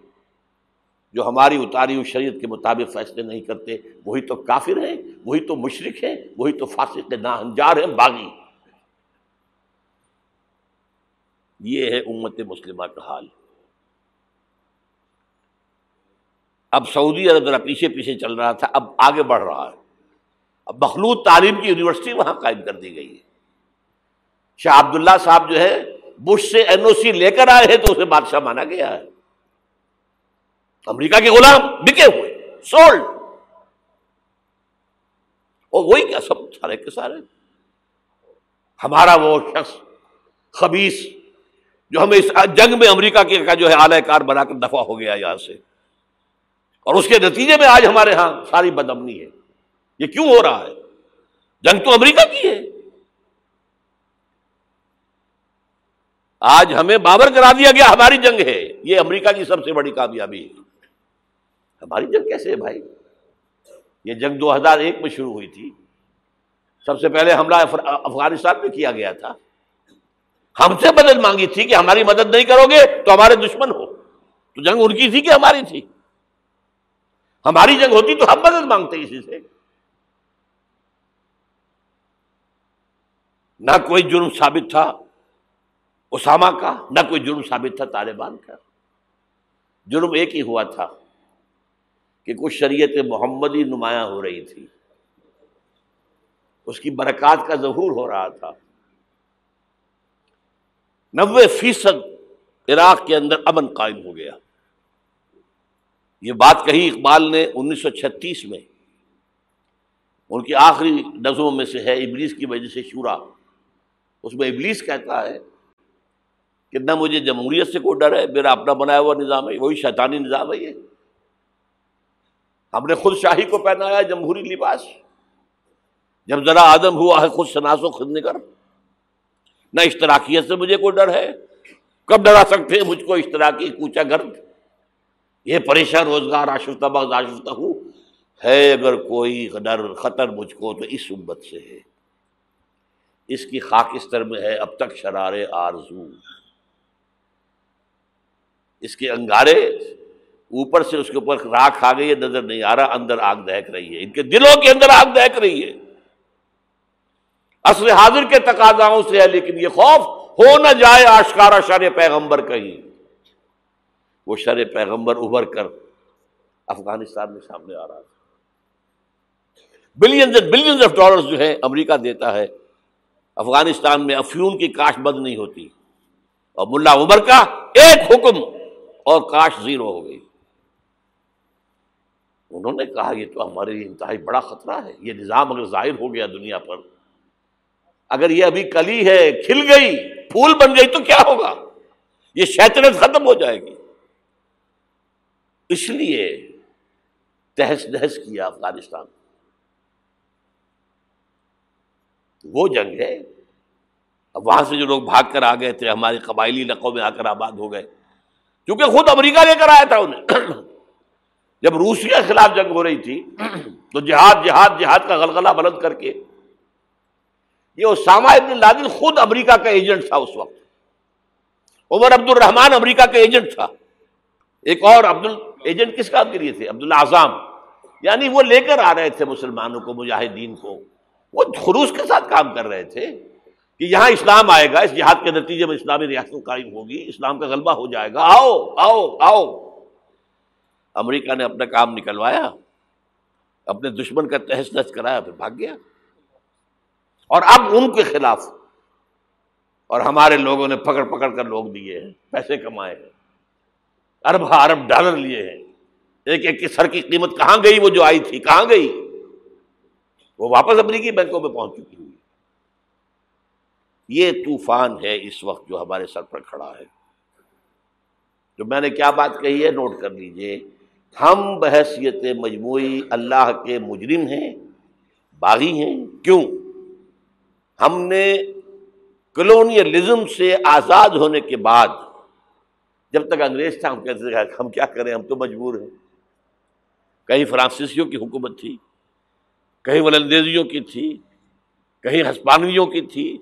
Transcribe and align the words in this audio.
جو 1.14 1.28
ہماری 1.28 1.56
اتاری 1.62 1.94
ہوئی 1.94 2.04
شریعت 2.04 2.40
کے 2.40 2.46
مطابق 2.46 2.92
فیصلے 2.92 3.22
نہیں 3.22 3.40
کرتے۔ 3.40 3.76
وہی 4.04 4.20
تو 4.20 4.34
کافر 4.36 4.76
ہیں، 4.76 4.96
وہی 5.24 5.40
تو 5.40 5.56
مشرق 5.56 6.04
ہیں، 6.04 6.16
وہی 6.36 6.52
تو 6.52 6.66
فاسق 6.66 7.12
نا 7.12 7.32
انجار 7.34 7.76
ہیں، 7.76 7.86
باغی۔ 7.86 8.28
یہ 11.60 11.86
ہے 11.86 11.98
امت 11.98 12.40
مسلمہ 12.40 12.84
کا 12.84 13.06
حال۔ 13.06 13.28
اب 16.72 16.88
سعودی 16.88 17.28
عرب 17.28 17.44
ذرا 17.44 17.58
پیچھے 17.58 17.88
پیچھے 17.88 18.18
چل 18.18 18.34
رہا 18.34 18.52
تھا، 18.52 18.66
اب 18.72 18.92
آگے 18.98 19.22
بڑھ 19.22 19.42
رہا 19.42 19.70
ہے۔ 19.70 19.76
اب 20.66 20.84
مخلوط 20.84 21.24
تعلیم 21.24 21.60
کی 21.60 21.68
یونیورسٹی 21.68 22.12
وہاں 22.12 22.34
قائم 22.34 22.62
کر 22.64 22.74
دی 22.74 22.96
گئی 22.96 23.12
ہے۔ 23.12 23.22
شاہ 24.56 24.80
عبداللہ 24.80 25.18
صاحب 25.20 25.50
جو 25.50 25.60
ہے، 25.60 25.96
بش 26.18 26.50
سے 26.50 26.62
این 26.62 26.80
او 26.80 26.94
سی 26.94 27.12
لے 27.12 27.30
کر 27.30 27.48
آئے 27.48 27.66
ہیں 27.66 27.76
تو 27.76 27.92
اسے 27.92 28.04
بادشاہ 28.04 28.40
مانا 28.40 28.64
گیا 28.64 28.88
ہے۔ 28.88 29.04
امریکہ 30.86 31.20
کے 31.20 31.30
غلام 31.30 31.84
بکے 31.84 32.04
ہوئے، 32.04 32.56
سولڈ۔ 32.64 33.00
اور 35.70 35.84
وہی 35.84 36.08
کیا 36.08 36.20
سب 36.20 36.54
سارے 36.54 36.76
کے 36.76 36.90
سارے۔ 36.90 37.14
ہمارا 38.84 39.14
وہ 39.14 39.38
شخص، 39.38 39.76
خبیص۔ 40.52 41.17
جو 41.90 42.02
ہمیں 42.02 42.18
اس 42.18 42.56
جنگ 42.56 42.78
میں 42.78 42.88
امریکہ 42.88 43.22
کے 43.22 43.44
کا 43.44 43.54
جو 43.54 43.68
ہے 43.68 43.74
اعلی 43.74 44.00
کار 44.00 44.20
بنا 44.20 44.44
کر 44.44 44.54
دفاع 44.54 44.82
ہو 44.82 45.00
گیا 45.00 45.14
یہاں 45.14 45.36
سے۔ 45.36 45.52
اور 46.84 46.94
اس 46.94 47.08
کے 47.08 47.18
نتیجے 47.18 47.56
میں 47.56 47.66
آج 47.66 47.86
ہمارے 47.86 48.12
ہاں 48.14 48.44
ساری 48.50 48.70
بدمنی 48.70 49.20
ہے۔ 49.20 49.26
یہ 49.98 50.06
کیوں 50.06 50.28
ہو 50.28 50.42
رہا 50.42 50.66
ہے؟ 50.66 50.74
جنگ 51.62 51.84
تو 51.84 51.90
امریکہ 51.90 52.32
کی 52.32 52.48
ہے۔ 52.48 52.60
آج 56.40 56.74
ہمیں 56.74 56.98
بابر 56.98 57.32
کرا 57.34 57.52
دیا 57.52 57.70
گیا 57.70 57.84
ہماری 57.92 58.16
جنگ 58.16 58.40
ہے۔ 58.40 58.68
یہ 58.82 59.00
امریکہ 59.00 59.32
کی 59.32 59.44
سب 59.44 59.64
سے 59.64 59.72
بڑی 59.72 59.90
کامیابی 59.90 60.44
ہے۔ 60.44 60.60
ہماری 61.82 62.06
جنگ 62.06 62.24
کیسے 62.28 62.50
ہے 62.50 62.56
بھائی؟ 62.56 62.82
یہ 64.04 64.14
جنگ 64.14 64.38
دو 64.38 64.56
ہزار 64.56 64.78
ایک 64.78 65.00
میں 65.00 65.10
شروع 65.10 65.32
ہوئی 65.32 65.46
تھی۔ 65.46 65.70
سب 66.86 67.00
سے 67.00 67.08
پہلے 67.08 67.34
حملہ 67.34 67.54
افغانستان 67.84 68.54
میں 68.62 68.68
کیا 68.68 68.90
گیا 68.90 69.12
تھا۔ 69.12 69.32
ہم 70.58 70.78
سے 70.78 70.86
مدد 70.86 71.18
مانگی 71.18 71.46
تھی 71.46 71.64
کہ 71.64 71.74
ہماری 71.74 72.04
مدد 72.04 72.34
نہیں 72.34 72.44
کرو 72.44 72.66
گے 72.70 73.02
تو 73.02 73.14
ہمارے 73.14 73.36
دشمن 73.36 73.70
ہو۔ 73.70 73.94
تو 74.52 74.62
جنگ 74.62 74.80
ان 74.80 74.96
کی 74.96 75.10
تھی 75.10 75.20
کہ 75.20 75.30
ہماری 75.30 75.64
تھی؟ 75.68 75.80
ہماری 77.46 77.76
جنگ 77.76 77.92
ہوتی 77.92 78.14
تو 78.14 78.32
ہم 78.32 78.38
مدد 78.38 78.66
مانگتے 78.66 79.00
اسی 79.00 79.22
سے۔ 79.22 79.38
نہ 83.60 83.70
کوئی 83.88 84.02
جرم 84.02 84.30
ثابت 84.30 84.70
تھا 84.70 84.92
اسامہ 86.10 86.60
کا، 86.60 86.86
نہ 86.90 87.00
کوئی 87.08 87.20
جرم 87.20 87.42
ثابت 87.42 87.76
تھا 87.76 87.84
طالبان 87.84 88.36
کا۔ 88.36 88.52
جرم 89.86 90.12
ایک 90.12 90.34
ہی 90.34 90.42
ہوا 90.42 90.62
تھا 90.62 90.86
کہ 92.26 92.34
کچھ 92.34 92.54
شریعت 92.54 93.06
محمدی 93.06 93.62
نمایاں 93.64 94.06
ہو 94.06 94.22
رہی 94.22 94.44
تھی۔ 94.44 94.66
اس 96.66 96.80
کی 96.80 96.90
برکات 96.90 97.38
کا 97.46 97.54
ظہور 97.54 97.90
ہو 97.90 98.08
رہا 98.08 98.28
تھا۔ 98.28 98.50
نوے 101.12 101.46
فیصد 101.46 102.06
عراق 102.68 103.06
کے 103.06 103.16
اندر 103.16 103.36
امن 103.46 103.66
قائم 103.66 104.04
ہو 104.04 104.16
گیا۔ 104.16 104.32
یہ 106.22 106.32
بات 106.32 106.66
کہی 106.66 106.88
اقبال 106.88 107.30
نے 107.30 107.50
انیس 107.54 107.82
سو 107.82 107.90
چھتیس 107.90 108.44
میں۔ 108.44 108.58
ان 110.30 110.42
کی 110.42 110.54
آخری 110.54 110.90
نظموں 111.14 111.50
میں 111.50 111.64
سے 111.64 111.78
ہے 111.78 111.94
ابلیس 111.94 112.34
کی 112.34 112.46
وجہ 112.46 112.68
سے 112.68 112.82
شورا۔ 112.82 113.16
اس 114.22 114.34
میں 114.34 114.48
ابلیس 114.48 114.82
کہتا 114.82 115.26
ہے 115.26 115.38
کہ 116.72 116.78
نہ 116.78 116.94
مجھے 116.94 117.20
جمہوریت 117.20 117.72
سے 117.72 117.78
کوئی 117.78 117.98
ڈر 117.98 118.16
ہے، 118.16 118.26
میرا 118.26 118.52
اپنا 118.52 118.72
بنایا 118.72 119.00
ہوا 119.00 119.14
نظام 119.14 119.48
ہے، 119.48 119.58
وہی 119.58 119.76
شیطانی 119.76 120.18
نظام 120.18 120.52
ہے 120.52 120.58
یہ۔ 120.58 120.72
ہم 122.72 122.86
نے 122.86 122.94
خود 122.94 123.18
شاہی 123.18 123.42
کو 123.42 123.58
پہنایا 123.58 124.02
جمہوری 124.02 124.42
لباس۔ 124.42 124.82
جب 126.26 126.44
ذرا 126.44 126.62
آدم 126.62 126.96
ہوا 126.96 127.22
ہے، 127.22 127.28
خود 127.28 127.48
شناس 127.48 127.78
و 127.82 127.90
خود 127.90 128.10
نگر۔ 128.10 128.36
نہ 129.72 129.80
اشتراکیت 129.80 130.48
سے 130.48 130.56
مجھے 130.56 130.76
کوئی 130.76 130.96
ڈر 130.96 131.14
ہے؟ 131.14 131.32
کب 132.04 132.24
ڈرا 132.24 132.42
سکتے 132.46 132.76
ہیں 132.76 132.88
مجھ 132.88 133.04
کو 133.04 133.14
اشتراکی 133.14 133.68
کوچا 133.68 134.02
گرد؟ 134.02 134.36
یہ 135.44 135.58
پریشان 135.58 136.06
روزگار 136.06 136.48
آشفتہ 136.48 136.86
بغض 136.86 137.12
آشفتہ 137.12 137.50
ہوں۔ 137.50 137.74
ہے 138.44 138.72
اگر 138.72 138.96
کوئی 138.96 139.48
ڈر 139.62 139.94
خطر 139.94 140.28
مجھ 140.28 140.54
کو 140.54 140.74
تو 140.74 140.84
اس 140.84 141.00
امت 141.10 141.44
سے 141.44 141.56
ہے۔ 141.56 141.78
اس 143.28 143.46
کی 143.46 143.58
خاکستر 143.58 144.24
میں 144.24 144.40
ہے، 144.40 144.54
اب 144.54 144.76
تک 144.76 144.96
شرار 144.96 145.32
آرزو۔ 145.52 146.06
اس 148.80 148.96
کے 148.96 149.10
انگارے 149.10 149.66
اوپر 150.50 150.82
سے 150.82 150.96
اس 150.96 151.06
کے 151.06 151.14
اوپر 151.14 151.38
راکھ 151.38 151.84
آ 151.84 151.92
گئی 151.92 152.10
ہے، 152.10 152.14
نظر 152.14 152.42
نہیں 152.42 152.62
آ 152.62 152.76
رہا، 152.76 152.94
اندر 152.94 153.18
آگ 153.18 153.36
دہک 153.36 153.70
رہی 153.70 153.98
ہے۔ 153.98 154.02
ان 154.02 154.10
کے 154.10 154.22
دلوں 154.22 154.62
کے 154.62 154.70
اندر 154.70 154.86
آگ 154.90 155.06
دہک 155.14 155.38
رہی 155.38 155.64
ہے۔ 155.64 155.72
اصل 157.68 157.90
حاضر 157.90 158.24
کے 158.24 158.38
تقاضاؤں 158.38 159.02
سے 159.02 159.20
ہے، 159.20 159.26
لیکن 159.26 159.58
یہ 159.58 159.68
خوف 159.68 160.18
ہو 160.38 160.58
نہ 160.58 160.72
جائے 160.72 161.04
آشکارا 161.04 161.60
شر 161.60 161.90
پیغمبر 161.90 162.48
کہیں۔ 162.48 162.88
وہ 164.26 164.36
شر 164.36 164.64
پیغمبر 164.64 165.16
ابھر 165.16 165.44
کر 165.44 165.66
افغانستان 166.66 167.32
میں 167.32 167.40
سامنے 167.40 167.74
آ 167.74 167.80
رہا 167.80 168.00
تھا 168.00 168.18
billions 169.96 170.36
and 170.36 170.52
billions 170.52 170.82
of 170.82 170.94
dollar 170.94 171.20
جو 171.20 171.38
ہے 171.38 171.56
امریکہ 171.62 171.96
دیتا 171.96 172.34
ہے۔ 172.34 172.46
افغانستان 173.36 174.06
میں 174.06 174.14
افیون 174.14 174.58
کی 174.58 174.68
کاش 174.68 174.98
بند 174.98 175.22
نہیں 175.22 175.36
ہوتی۔ 175.36 175.68
اور 176.54 176.66
ملا 176.70 176.92
عمر 176.92 177.18
کا 177.18 177.38
ایک 177.74 178.12
حکم 178.12 178.44
اور 179.04 179.30
کاش 179.30 179.52
زیرو 179.62 179.92
ہو 179.92 180.04
گئی۔ 180.04 180.20
انہوں 182.50 182.72
نے 182.72 182.86
کہا، 182.86 183.12
یہ 183.16 183.26
تو 183.34 183.52
ہمارے 183.52 183.72
لیے 183.72 183.86
انتہائی 183.86 184.18
بڑا 184.18 184.40
خطرہ 184.40 184.84
ہے۔ 184.84 184.92
یہ 185.00 185.12
نظام 185.12 185.52
اگر 185.52 185.64
ظاہر 185.64 186.00
ہو 186.00 186.14
گیا 186.14 186.26
دنیا 186.26 186.58
پر 186.58 186.76
اگر 188.08 188.30
یہ 188.30 188.44
ابھی 188.44 188.70
کلی 188.70 189.06
ہے، 189.06 189.32
کھل 189.32 189.72
گئی، 189.72 190.14
پھول 190.14 190.54
بن 190.54 190.70
گئی 190.70 190.86
تو 190.86 191.04
کیا 191.04 191.16
ہوگا؟ 191.26 191.54
یہ 192.34 192.44
شیطنت 192.44 192.96
ختم 193.00 193.26
ہو 193.26 193.34
جائے 193.34 193.62
گی۔ 193.62 193.74
اس 195.68 195.90
لیے 195.90 196.52
تہس 197.56 197.86
نہس 197.86 198.16
کیا 198.16 198.46
افغانستان۔ 198.46 199.04
وہ 202.44 202.68
جنگ 202.68 203.00
ہے۔ 203.00 203.18
اب 204.34 204.46
وہاں 204.46 204.64
سے 204.64 204.76
جو 204.76 204.86
لوگ 204.86 205.02
بھاگ 205.02 205.22
کر 205.32 205.42
آ 205.42 205.54
گئے 205.54 205.72
تھے، 205.72 205.90
ہمارے 205.90 206.18
قبائلی 206.18 206.62
علاقوں 206.62 206.92
میں 206.92 207.02
آ 207.02 207.10
کر 207.10 207.24
آباد 207.24 207.52
ہو 207.52 207.72
گئے۔ 207.72 207.82
کیونکہ 208.64 208.84
خود 208.84 209.08
امریکہ 209.08 209.44
لے 209.44 209.54
کر 209.54 209.68
آیا 209.68 209.84
تھا 209.84 209.96
انہیں۔ 209.96 210.22
جب 211.62 211.76
روسیہ 211.76 212.08
کے 212.08 212.22
خلاف 212.28 212.56
جنگ 212.56 212.70
ہو 212.70 212.84
رہی 212.84 212.96
تھی، 212.96 213.24
تو 213.92 214.00
جہاد 214.00 214.46
جہاد 214.46 214.80
جہاد 214.80 214.98
کا 215.08 215.16
غلغلہ 215.16 215.48
بلند 215.48 215.78
کر 215.78 215.94
کے 215.94 216.12
یہ 217.78 217.86
اسامہ 217.86 218.28
ابن 218.28 218.58
لادن 218.58 218.88
خود 218.88 219.18
امریکہ 219.18 219.56
کا 219.56 219.70
ایجنٹ 219.70 220.08
تھا 220.08 220.16
اس 220.16 220.36
وقت۔ 220.36 220.52
عمر 221.90 222.14
عبد 222.14 222.30
الرحمان 222.30 222.72
امریکہ 222.72 223.06
کا 223.06 223.18
ایجنٹ 223.18 223.54
تھا۔ 223.54 223.66
ایک 224.62 224.84
اور 224.84 225.04
عبد 225.04 225.28
ایجنٹ 225.64 225.96
کس 225.98 226.10
کام 226.10 226.32
کے 226.32 226.38
لیے 226.38 226.52
تھے؟ 226.52 226.68
عبد 226.68 226.92
اعظام 226.92 227.30
یعنی 228.02 228.28
وہ 228.28 228.42
لے 228.42 228.60
کر 228.60 228.78
آ 228.78 228.94
رہے 228.94 229.10
تھے 229.10 229.24
مسلمانوں 229.24 229.80
کو، 229.80 229.94
مجاہدین 229.94 230.54
کو۔ 230.54 230.78
وہ 231.32 231.44
خروس 231.44 231.90
کے 231.90 232.06
ساتھ 232.06 232.28
کام 232.30 232.54
کر 232.54 232.66
رہے 232.66 232.84
تھے 232.84 233.06
کہ 233.78 233.84
یہاں 233.84 234.10
اسلام 234.10 234.50
آئے 234.50 234.72
گا، 234.72 234.80
اس 234.80 234.96
جہاد 234.96 235.14
کے 235.24 235.30
نتیجے 235.30 235.66
میں 235.66 235.76
اسلامی 235.76 236.06
ریاست 236.06 236.34
قائم 236.46 236.72
ہوگی، 236.72 237.04
اسلام 237.08 237.38
کا 237.38 237.46
غلبہ 237.46 237.72
ہو 237.72 237.86
جائے 237.86 238.14
گا۔ 238.14 238.20
آؤ 238.20 238.74
آؤ 238.76 239.16
آؤ۔ 239.20 239.68
امریکہ 240.94 241.34
نے 241.34 241.44
اپنا 241.44 241.64
کام 241.64 241.94
نکلوایا، 241.94 242.50
اپنے 243.66 243.90
دشمن 243.90 244.28
کا 244.28 244.38
تحس 244.38 244.74
نس 244.74 244.90
کرایا، 244.90 245.20
پھر 245.20 245.32
بھاگ 245.32 245.50
گیا۔ 245.58 245.76
اور 247.28 247.42
اب 247.46 247.60
ان 247.76 247.92
کے 247.92 248.02
خلاف 248.02 248.48
اور 249.86 250.00
ہمارے 250.00 250.36
لوگوں 250.36 250.68
نے 250.68 250.76
پکڑ 250.76 251.04
پکڑ 251.04 251.36
کر 251.36 251.44
لوگ 251.44 251.66
دیے 251.66 252.00
ہیں، 252.00 252.10
پیسے 252.30 252.56
کمائے 252.56 252.96
ہیں، 252.96 253.10
ارب 254.24 254.52
ارب 254.52 254.88
ڈالر 254.88 255.16
لیے 255.16 255.50
ہیں۔ 255.50 255.62
ایک 256.24 256.46
ایک 256.46 256.60
کے 256.60 256.68
سر 256.68 256.86
کی 256.86 257.00
قیمت 257.00 257.30
کہاں 257.30 257.56
گئی، 257.64 257.78
وہ 257.78 257.88
جو 257.88 258.02
آئی 258.02 258.18
تھی، 258.18 258.38
کہاں 258.38 258.64
گئی؟ 258.70 259.10
وہ 260.38 260.48
واپس 260.48 260.78
امریکی 260.78 261.10
بینکوں 261.10 261.40
میں 261.40 261.48
پہنچ 261.48 261.72
چکی 261.72 261.96
ہوئی۔ 261.98 262.10
یہ 264.08 264.32
طوفان 264.32 265.04
ہے 265.04 265.26
اس 265.26 265.44
وقت 265.44 265.68
جو 265.68 265.82
ہمارے 265.82 266.06
سر 266.06 266.22
پر 266.22 266.40
کھڑا 266.40 266.72
ہے۔ 266.80 266.84
جو 268.58 268.64
میں 268.64 268.80
نے 268.80 268.90
کیا 268.90 269.10
بات 269.10 269.40
کہی 269.40 269.66
ہے، 269.66 269.70
نوٹ 269.70 270.00
کر 270.00 270.10
لیجیے۔ 270.10 270.60
ہم 271.20 271.58
بحثیت 271.58 272.36
مجموعی 272.38 273.00
اللہ 273.10 273.62
کے 273.66 273.78
مجرم 273.78 274.26
ہیں، 274.26 274.54
باغی 275.38 275.72
ہیں۔ 275.72 276.24
کیوں؟ 276.24 276.67
ہم 277.80 278.02
نے 278.02 278.38
کلونیلزم 279.34 280.26
سے 280.26 280.56
آزاد 280.64 281.08
ہونے 281.08 281.40
کے 281.40 281.56
بعد 281.56 281.88
جب 283.12 283.28
تک 283.28 283.40
انگریز 283.40 283.80
تھا، 283.80 283.90
ہم 283.90 284.04
کہتے 284.04 284.18
تھے، 284.18 284.54
ہم 284.60 284.70
کیا 284.70 284.86
کریں؟ 284.86 285.14
ہم 285.14 285.22
تو 285.22 285.36
مجبور 285.36 285.80
ہیں۔ 285.80 285.90
کہیں 287.26 287.44
فرانسیسیوں 287.44 288.06
کی 288.06 288.16
حکومت 288.16 288.60
تھی، 288.60 288.76
کہیں 289.84 290.00
ولندیزیوں 290.00 290.64
کی 290.64 290.80
تھی، 290.80 291.16
کہیں 292.02 292.22
ہسپانویوں 292.30 292.86
کی 292.86 293.00
تھی، 293.00 293.38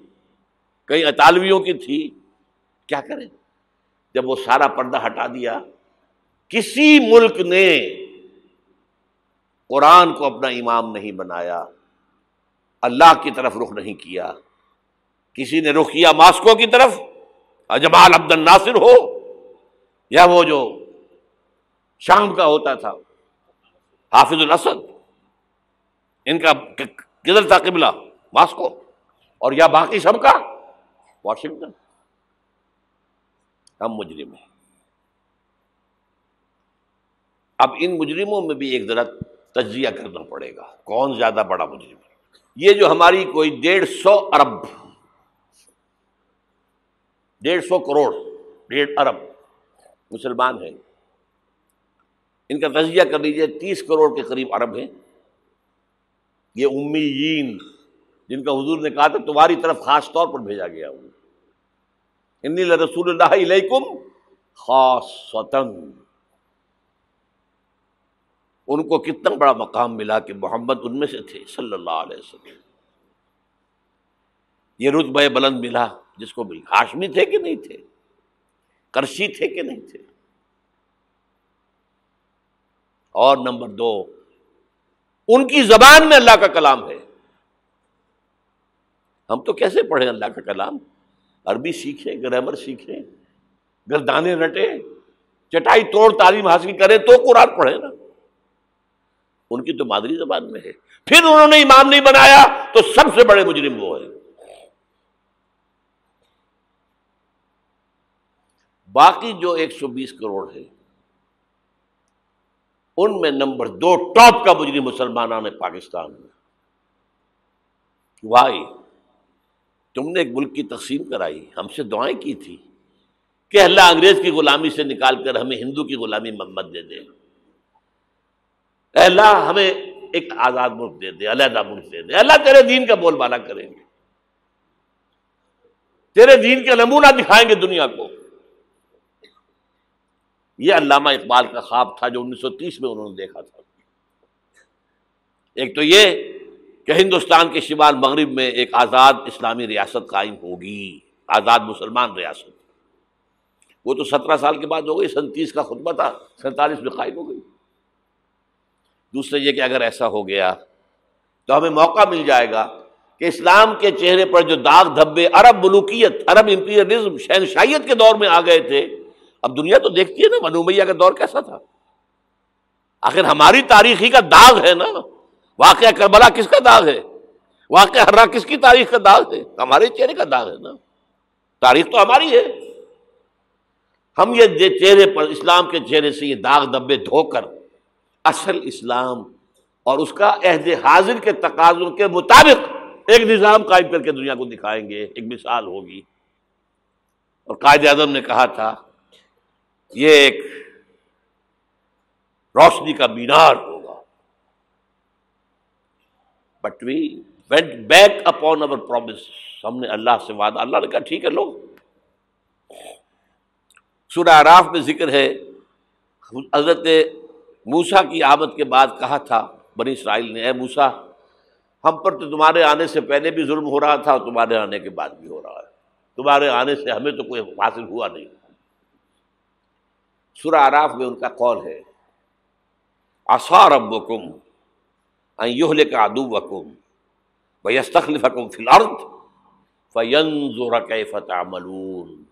کہیں 0.89 1.05
اطالویوں 1.05 1.61
کی 1.61 1.73
تھی۔ 1.73 2.11
کیا 2.87 3.01
کریں؟ 3.01 3.29
جب 4.15 4.29
وہ 4.29 4.37
سارا 4.37 4.67
پردہ 4.67 5.07
ہٹا 5.07 5.27
دیا، 5.27 5.61
کسی 6.49 6.99
ملک 7.13 7.41
نے 7.41 7.95
قرآن 9.69 10.15
کو 10.15 10.25
اپنا 10.25 10.49
امام 10.49 10.93
نہیں 10.93 11.13
بنایا۔ 11.13 11.65
اللہ 12.87 13.23
کی 13.23 13.31
طرف 13.31 13.57
رخ 13.57 13.73
نہیں 13.73 13.95
کیا۔ 13.95 14.33
کسی 15.35 15.61
نے 15.61 15.71
رخ 15.71 15.87
کیا 15.87 16.13
ماسکو 16.13 16.55
کی 16.55 16.67
طرف؟ 16.67 17.01
اجمال 17.69 18.11
عبد 18.15 18.33
الناصر 18.33 18.75
ہو۔ 18.75 19.19
یا 20.11 20.25
وہ 20.25 20.45
جو 20.45 20.85
شام 21.99 22.35
کا 22.35 22.47
ہوتا 22.47 22.75
تھا۔ 22.75 22.91
حافظ 24.13 24.33
الاسد۔ 24.33 24.91
ان 26.25 26.39
کا 26.39 26.53
کدھر 27.23 27.49
تھا 27.49 27.59
قبلہ؟ 27.59 27.87
ماسکو 28.33 28.67
اور 29.39 29.53
یا 29.53 29.67
باقی 29.67 29.99
سب 29.99 30.23
کا؟ 30.23 30.55
واشنگٹن۔ 31.25 31.71
ہم 33.81 33.95
مجرم 33.95 34.35
ہیں۔ 34.35 34.47
اب 37.59 37.75
ان 37.81 37.99
مجرموں 37.99 38.43
میں 38.43 38.55
بھی 38.55 38.69
ایک 38.69 38.83
ذرا 38.83 39.03
تجزیہ 39.55 39.89
کرنا 39.89 40.23
پڑے 40.23 40.57
گا۔ 40.57 40.77
کون 40.85 41.15
زیادہ 41.15 41.43
بڑا 41.49 41.65
مجرم 41.65 41.97
ہے؟ 41.97 42.16
یہ 42.57 42.73
جو 42.73 42.91
ہماری 42.91 43.25
کوئی 43.25 43.51
ڈیڑھ 43.51 43.89
سو 43.89 44.31
ارب، 44.33 44.65
ڈیڑھ 47.41 47.65
سو 47.65 47.79
کروڑ، 47.79 48.15
ڈیڑھ 48.69 48.91
ارب 48.97 49.17
مسلمان 50.11 50.63
ہیں۔ 50.63 50.71
ان 52.49 52.61
کا 52.61 52.69
تجزیہ 52.69 53.03
کر 53.03 53.19
لیجیے 53.19 53.47
تیس 53.47 53.83
کروڑ 53.83 54.17
کے 54.17 54.23
قریب 54.23 54.55
عرب 54.55 54.77
ہیں۔ 54.77 54.87
یہ 56.55 56.67
امیین 56.67 57.59
جن 58.29 58.45
کا 58.45 58.53
حضور 58.53 58.79
نے 58.79 58.91
کہا 58.91 59.07
تھا، 59.07 59.19
تمہاری 59.19 59.57
طرف 59.57 59.81
خاص 59.81 60.13
طور 60.13 60.29
پر 60.29 60.39
بھیجا 60.39 60.69
گیا 60.69 60.89
ہوں۔ 60.89 61.09
انی 62.43 62.65
رسول 62.65 63.11
اللہ 63.11 63.35
علیکم 63.35 63.83
خاص 64.55 65.35
ان 68.69 68.89
کو 68.89 68.99
کتنا 68.99 69.35
بڑا 69.35 69.53
مقام 69.53 69.97
ملا 69.97 70.19
کہ 70.19 70.35
محمد 70.35 70.75
ان 70.83 70.99
میں 70.99 71.07
سے 71.07 71.23
تھے، 71.23 71.45
صلی 71.49 71.73
اللہ 71.73 71.91
علیہ 71.91 72.17
وسلم۔ 72.17 72.55
یہ 74.79 74.91
رتبہ 74.91 75.29
بلند 75.29 75.61
ملا 75.61 75.89
جس 76.19 76.35
کو 76.35 76.45
بھی 76.45 76.59
ہاشمی 76.59 77.09
تھے 77.09 77.25
کہ 77.25 77.39
نہیں 77.39 77.57
تھے؟ 77.57 77.77
کرشی 78.91 79.29
تھے 79.29 79.49
کہ 79.49 79.63
نہیں 79.63 79.81
تھے؟ 79.81 79.99
اور 83.13 83.37
نمبر 83.37 83.69
دو، 83.69 84.05
ان 85.29 85.49
کی 85.49 85.63
زبان 85.63 86.09
میں 86.09 86.17
اللہ 86.17 86.37
کا 86.41 86.47
کلام 86.47 86.91
ہے۔ 86.91 86.97
ہم 89.31 89.41
تو 89.41 89.53
کیسے 89.53 89.83
پڑھیں 89.83 90.09
اللہ 90.09 90.27
کا 90.27 90.41
کلام؟ 90.41 90.79
عربی 91.45 91.73
سیکھیں، 91.73 92.23
گرامر 92.23 92.55
سیکھیں 92.55 93.01
گردانے 93.91 94.35
رٹے 94.35 94.79
چٹائی 95.53 95.83
توڑ 95.83 96.19
تعلیم 96.19 96.47
حاصل 96.47 96.79
کریں 96.79 96.99
تو 96.99 97.13
قرآن 97.29 97.59
پڑھیں 97.59 97.79
نا۔ 97.79 98.06
ان 99.51 99.65
کی 99.65 99.73
تو 99.73 99.85
مادری 99.85 100.17
زبان 100.17 100.53
میں 100.53 100.61
ہے۔ 100.65 100.73
پھر 101.05 101.23
انہوں 101.23 101.49
نے 101.49 101.63
امام 101.63 101.89
نہیں 101.89 102.01
بنایا 102.01 102.65
تو 102.75 102.81
سب 102.83 103.21
سے 103.21 103.27
بڑے 103.27 103.45
مجرم 103.45 103.83
وہ 103.83 104.01
ہے 104.01 104.07
باقی 108.93 109.33
جو 109.33 109.53
ایک 109.53 109.73
سو 109.73 109.87
بیس 109.87 110.13
کروڑ 110.13 110.53
ہے 110.55 110.63
ان 112.97 113.21
میں 113.21 113.31
نمبر 113.31 113.67
دو 113.67 114.13
ٹاپ 114.13 114.45
کا 114.45 114.53
مجرم 114.53 114.85
مسلمانوں 114.85 115.41
نے 115.41 115.51
پاکستان 115.51 116.13
میں۔ 116.13 116.29
وائی، 118.25 118.65
تم 119.95 120.09
نے 120.09 120.19
ایک 120.19 120.29
ملک 120.33 120.55
کی 120.55 120.63
تقسیم 120.63 121.05
کرائی، 121.05 121.51
ہم 121.57 121.69
سے 121.69 121.83
دعائیں 121.83 122.21
کی 122.21 122.35
تھی 122.35 122.57
کہ 123.49 123.63
اللہ 123.63 123.81
انگریز 123.81 124.19
کی 124.23 124.31
غلامی 124.31 124.71
سے 124.71 124.83
نکال 124.83 125.25
کر 125.25 125.35
ہمیں 125.35 125.57
ہندو 125.57 125.85
کی 125.85 125.95
غلامی 125.95 126.31
محمد 126.31 126.63
دے 126.73 126.83
دے۔ 126.83 127.26
اے 128.97 129.03
اللہ 129.03 129.45
ہمیں 129.49 129.71
ایک 130.13 130.33
آزاد 130.37 130.71
ملک 130.71 131.03
دے 131.03 131.11
دے، 131.11 131.27
علیحدہ 131.27 131.63
ملک 131.63 131.93
دے 131.93 132.03
دے۔ 132.03 132.15
اللہ 132.15 132.45
تیرے 132.45 132.63
دین 132.63 132.87
کا 132.87 132.95
بول 132.95 133.15
بالا 133.15 133.39
کریں 133.39 133.69
گے۔ 133.69 133.87
تیرے 136.15 136.37
دین 136.37 136.65
کا 136.65 136.75
نمونہ 136.75 137.07
دکھائیں 137.07 137.49
گے 137.49 137.55
دنیا 137.55 137.87
کو۔ 137.87 138.09
یہ 140.59 140.75
علامہ 140.75 141.11
اقبال 141.11 141.47
کا 141.47 141.61
خواب 141.61 141.99
تھا 141.99 142.09
جو 142.09 142.21
انیس 142.21 142.41
سو 142.41 142.51
تیس 142.51 142.81
میں 142.81 142.91
انہوں 142.91 143.09
نے 143.09 143.15
دیکھا 143.15 143.41
تھا۔ 143.41 143.63
ایک 145.55 145.75
تو 145.75 145.83
یہ 145.83 146.33
کہ 146.87 146.93
ہندوستان 146.93 147.53
کے 147.53 147.61
شمال 147.61 147.95
مغرب 147.95 148.31
میں 148.31 148.51
ایک 148.51 148.71
آزاد 148.73 149.13
اسلامی 149.27 149.67
ریاست 149.67 150.11
قائم 150.11 150.35
ہوگی۔ 150.35 150.99
آزاد 151.27 151.59
مسلمان 151.59 152.13
ریاست۔ 152.13 152.51
وہ 153.85 153.95
تو 153.95 154.05
سترہ 154.05 154.37
سال 154.37 154.61
کے 154.61 154.67
بعد 154.67 154.83
ہو 154.83 155.01
گئی، 155.01 155.09
سنتیس 155.09 155.53
کا 155.53 155.63
خطبہ 155.63 155.93
تھا، 155.93 156.19
سینتالیس 156.43 156.81
میں 156.81 156.91
قائم 156.91 157.17
ہو 157.17 157.29
گئی۔ 157.29 157.41
دوسرے 159.17 159.41
یہ 159.41 159.53
کہ 159.53 159.61
اگر 159.61 159.81
ایسا 159.81 160.09
ہو 160.09 160.29
گیا 160.29 160.55
تو 161.47 161.57
ہمیں 161.57 161.71
موقع 161.71 162.09
مل 162.09 162.23
جائے 162.27 162.51
گا 162.51 162.79
کہ 163.19 163.25
اسلام 163.25 163.75
کے 163.81 163.91
چہرے 163.91 164.25
پر 164.25 164.41
جو 164.41 164.57
داغ 164.57 164.89
دھبے 164.89 165.27
عرب 165.27 165.65
ملوکیت، 165.65 166.13
عرب 166.27 166.51
امپیریلزم 166.59 167.19
شہنشائیت 167.19 167.89
کے 167.89 167.95
دور 167.95 168.15
میں 168.15 168.29
آ 168.29 168.41
گئے 168.41 168.59
تھے، 168.59 168.97
اب 169.43 169.57
دنیا 169.57 169.79
تو 169.79 169.89
دیکھتی 169.89 170.23
ہے 170.23 170.29
نا 170.29 170.37
منومیہ 170.43 170.85
کا 170.85 170.93
دور 170.93 171.13
کیسا 171.13 171.41
تھا۔ 171.41 171.59
آخر 173.03 173.25
ہماری 173.25 173.63
تاریخی 173.63 174.09
کا 174.09 174.21
داغ 174.21 174.65
ہے 174.65 174.75
نا۔ 174.75 174.85
واقعہ 175.59 175.91
کربلا 175.97 176.29
کس 176.29 176.49
کا 176.49 176.59
داغ 176.65 176.89
ہے؟ 176.89 177.01
واقعہ 177.71 178.03
ہررا 178.03 178.27
کس 178.27 178.47
کی 178.47 178.57
تاریخ 178.57 178.91
کا 178.91 178.97
داغ 179.05 179.35
ہے؟ 179.35 179.43
ہمارے 179.59 179.87
چہرے 179.87 180.15
کا 180.15 180.25
داغ 180.31 180.51
ہے 180.51 180.57
نا۔ 180.61 180.73
تاریخ 181.61 181.87
تو 181.93 182.03
ہماری 182.03 182.39
ہے۔ 182.39 182.45
ہم 184.19 184.35
یہ 184.35 184.69
چہرے 184.79 185.11
پر، 185.11 185.23
اسلام 185.23 185.71
کے 185.71 185.79
چہرے 185.91 186.13
سے 186.13 186.27
یہ 186.27 186.35
داغ 186.35 186.65
دبے 186.65 186.97
دھو 186.97 187.23
کر 187.23 187.56
اصل 188.29 188.61
اسلام 188.63 189.19
اور 189.87 189.99
اس 189.99 190.13
کا 190.13 190.35
عہد 190.45 190.69
حاضر 190.85 191.19
کے 191.23 191.33
تقاضوں 191.33 191.91
کے 191.91 192.07
مطابق 192.07 192.59
ایک 193.07 193.21
نظام 193.21 193.63
قائم 193.63 193.91
کر 193.93 194.03
کے 194.03 194.13
دنیا 194.13 194.35
کو 194.35 194.45
دکھائیں 194.45 194.89
گے، 194.91 195.05
ایک 195.05 195.25
مثال 195.33 195.67
ہوگی۔ 195.67 196.01
اور 197.45 197.57
قائد 197.57 197.87
اعظم 197.87 198.11
نے 198.11 198.21
کہا 198.23 198.45
تھا، 198.45 198.75
یہ 199.95 200.09
ایک 200.09 200.37
روشنی 202.55 202.93
کا 202.93 203.07
مینار 203.07 203.57
ہوگا۔ 203.57 203.95
But 206.63 206.83
we 206.83 207.23
went 207.51 207.75
back 207.87 208.13
upon 208.25 208.63
our 208.63 208.79
promise 208.79 209.21
ہم 209.65 209.79
نے 209.81 209.89
اللہ 209.89 210.17
سے 210.27 210.33
وعدہ، 210.33 210.59
اللہ 210.59 210.77
نے 210.77 210.87
کہا، 210.87 210.99
ٹھیک 210.99 211.25
ہے 211.25 211.31
لوگ 211.31 211.55
سورہ 214.11 214.29
عراف 214.29 214.67
میں 214.67 214.81
ذکر 214.81 215.09
ہے، 215.09 215.27
حضرت 216.55 216.87
موسا 217.67 218.03
کی 218.03 218.23
آمد 218.23 218.57
کے 218.57 218.65
بعد 218.65 218.87
کہا 219.01 219.17
تھا 219.17 219.47
بنی 219.77 219.93
اسرائیل 219.93 220.33
نے، 220.33 220.43
اے 220.43 220.53
موسا 220.53 220.89
ہم 221.85 222.03
پر 222.03 222.19
تو 222.19 222.31
تمہارے 222.31 222.63
آنے 222.63 222.87
سے 222.87 223.01
پہلے 223.01 223.31
بھی 223.31 223.45
ظلم 223.45 223.67
ہو 223.67 223.81
رہا 223.81 223.97
تھا 223.97 224.13
اور 224.13 224.21
تمہارے 224.21 224.57
آنے 224.57 224.79
کے 224.79 224.91
بعد 224.91 225.09
بھی 225.09 225.29
ہو 225.29 225.43
رہا 225.43 225.59
ہے۔ 225.59 225.67
تمہارے 226.17 226.49
آنے 226.49 226.77
سے 226.77 226.91
ہمیں 226.91 227.13
تو 227.13 227.23
کوئی 227.23 227.41
حاصل 227.41 227.85
ہوا 227.85 228.09
نہیں۔ 228.09 228.25
سورہ 230.43 230.55
آراف 230.55 230.95
میں 230.95 231.07
ان 231.07 231.15
کا 231.15 231.29
قول 231.29 231.67
ہے 231.67 231.81
آسار 233.27 233.71
اب 233.71 233.95
کم 234.09 234.23
یوہل 235.47 235.91
کا 235.91 236.05
ادو 236.05 236.25
وکم 236.25 236.69
بس 237.65 237.93
تخلیف 237.93 238.25
حکم 238.25 238.49
فی 238.49 238.65
الارض 238.67 239.03
فینز 239.93 240.59
فتح 241.11 241.43
ملون 241.47 242.23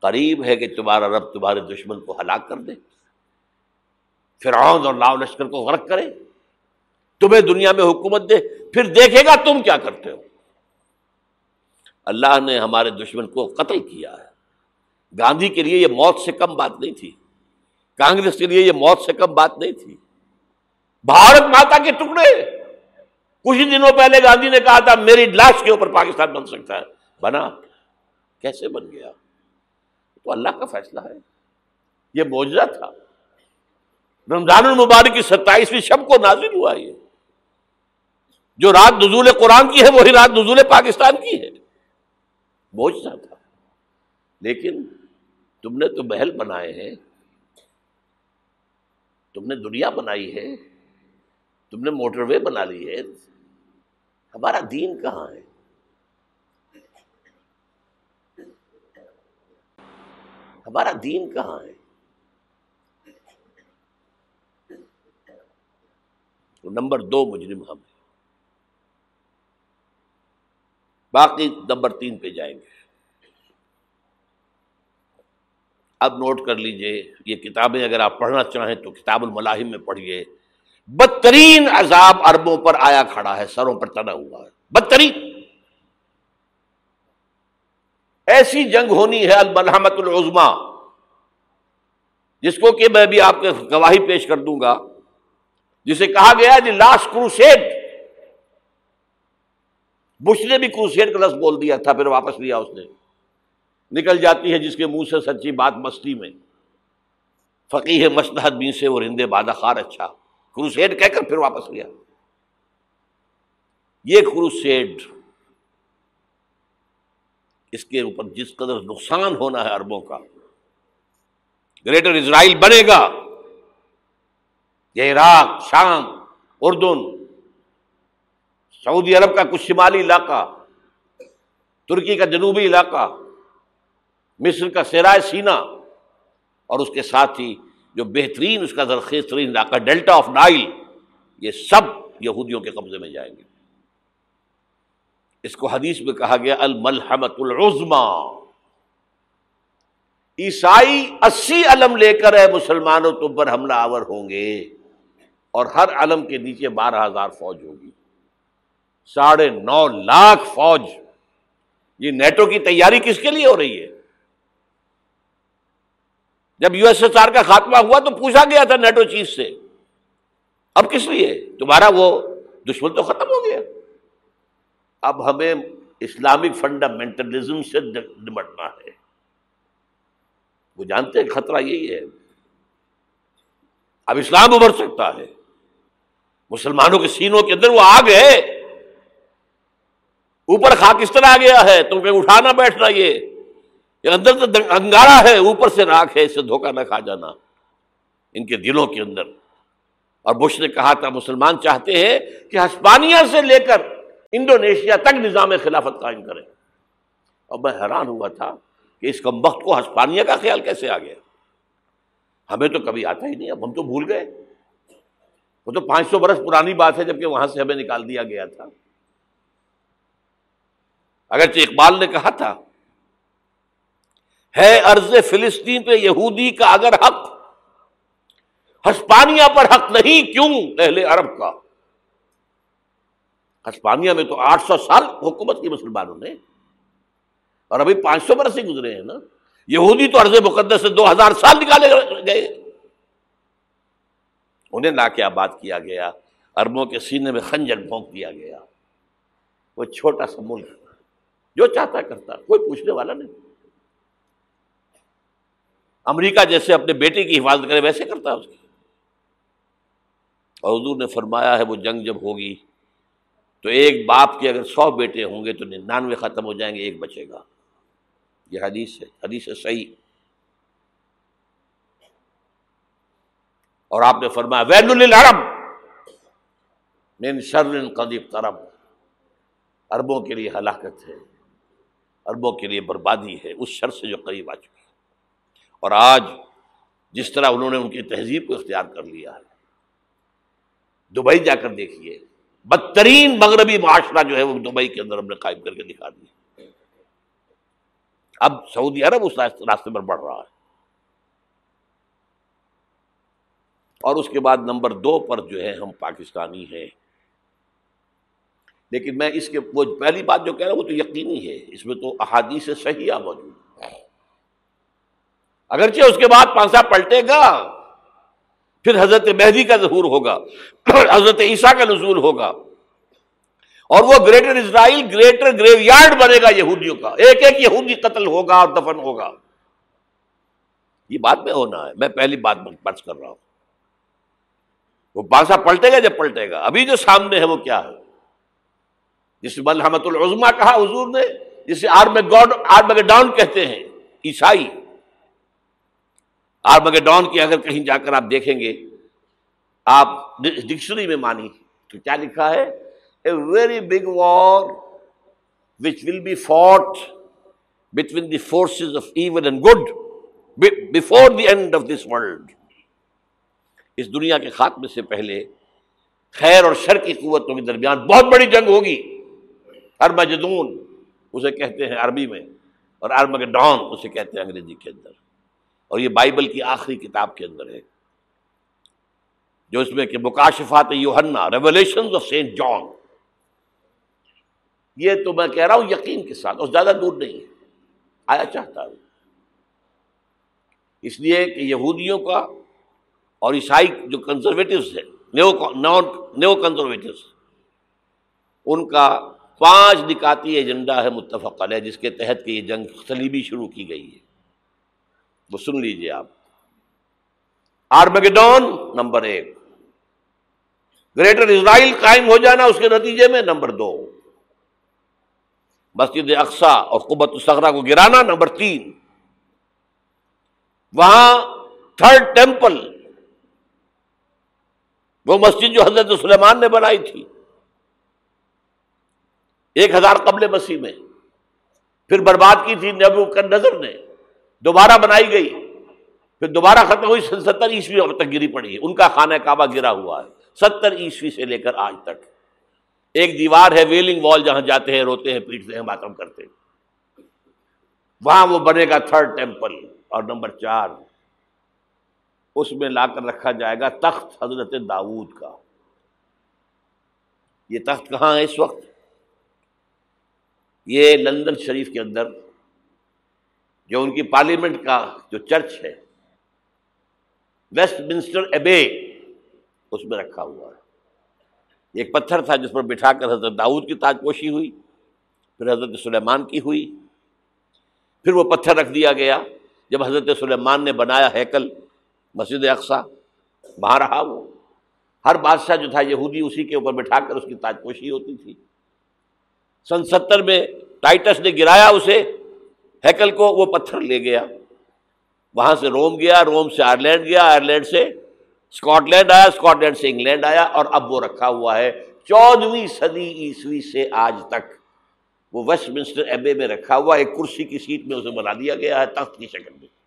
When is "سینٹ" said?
382.24-382.52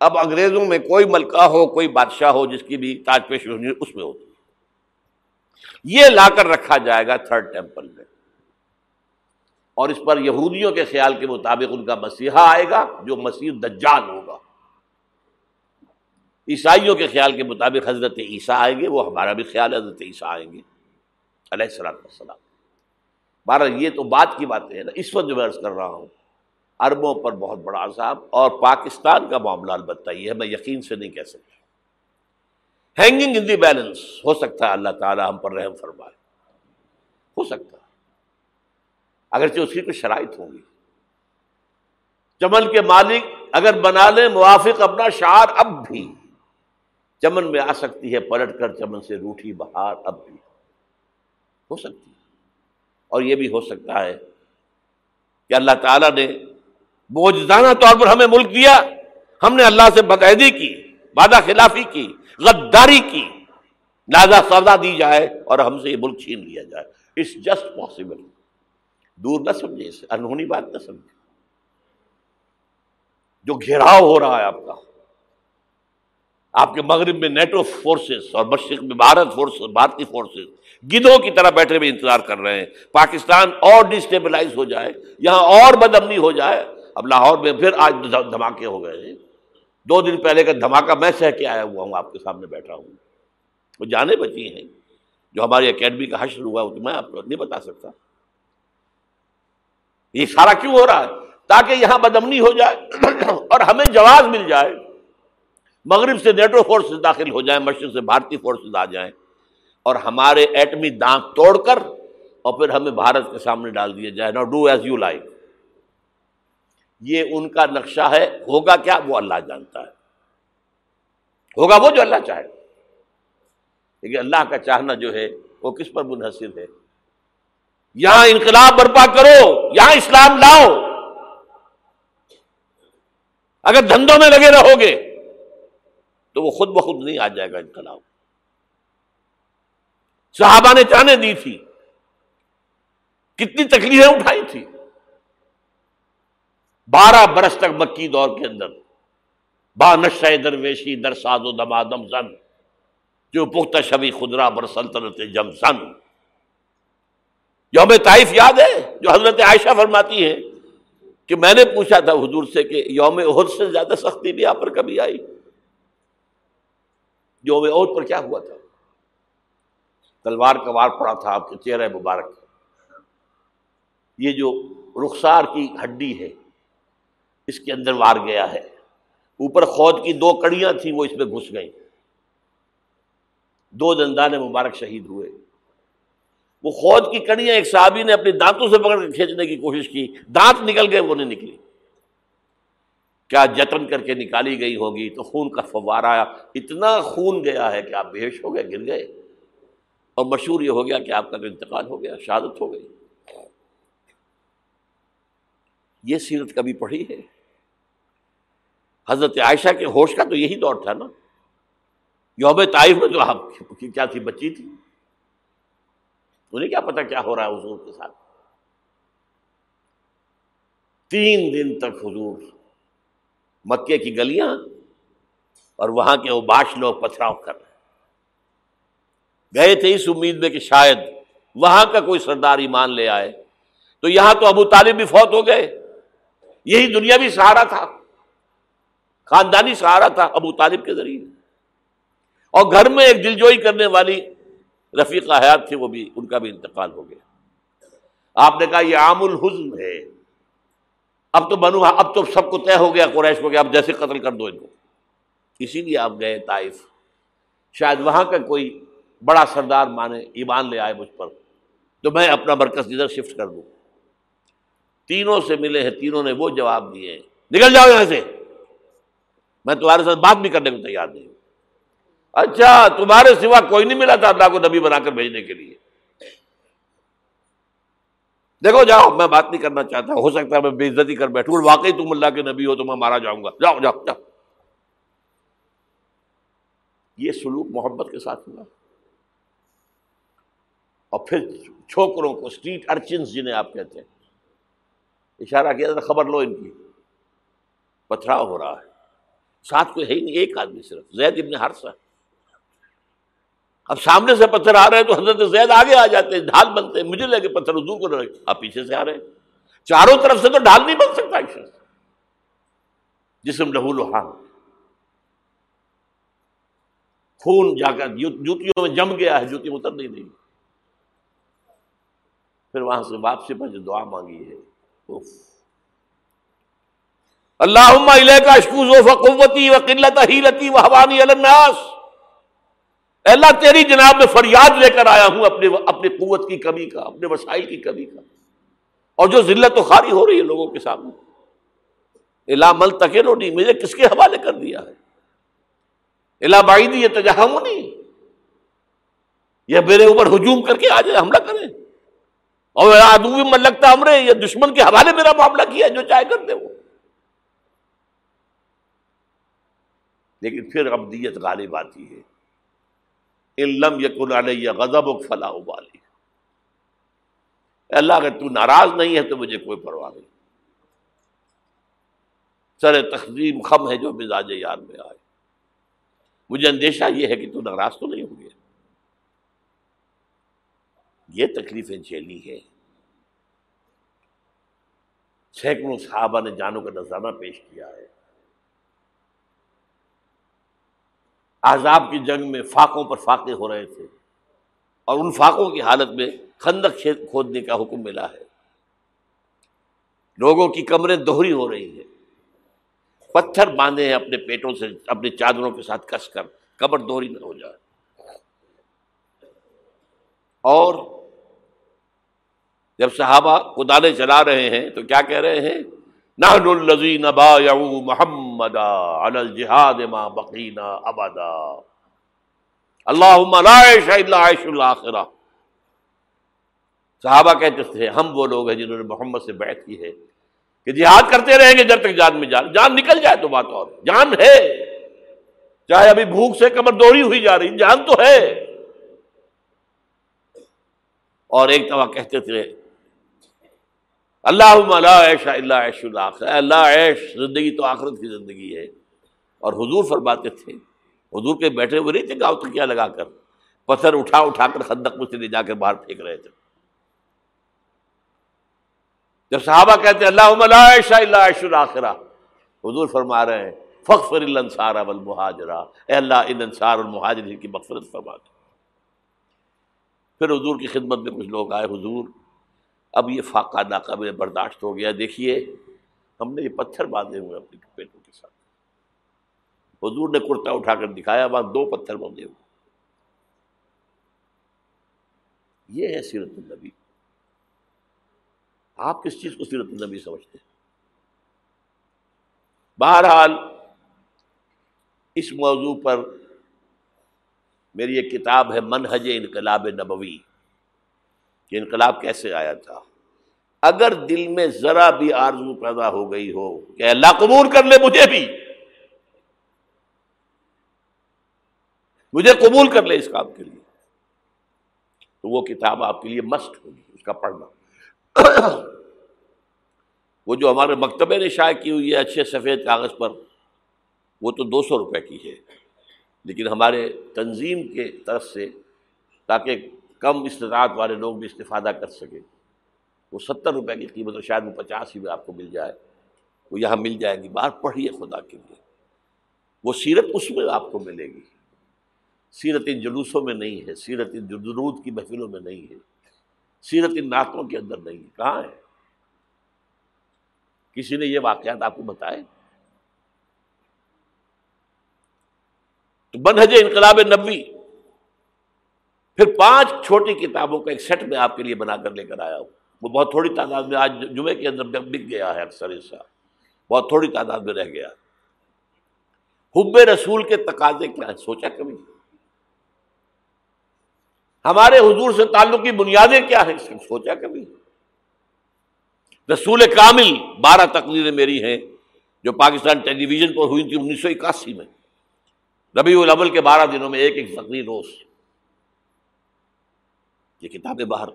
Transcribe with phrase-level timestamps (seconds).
[0.00, 3.46] اب انگریزوں میں کوئی ملکہ ہو، کوئی بادشاہ ہو، جس کی بھی تاج پیش
[3.80, 4.24] اس میں ہوتی
[5.84, 8.04] یہ لا کر رکھا جائے گا تھرڈ ٹیمپل میں۔
[9.74, 13.50] اور اس پر یہودیوں کے خیال کے مطابق ان کا مسیحا آئے گا، جو مسیح
[13.62, 14.38] دجال ہوگا۔
[16.48, 20.28] عیسائیوں کے خیال کے مطابق حضرت عیسیٰ آئیں گے، وہ ہمارا بھی خیال حضرت عیسیٰ
[20.28, 20.60] آئیں گے۔
[21.52, 22.36] علیہ السلام السلام
[23.46, 25.86] بارہ یہ تو بات کی باتیں ہیں نا، اس وقت جو میں عرض کر رہا
[25.86, 26.06] ہوں
[26.78, 30.96] عربوں پر بہت بڑا عذاب اور پاکستان کا معاملہ البتہ یہ ہے، میں یقین سے
[30.96, 31.48] نہیں کہہ سکتا۔
[33.02, 36.14] ہینگنگ ان دی بیلنس ہو سکتا ہے اللہ تعالیٰ ہم پر رحم فرمائے۔
[37.38, 37.82] ہو سکتا ہے۔
[39.30, 40.58] اگرچہ اس کی کچھ شرائط ہوں گی۔
[42.40, 46.14] چمن کے مالک اگر بنا لیں، موافق اپنا شعر اب بھی۔
[47.22, 50.34] چمن میں آ سکتی ہے، پلٹ کر چمن سے روٹھی بہار اب بھی۔
[51.70, 52.24] ہو سکتی ہے۔
[53.08, 54.16] اور یہ بھی ہو سکتا ہے
[55.48, 56.28] کہ اللہ تعالیٰ نے
[57.10, 58.80] بوجھدانہ طور پر ہمیں ملک دیا۔
[59.42, 63.28] ہم نے اللہ سے بدعیدی کی، وعدہ خلافی کی، غداری کی۔
[64.08, 66.84] لہذا سودا دی جائے اور ہم سے یہ ملک چھین لیا جائے۔
[67.16, 68.16] اٹس جسٹ پاسبل
[69.16, 71.08] دور نہ سمجھے اسے، انہونی بات نہ سمجھے۔
[73.44, 74.74] جو گھیراؤ ہو رہا ہے آپ کا۔
[76.52, 80.52] آپ کے مغرب میں نیٹو فورسز اور مشرق میں بھارت فورسز، بھارتی فورسز
[80.92, 85.40] گدوں کی طرح بیٹھے ہوئے انتظار کر رہے ہیں۔ پاکستان اور ڈسٹیبلائز ہو جائے، یہاں
[85.40, 87.94] اور بدمنی ہو جائے۔ اب لاہور میں پھر آج
[88.32, 89.14] دھماکے ہو گئے ہیں۔
[89.84, 92.74] دو دن پہلے کا دھماکہ میں سہ کے آیا ہوا ہوں، آپ کے سامنے بیٹھا
[92.74, 92.84] ہوں۔
[93.80, 94.62] وہ جانے بچی ہیں۔
[95.32, 97.88] جو ہماری اکیڈمی کا حشر ہوا، وہ تو میں آپ کو نہیں بتا سکتا۔
[100.14, 101.08] یہ سارا کیوں ہو رہا ہے؟
[101.46, 102.76] تاکہ یہاں بدمنی ہو جائے
[103.30, 104.74] اور ہمیں جواز مل جائے۔
[105.84, 109.10] مغرب سے نیٹو فورسز داخل ہو جائیں، مشرق سے بھارتی فورسز آ جائیں۔
[109.82, 111.78] اور ہمارے ایٹمی دانت توڑ کر
[112.42, 115.37] اور پھر ہمیں بھارت کے سامنے ڈال دیا جائے نا ڈو ایز یو لائک
[117.00, 119.98] یہ ان کا نقشہ ہے، ہوگا کیا؟ وہ اللہ جانتا ہے۔
[121.56, 122.42] ہوگا وہ جو اللہ چاہے۔
[124.02, 125.28] لیکن اللہ کا چاہنا جو ہے،
[125.62, 126.66] وہ کس پر منحصر ہے؟
[127.94, 130.88] یہاں انقلاب برپا کرو، یہاں اسلام لاؤ۔
[133.62, 135.18] اگر دھندوں میں لگے رہو گے،
[136.32, 137.98] تو وہ خود بخود نہیں آ جائے گا انقلاب۔
[140.38, 141.64] صحابہ نے چانے دی تھی۔
[143.34, 144.64] کتنی تکلیفیں اٹھائی تھی۔
[146.90, 148.68] بارہ برس تک مکی دور کے اندر۔
[149.76, 152.34] با نشہ درویشی درساد و دمادم زن۔
[153.32, 155.76] جو پختہ شبی خدرا بر سلطنت جم سن
[157.72, 160.40] یوم طائف یاد ہے؟ جو حضرت عائشہ فرماتی ہے
[161.26, 164.60] کہ میں نے پوچھا تھا حضور سے کہ یوم عہد سے زیادہ سختی بھی آپ
[164.60, 165.18] پر کبھی آئی؟
[167.42, 168.54] یوم عہد پر کیا ہوا تھا؟
[170.24, 172.40] تلوار کا وار پڑا تھا، آپ کے چہرہ مبارک۔
[174.18, 174.68] یہ جو
[175.06, 176.28] رخسار کی ہڈی ہے
[177.48, 178.60] اس کے اندر وار گیا ہے۔
[179.38, 181.70] اوپر خود کی دو کڑیاں تھیں، وہ اس میں گھس گئیں۔
[183.70, 185.30] دو دندان مبارک شہید ہوئے۔
[186.62, 189.88] وہ خود کی کڑیاں ایک صحابی نے اپنی دانتوں سے پکڑ کے کھینچنے کی کوشش
[189.88, 191.56] کی، دانت نکل گئے، وہ نہیں نکلی۔
[193.28, 196.22] کیا جتن کر کے نکالی گئی ہوگی تو خون کا فوار آیا
[196.54, 199.02] اتنا خون گیا ہے کہ آپ بےش ہو گئے، گر گئے۔
[200.14, 202.88] اور مشہور یہ ہو گیا کہ آپ کا انتقال ہو گیا، شہادت ہو گئی۔
[206.02, 207.37] یہ سیرت کبھی پڑھی ہے؟
[209.08, 211.04] حضرت عائشہ کے ہوش کا تو یہی دور تھا نا۔
[212.38, 213.36] یوم طائف میں تو آپ
[213.94, 214.64] کیا تھی، بچی تھی۔
[216.52, 218.12] انہیں کیا پتا کیا ہو رہا ہے حضور کے ساتھ۔
[221.10, 222.38] تین دن تک حضور
[223.64, 224.48] مکے کی گلیاں
[225.76, 227.68] اور وہاں کے وہ باش لوگ پتھراؤ کر رہے
[229.54, 230.98] گئے تھے اس امید میں کہ شاید
[231.54, 233.44] وہاں کا کوئی سردار ایمان لے آئے۔
[234.00, 235.86] تو یہاں تو ابو طالب بھی فوت ہو گئے۔
[236.64, 237.97] یہی دنیا بھی سہارا تھا۔
[239.30, 241.24] خاندانی سہارا تھا ابو طالب کے ذریعے۔
[242.50, 244.20] اور گھر میں ایک دلجوئی کرنے والی
[245.02, 247.18] رفیقہ حیات تھی، وہ بھی ان کا بھی انتقال ہو گیا۔
[248.34, 250.04] آپ نے کہا، یہ عام الحزن ہے۔
[251.32, 253.92] اب تو بنو، اب تو سب کو طے ہو گیا، قریش کو کہ اب جیسے
[253.92, 254.66] قتل کر دو ان کو۔
[255.58, 256.82] اسی لیے آپ گئے طائف۔
[257.72, 258.84] شاید وہاں کا کوئی
[259.24, 261.26] بڑا سردار مانے، ایمان لے آئے مجھ پر۔
[262.02, 263.62] تو میں اپنا مرکز ادھر شفٹ کر دوں۔
[265.08, 267.18] تینوں سے ملے ہیں، تینوں نے وہ جواب دیے
[267.50, 268.37] نکل جاؤ یہاں سے۔
[269.68, 271.34] میں تمہارے ساتھ بات بھی کرنے کو تیار نہیں ہوں۔
[272.32, 275.74] اچھا تمہارے سوا کوئی نہیں ملا تھا اللہ کو نبی بنا کر بھیجنے کے لیے۔
[278.64, 281.64] دیکھو، جاؤ، میں بات نہیں کرنا چاہتا۔ ہو سکتا ہے میں بے عزتی کر بیٹھوں
[281.64, 284.22] واقعی تم اللہ کے نبی ہو تو میں مارا جاؤں گا۔ جاؤ جاؤ جاؤ۔
[287.16, 288.64] یہ سلوک محبت کے ساتھ ہوا۔
[291.10, 291.50] اور پھر
[291.88, 294.06] چھوکروں کو اسٹریٹ ارچنس جنہیں آپ کہتے ہیں،
[295.40, 296.70] اشارہ کیا تھا، خبر لو ان کی۔
[298.08, 298.87] پتھراؤ ہو رہا ہے۔
[299.62, 301.88] ساتھ کوئی ہے ہی نہیں، ایک آدمی صرف، زید ابن ہرسا
[303.88, 306.72] اب سامنے سے پتھر آ رہے ہیں تو حضرت زید آگے آ جاتے ہیں، ڈھال
[306.72, 309.20] بنتے ہیں۔ مجھے لگے پتھر حضور کو رہے آپ پیچھے سے آ رہے ہیں۔
[309.84, 311.70] چاروں طرف سے تو ڈھال نہیں بن سکتا شخص۔
[313.42, 314.26] جسم لہو لوہان۔
[317.38, 320.22] خون جا کر جوتیوں میں جم گیا ہے، جوتی اتر نہیں۔ رہی
[322.72, 324.54] پھر وہاں سے واپسی پر جو دعا مانگی ہے،
[325.06, 325.24] اوف۔
[327.58, 327.98] اللہ
[328.44, 331.74] کا قوتی و قلت ہیلتی و حوانی الناس۔
[333.24, 337.00] اللہ، تیری جناب میں فریاد لے کر آیا ہوں اپنے اپنی قوت کی کمی کا،
[337.00, 338.20] اپنے وسائل کی کمی کا۔
[339.14, 341.28] اور جو ذلت و خاری ہو رہی ہے لوگوں کے سامنے۔
[342.52, 345.08] الا مل تک نہیں، مجھے کس کے حوالے کر دیا ہے؟
[346.44, 347.90] الا باعدی یہ تجہم نہیں
[349.68, 351.64] یہ میرے اوپر ہجوم کر کے آ جائے حملہ کرے
[352.72, 356.24] اور آدمی بھی من لگتا ہمرے یا دشمن کے حوالے میرا معاملہ کیا جو چاہے
[356.24, 356.68] کر دے وہ۔
[360.40, 362.20] لیکن پھر ابدیت غالب آتی ہے۔
[363.58, 365.98] علم یقن علیہ غضب و فلاح ابالی
[367.88, 370.28] اللہ، اگر تو ناراض نہیں ہے تو مجھے کوئی پرواہ نہیں۔
[372.80, 375.18] سر تقسیم خم ہے جو مزاج یار میں آئے۔
[376.50, 378.34] مجھے اندیشہ یہ ہے کہ تو ناراض تو نہیں ہو
[381.28, 382.60] یہ تکلیفیں جھیلی ہے
[385.52, 388.17] سینکڑوں صحابہ نے جانوں کا نذرانہ پیش کیا ہے۔
[391.62, 394.06] عذاب کی جنگ میں فاقوں پر فاقے ہو رہے تھے۔
[395.04, 396.26] اور ان فاقوں کی حالت میں
[396.58, 398.38] خندق کھودنے کا حکم ملا ہے۔
[400.38, 402.04] لوگوں کی کمریں دوہری ہو رہی ہیں۔
[403.34, 406.42] پتھر باندھے ہیں اپنے پیٹوں سے، اپنے چادروں کے ساتھ کس کر
[406.76, 407.74] کمر دوہری نہ ہو جائے۔
[410.60, 410.94] اور
[412.98, 415.97] جب صحابہ کدالے چلا رہے ہیں تو کیا کہہ رہے ہیں؟
[416.38, 421.54] نحن الذين بايعوا محمد على الجهاد ما بقينا ابدا
[423.06, 425.24] اللهم لا عيش الا عيش الاخره
[427.22, 430.10] صحابہ کہتے تھے، ہم وہ لوگ ہیں جنہوں نے محمد سے بیعت کی ہے
[430.84, 433.66] کہ جہاد کرتے رہیں گے جب تک جان میں جان جان نکل جائے تو بات
[433.66, 434.56] اور، جان ہے۔
[435.88, 438.38] چاہے ابھی بھوک سے کمر دوڑی ہوئی جا رہی، جان تو ہے۔
[441.46, 442.77] اور ایک دفعہ کہتے تھے
[444.42, 444.64] اللہ
[445.08, 448.84] عیش اللہ عیش اللہ اللہ، عیش زندگی تو آخرت کی زندگی ہے۔
[449.58, 450.72] اور حضور فرماتے تھے،
[451.32, 453.24] حضور کے بیٹھے ہوئے نہیں تھے گاؤں تو کیا لگا کر،
[453.86, 456.48] پتھر اٹھا اٹھا کر خندق میں سے لے جا کر باہر پھینک رہے تھے۔
[459.50, 462.12] جب صحابہ کہتے ہیں اللہ اللہ الآخرہ
[462.84, 463.72] حضور فرما رہے ہیں
[464.06, 468.56] فخر الانصار والمہاجرہ۔ اے اللہ، ان انصار المہاجر کی مغفرت فرما دو
[470.38, 472.28] پھر حضور کی خدمت میں کچھ لوگ آئے، حضور
[473.12, 475.76] اب یہ فاقہ ناقابل برداشت ہو گیا۔ دیکھیے،
[476.40, 478.52] ہم نے یہ پتھر باندھے ہوئے اپنے پیٹوں کے ساتھ۔
[480.02, 482.68] حضور نے کرتا اٹھا کر دکھایا، وہاں دو پتھر باندھے ہوئے۔
[485.88, 486.90] یہ ہے سیرت النبی۔
[488.96, 490.68] آپ کس چیز کو سیرت النبی سمجھتے ہیں؟
[493.00, 493.50] بہرحال،
[495.34, 496.24] اس موضوع پر
[497.94, 500.38] میری ایک کتاب ہے، منہج انقلاب نبوی۔
[501.70, 502.98] کہ انقلاب کیسے آیا تھا؟
[503.82, 507.96] اگر دل میں ذرا بھی آرزو پیدا ہو گئی ہو کہ اللہ قبول کر لے
[508.02, 508.46] مجھے بھی،
[512.32, 513.80] مجھے قبول کر لے اس کام کے لیے،
[515.42, 517.66] تو وہ کتاب آپ کے لیے مسٹ ہوگی، اس کا پڑھنا۔
[520.46, 523.28] وہ جو ہمارے مکتبے نے شائع کی ہوئی ہے اچھے سفید کاغذ پر،
[524.42, 525.56] وہ تو دو سو روپے کی ہے۔
[526.44, 528.68] لیکن ہمارے تنظیم کے طرف سے،
[529.46, 532.40] تاکہ کم استطاعت والے لوگ بھی استفادہ کر سکیں۔
[533.32, 535.92] وہ ستر روپے کی قیمت اور شاید وہ پچاس ہی میں آپ کو مل جائے۔
[536.70, 538.76] وہ یہاں مل جائے گی۔ باہر پڑھیے خدا کے لیے۔
[539.84, 541.40] وہ سیرت اس میں آپ کو ملے گی۔
[542.50, 545.96] سیرت ان جلوسوں میں نہیں ہے، سیرت ان درود کی محفلوں میں نہیں ہے۔
[546.82, 548.80] سیرت ان نعتوں کے اندر نہیں ہے۔ کہاں ہے؟
[550.92, 552.42] کسی نے یہ واقعات آپ کو بتائے؟
[556.32, 557.77] تو بنہج انقلاب نبی
[559.38, 562.38] پھر پانچ چھوٹی کتابوں کا ایک سیٹ میں آپ کے لیے بنا کر لے کر
[562.38, 562.66] آیا ہوں۔
[563.02, 566.14] وہ بہت تھوڑی تعداد میں آج جمعے کے اندر بک گیا ہے اکثر حصہ
[566.90, 568.08] بہت تھوڑی تعداد میں رہ گیا۔
[569.76, 571.94] حب رسول کے تقاضے کیا ہیں؟ سوچا کبھی؟
[574.64, 577.64] ہمارے حضور سے تعلق کی بنیادیں کیا ہیں؟ سوچا کبھی؟
[579.52, 581.76] رسول کامل بارہ تقریریں میری ہیں
[582.44, 584.86] جو پاکستان ٹیلی ویژن پر ہوئی تھی انیس سو اکاسی میں۔
[585.96, 588.27] ربیع الاول کے بارہ دنوں میں ایک ایک تقریر روز۔
[590.60, 591.28] یہ کتابیں باہر۔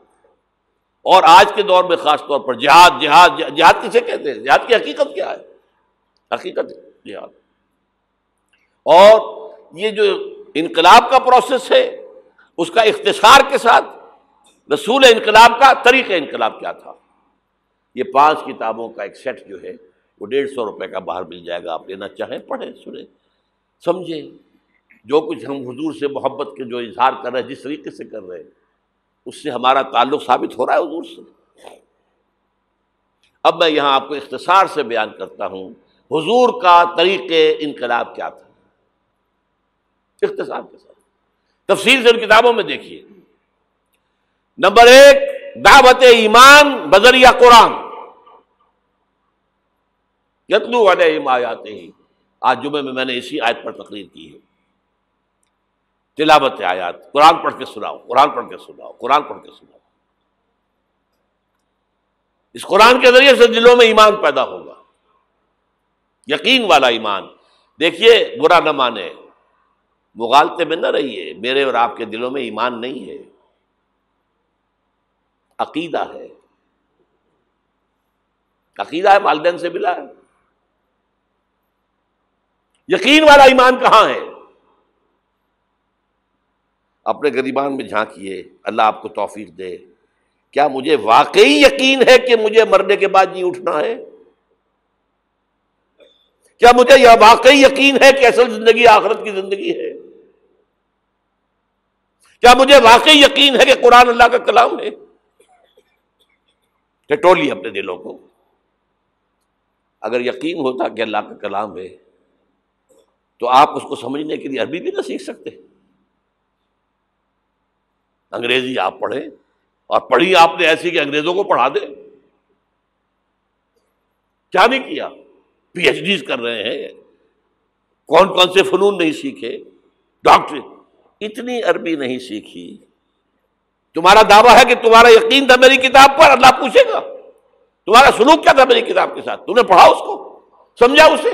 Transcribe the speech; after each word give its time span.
اور 1.01 1.23
آج 1.23 1.45
کے 1.55 1.61
دور 1.61 1.83
میں 1.83 1.97
خاص 1.97 2.21
طور 2.21 2.39
پر 2.39 2.53
جہاد 2.53 3.01
جہاد 3.01 3.29
جہاد 3.57 3.73
کسے 3.73 3.99
کہتے 3.99 4.23
ہیں؟ 4.23 4.39
جہاد 4.39 4.59
کی 4.67 4.75
حقیقت 4.75 5.15
کیا 5.15 5.31
ہے؟ 5.31 5.53
حقیقت 6.35 6.69
جہاد۔ 7.05 7.27
اور 8.83 9.49
یہ 9.73 9.89
جو 9.89 10.33
انقلاب 10.53 11.11
کا 11.11 11.19
پروسیس 11.19 11.71
ہے، 11.71 12.05
اس 12.57 12.71
کا 12.71 12.81
اختصار 12.81 13.41
کے 13.49 13.57
ساتھ 13.57 13.85
رسول 14.73 15.03
انقلاب 15.05 15.51
کا 15.59 15.73
طریق 15.83 16.05
انقلاب 16.09 16.59
کیا 16.59 16.71
تھا۔ 16.71 16.93
یہ 17.95 18.03
پانچ 18.13 18.39
کتابوں 18.39 18.89
کا 18.89 19.03
ایک 19.03 19.17
سیٹ 19.17 19.47
جو 19.47 19.61
ہے، 19.63 19.73
وہ 20.19 20.25
ڈیڑھ 20.25 20.49
سو 20.49 20.65
روپے 20.65 20.87
کا 20.87 20.99
باہر 20.99 21.23
مل 21.23 21.45
جائے 21.45 21.63
گا۔ 21.63 21.73
آپ 21.73 21.89
لینا 21.89 22.07
چاہیں، 22.07 22.39
پڑھیں، 22.39 22.71
سنیں، 22.83 23.03
سمجھیں۔ 23.85 24.21
جو 25.05 25.21
کچھ 25.21 25.45
ہم 25.45 25.55
حضور 25.55 25.93
سے 25.93 26.07
محبت 26.07 26.57
کے 26.57 26.63
جو 26.63 26.77
اظہار 26.77 27.13
کر 27.23 27.31
رہے 27.31 27.41
ہیں، 27.41 27.47
جس 27.47 27.63
طریقے 27.63 27.91
سے 27.91 28.05
کر 28.05 28.23
رہے 28.23 28.37
ہیں۔ 28.37 28.62
اس 29.25 29.43
سے 29.43 29.49
ہمارا 29.49 29.81
تعلق 29.81 30.23
ثابت 30.25 30.59
ہو 30.59 30.65
رہا 30.65 30.73
ہے 30.73 30.79
حضور 30.79 31.03
سے۔ 31.03 31.21
اب 33.43 33.55
میں 33.55 33.69
یہاں 33.69 33.93
آپ 33.93 34.07
کو 34.07 34.13
اختصار 34.13 34.65
سے 34.65 34.83
بیان 34.83 35.09
کرتا 35.17 35.47
ہوں، 35.47 35.69
حضور 36.11 36.61
کا 36.61 36.83
طریق 36.97 37.31
انقلاب 37.59 38.15
کیا 38.15 38.29
تھا۔ 38.29 38.47
اختصار 40.21 40.61
کے 40.71 40.77
ساتھ۔ 40.77 40.99
تفصیل 41.65 42.03
سے 42.03 42.09
ان 42.09 42.19
کتابوں 42.19 42.53
میں 42.53 42.63
دیکھیے۔ 42.63 43.03
نمبر 44.57 44.85
ایک، 44.85 45.15
دعوت 45.65 46.03
ایمان 46.03 46.89
بذریعہ 46.89 47.31
قرآن۔ 47.31 47.71
یتلو 50.49 50.83
والے 50.83 51.19
آتے 51.45 51.69
ہی 51.69 51.91
آج 52.41 52.63
جمعے 52.63 52.81
میں 52.81 52.93
میں 52.93 53.05
نے 53.05 53.17
اسی 53.17 53.39
آیت 53.39 53.57
پر 53.63 53.71
تقریر 53.71 54.05
کی 54.13 54.33
ہے۔ 54.33 54.52
تلاوت 56.17 56.61
آیات۔ 56.61 57.11
قرآن 57.11 57.37
پڑھ 57.37 57.57
کے 57.57 57.65
سناؤ، 57.65 57.97
قرآن 57.97 58.31
پڑھ 58.31 58.49
کے 58.49 58.57
سناؤ، 58.57 58.91
قرآن 58.91 59.23
پڑھ 59.23 59.43
کے 59.43 59.51
سناؤ۔ 59.51 59.79
اس 62.53 62.65
قرآن 62.65 63.01
کے 63.01 63.11
ذریعے 63.11 63.35
سے 63.35 63.47
دلوں 63.47 63.75
میں 63.75 63.85
ایمان 63.85 64.15
پیدا 64.15 64.43
ہوگا۔ 64.43 64.73
یقین 66.27 66.65
والا 66.69 66.87
ایمان۔ 66.87 67.27
دیکھیے، 67.79 68.37
برا 68.41 68.59
نہ 68.59 68.71
مانے۔ 68.71 69.13
مغالتے 70.15 70.65
میں 70.65 70.77
نہ 70.77 70.87
رہیے۔ 70.87 71.33
میرے 71.33 71.63
اور 71.63 71.73
آپ 71.73 71.97
کے 71.97 72.05
دلوں 72.05 72.31
میں 72.31 72.41
ایمان 72.41 72.81
نہیں 72.81 73.09
ہے۔ 73.09 73.29
عقیدہ 75.59 76.13
ہے۔ 76.13 76.27
عقیدہ 78.79 79.11
ہے، 79.11 79.17
والدین 79.17 79.57
سے 79.57 79.69
ملا 79.69 79.95
ہے۔ 79.95 80.01
یقین 82.87 83.23
والا 83.23 83.43
ایمان 83.43 83.79
کہاں 83.79 84.09
ہے؟ 84.09 84.32
اپنے 87.03 87.29
غریبان 87.29 87.77
میں 87.77 87.85
جھانکیے 87.85 88.43
اللہ 88.63 88.81
آپ 88.81 89.01
کو 89.01 89.07
توفیق 89.07 89.47
دے۔ 89.57 89.77
کیا 90.51 90.67
مجھے 90.67 90.95
واقعی 90.95 91.61
یقین 91.61 92.01
ہے 92.01 92.17
کہ 92.17 92.35
مجھے 92.35 92.63
مرنے 92.63 92.95
کے 92.95 93.07
بعد 93.07 93.25
جی 93.33 93.47
اٹھنا 93.47 93.79
ہے؟ 93.79 93.95
کیا 96.57 96.71
مجھے 96.75 96.99
یہ 96.99 97.07
واقعی 97.07 97.61
یقین 97.61 97.95
ہے 98.03 98.11
کہ 98.11 98.25
اصل 98.25 98.49
زندگی 98.49 98.87
آخرت 98.87 99.23
کی 99.23 99.29
زندگی 99.29 99.71
ہے؟ 99.71 99.93
کیا 102.39 102.53
مجھے 102.57 102.75
واقعی 102.83 103.17
یقین 103.17 103.55
ہے 103.55 103.65
کہ 103.65 103.73
قرآن 103.81 104.09
اللہ 104.09 104.23
کا 104.23 104.37
کلام 104.37 104.79
ہے؟ 104.79 104.89
ٹٹولی 107.05 107.51
اپنے 107.51 107.69
دلوں 107.69 107.97
کو۔ 107.97 108.17
اگر 110.01 110.21
یقین 110.21 110.57
ہوتا 110.57 110.87
کہ 110.87 111.01
اللہ 111.01 111.17
کا 111.17 111.33
کلام 111.33 111.77
ہے، 111.77 111.97
تو 113.37 113.49
آپ 113.49 113.69
اس 113.75 113.83
کو 113.83 113.95
سمجھنے 113.95 114.37
کے 114.37 114.47
لیے 114.47 114.59
عربی 114.59 114.79
بھی 114.79 114.91
نہ 114.91 115.01
سیکھ 115.01 115.23
سکتے۔ 115.23 115.49
انگریزی 118.33 118.79
آپ 118.79 118.99
پڑھیں 118.99 119.21
اور 119.87 120.01
پڑھی 120.01 120.35
آپ 120.35 120.51
نے 120.59 120.67
ایسی 120.67 120.89
کہ 120.89 120.99
انگریزوں 120.99 121.33
کو 121.33 121.43
پڑھا 121.43 121.67
دیں 121.67 121.95
کیا 124.51 124.67
نہیں 124.67 124.79
کیا؟ 124.79 125.09
پی 125.71 125.87
ایچ 125.87 125.99
ڈیز 125.99 126.23
کر 126.27 126.39
رہے 126.39 126.63
ہیں۔ 126.63 126.87
کون 128.07 128.27
کون 128.27 128.53
سے 128.53 128.63
فنون 128.63 128.97
نہیں 128.97 129.11
سیکھے؟ 129.11 129.57
ڈاکٹر۔ 130.23 130.57
اتنی 131.21 131.61
عربی 131.61 131.95
نہیں 131.95 132.19
سیکھی۔ 132.19 132.77
تمہارا 133.93 134.21
دعویٰ 134.29 134.57
ہے 134.57 134.75
کہ 134.75 134.75
تمہارا 134.75 135.07
یقین 135.09 135.47
تھا 135.47 135.55
میری 135.55 135.77
کتاب 135.77 136.09
پر، 136.17 136.29
اللہ 136.29 136.59
پوچھے 136.59 136.91
گا۔ 136.91 136.99
تمہارا 137.85 138.11
سلوک 138.17 138.43
کیا 138.43 138.51
تھا 138.51 138.65
میری 138.65 138.81
کتاب 138.81 139.15
کے 139.15 139.21
ساتھ؟ 139.21 139.45
تم 139.45 139.53
نے 139.53 139.63
پڑھا 139.63 139.83
اس 139.83 139.99
کو؟ 139.99 140.39
سمجھا 140.79 141.05
اسے؟ 141.05 141.29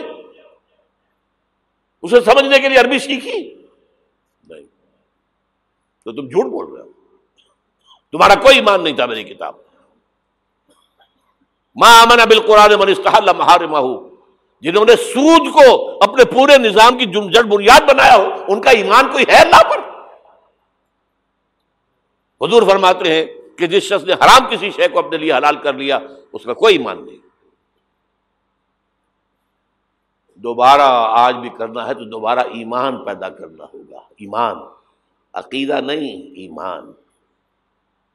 اسے 2.01 2.21
سمجھنے 2.21 2.59
کے 2.59 2.69
لیے 2.69 2.77
عربی 2.77 2.99
سیکھی؟ 2.99 3.58
تو 6.05 6.11
تم 6.11 6.27
جھوٹ 6.27 6.45
بول 6.45 6.73
رہے 6.73 6.87
ہو۔ 6.87 6.91
تمہارا 8.11 8.35
کوئی 8.35 8.55
ایمان 8.55 8.83
نہیں 8.83 8.95
تھا 8.95 9.05
میری 9.05 9.23
کتاب۔ 9.23 9.55
ماں 11.75 12.01
امن 12.01 12.19
ابل 12.19 12.39
قرآن 12.39 14.09
جنہوں 14.61 14.85
نے 14.85 14.95
سود 14.95 15.53
کو 15.53 15.97
اپنے 16.03 16.25
پورے 16.25 16.57
نظام 16.57 16.97
کی 16.97 17.31
جڑ 17.31 17.43
بنیاد 17.43 17.81
بنایا 17.81 18.15
ہو، 18.15 18.27
ان 18.47 18.61
کا 18.61 18.69
ایمان 18.69 19.11
کوئی 19.11 19.25
ہے 19.29 19.37
اللہ 19.37 19.69
پر؟ 19.69 19.79
حضور 22.41 22.63
فرماتے 22.63 23.13
ہیں 23.13 23.25
کہ 23.57 23.67
جس 23.67 23.83
شخص 23.83 24.03
نے 24.03 24.13
حرام 24.13 24.49
کسی 24.49 24.71
شے 24.71 24.87
کو 24.87 24.99
اپنے 24.99 25.17
لیے 25.17 25.33
حلال 25.33 25.55
کر 25.55 25.73
لیا، 25.73 25.99
اس 26.33 26.43
کا 26.43 26.53
کوئی 26.53 26.77
ایمان 26.77 27.05
نہیں۔ 27.05 27.17
دوبارہ 30.35 31.07
آج 31.09 31.35
بھی 31.35 31.49
کرنا 31.49 31.87
ہے 31.87 31.93
تو 31.93 32.03
دوبارہ 32.03 32.39
ایمان 32.39 33.05
پیدا 33.05 33.29
کرنا 33.29 33.63
ہوگا۔ 33.63 33.97
ایمان۔ 33.97 34.55
عقیدہ 35.39 35.81
نہیں، 35.81 36.21
ایمان۔ 36.21 36.91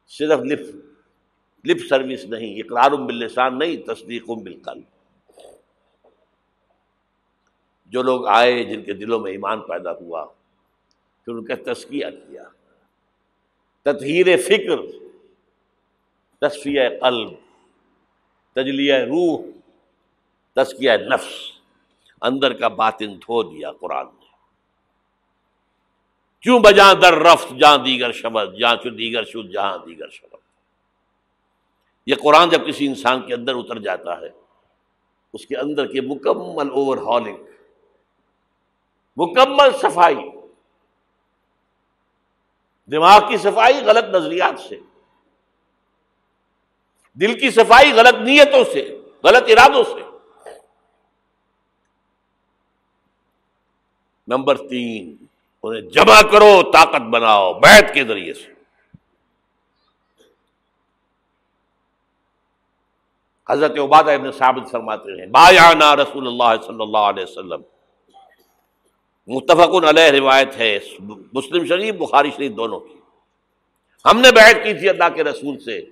صرف 0.06 0.40
لپ 0.40 0.60
لپ 1.64 1.76
سروس 1.90 2.24
نہیں، 2.24 2.56
اقرار 2.56 2.90
باللسان 2.90 3.58
نہیں، 3.58 3.76
تصدیق 3.86 4.30
بالقلب۔ 4.30 4.82
جو 7.86 8.02
لوگ 8.02 8.26
آئے 8.26 8.64
جن 8.64 8.82
کے 8.82 8.92
دلوں 8.92 9.20
میں 9.20 9.30
ایمان 9.32 9.60
پیدا 9.60 9.92
ہوا، 9.92 10.24
پھر 11.24 11.32
ان 11.32 11.44
کا 11.44 11.72
تسکیہ 11.72 12.06
کیا۔ 12.06 12.44
تطہیر 13.82 14.36
فکر، 14.36 14.76
تصفیہ 16.40 16.80
قلب، 17.00 17.30
تجلیہ 18.54 18.94
روح 18.94 19.46
تسکیہ 20.54 20.90
نفس۔ 20.92 21.54
اندر 22.22 22.52
کا 22.52 22.68
باطن 22.68 23.16
دھو 23.16 23.42
دیا 23.42 23.72
قرآن 23.72 24.06
نے۔ 24.06 24.23
کیوں 26.44 26.58
بجا 26.60 26.92
در 26.92 27.14
رفت 27.14 27.52
جہاں 27.60 27.76
دیگر 27.78 28.12
شبد 28.12 28.58
جہاں 28.58 28.76
چو 28.76 28.90
دیگر 28.90 29.24
شد 29.24 29.52
جہاں 29.52 29.78
دیگر 29.86 30.08
شبد؟ 30.08 30.36
یہ 32.06 32.14
قرآن 32.14 32.48
جب 32.48 32.66
کسی 32.68 32.86
انسان 32.86 33.26
کے 33.26 33.34
اندر 33.34 33.54
اتر 33.54 33.78
جاتا 33.78 34.20
ہے، 34.20 34.28
اس 35.32 35.46
کے 35.46 35.56
اندر 35.56 35.86
کے 35.86 36.00
مکمل 36.00 36.70
اوور 36.70 36.98
ہالنگ، 36.98 37.36
مکمل 39.16 39.70
صفائی، 39.80 40.30
دماغ 42.92 43.28
کی 43.28 43.36
صفائی 43.36 43.84
غلط 43.84 44.04
نظریات 44.04 44.60
سے، 44.60 44.80
دل 47.20 47.38
کی 47.40 47.50
صفائی 47.50 47.92
غلط 47.92 48.14
نیتوں 48.14 48.64
سے، 48.72 49.00
غلط 49.24 49.50
ارادوں 49.50 49.84
سے۔ 49.84 50.02
نمبر 54.28 54.56
تین 54.68 55.16
انہیں 55.66 55.82
جمع 55.82 56.22
کرو، 56.22 56.70
طاقت 56.72 57.00
بناؤ 57.00 57.52
بیت 57.52 57.94
کے 57.94 58.04
ذریعے 58.04 58.34
سے۔ 58.34 58.54
حضرت 63.50 63.78
عبادہ 63.78 64.10
ابن 64.10 64.32
ثابت 64.32 64.70
فرماتے 64.70 65.20
ہیں 65.20 65.26
بایا 65.26 65.96
رسول 65.96 66.26
اللہ 66.26 66.66
صلی 66.66 66.82
اللہ 66.82 66.98
علیہ 66.98 67.22
وسلم۔ 67.22 67.62
متفق 69.26 69.84
علیہ 69.84 70.20
روایت 70.20 70.56
ہے، 70.56 70.78
مسلم 71.32 71.66
شریف، 71.66 71.94
بخاری 71.94 72.30
شریف 72.36 72.52
دونوں 72.52 72.80
کی۔ 72.80 72.94
ہم 74.04 74.20
نے 74.20 74.28
بیعت 74.32 74.64
کی 74.64 74.74
تھی 74.74 74.88
اللہ 74.88 75.08
کے 75.14 75.24
رسول 75.24 75.58
سے۔ 75.58 75.84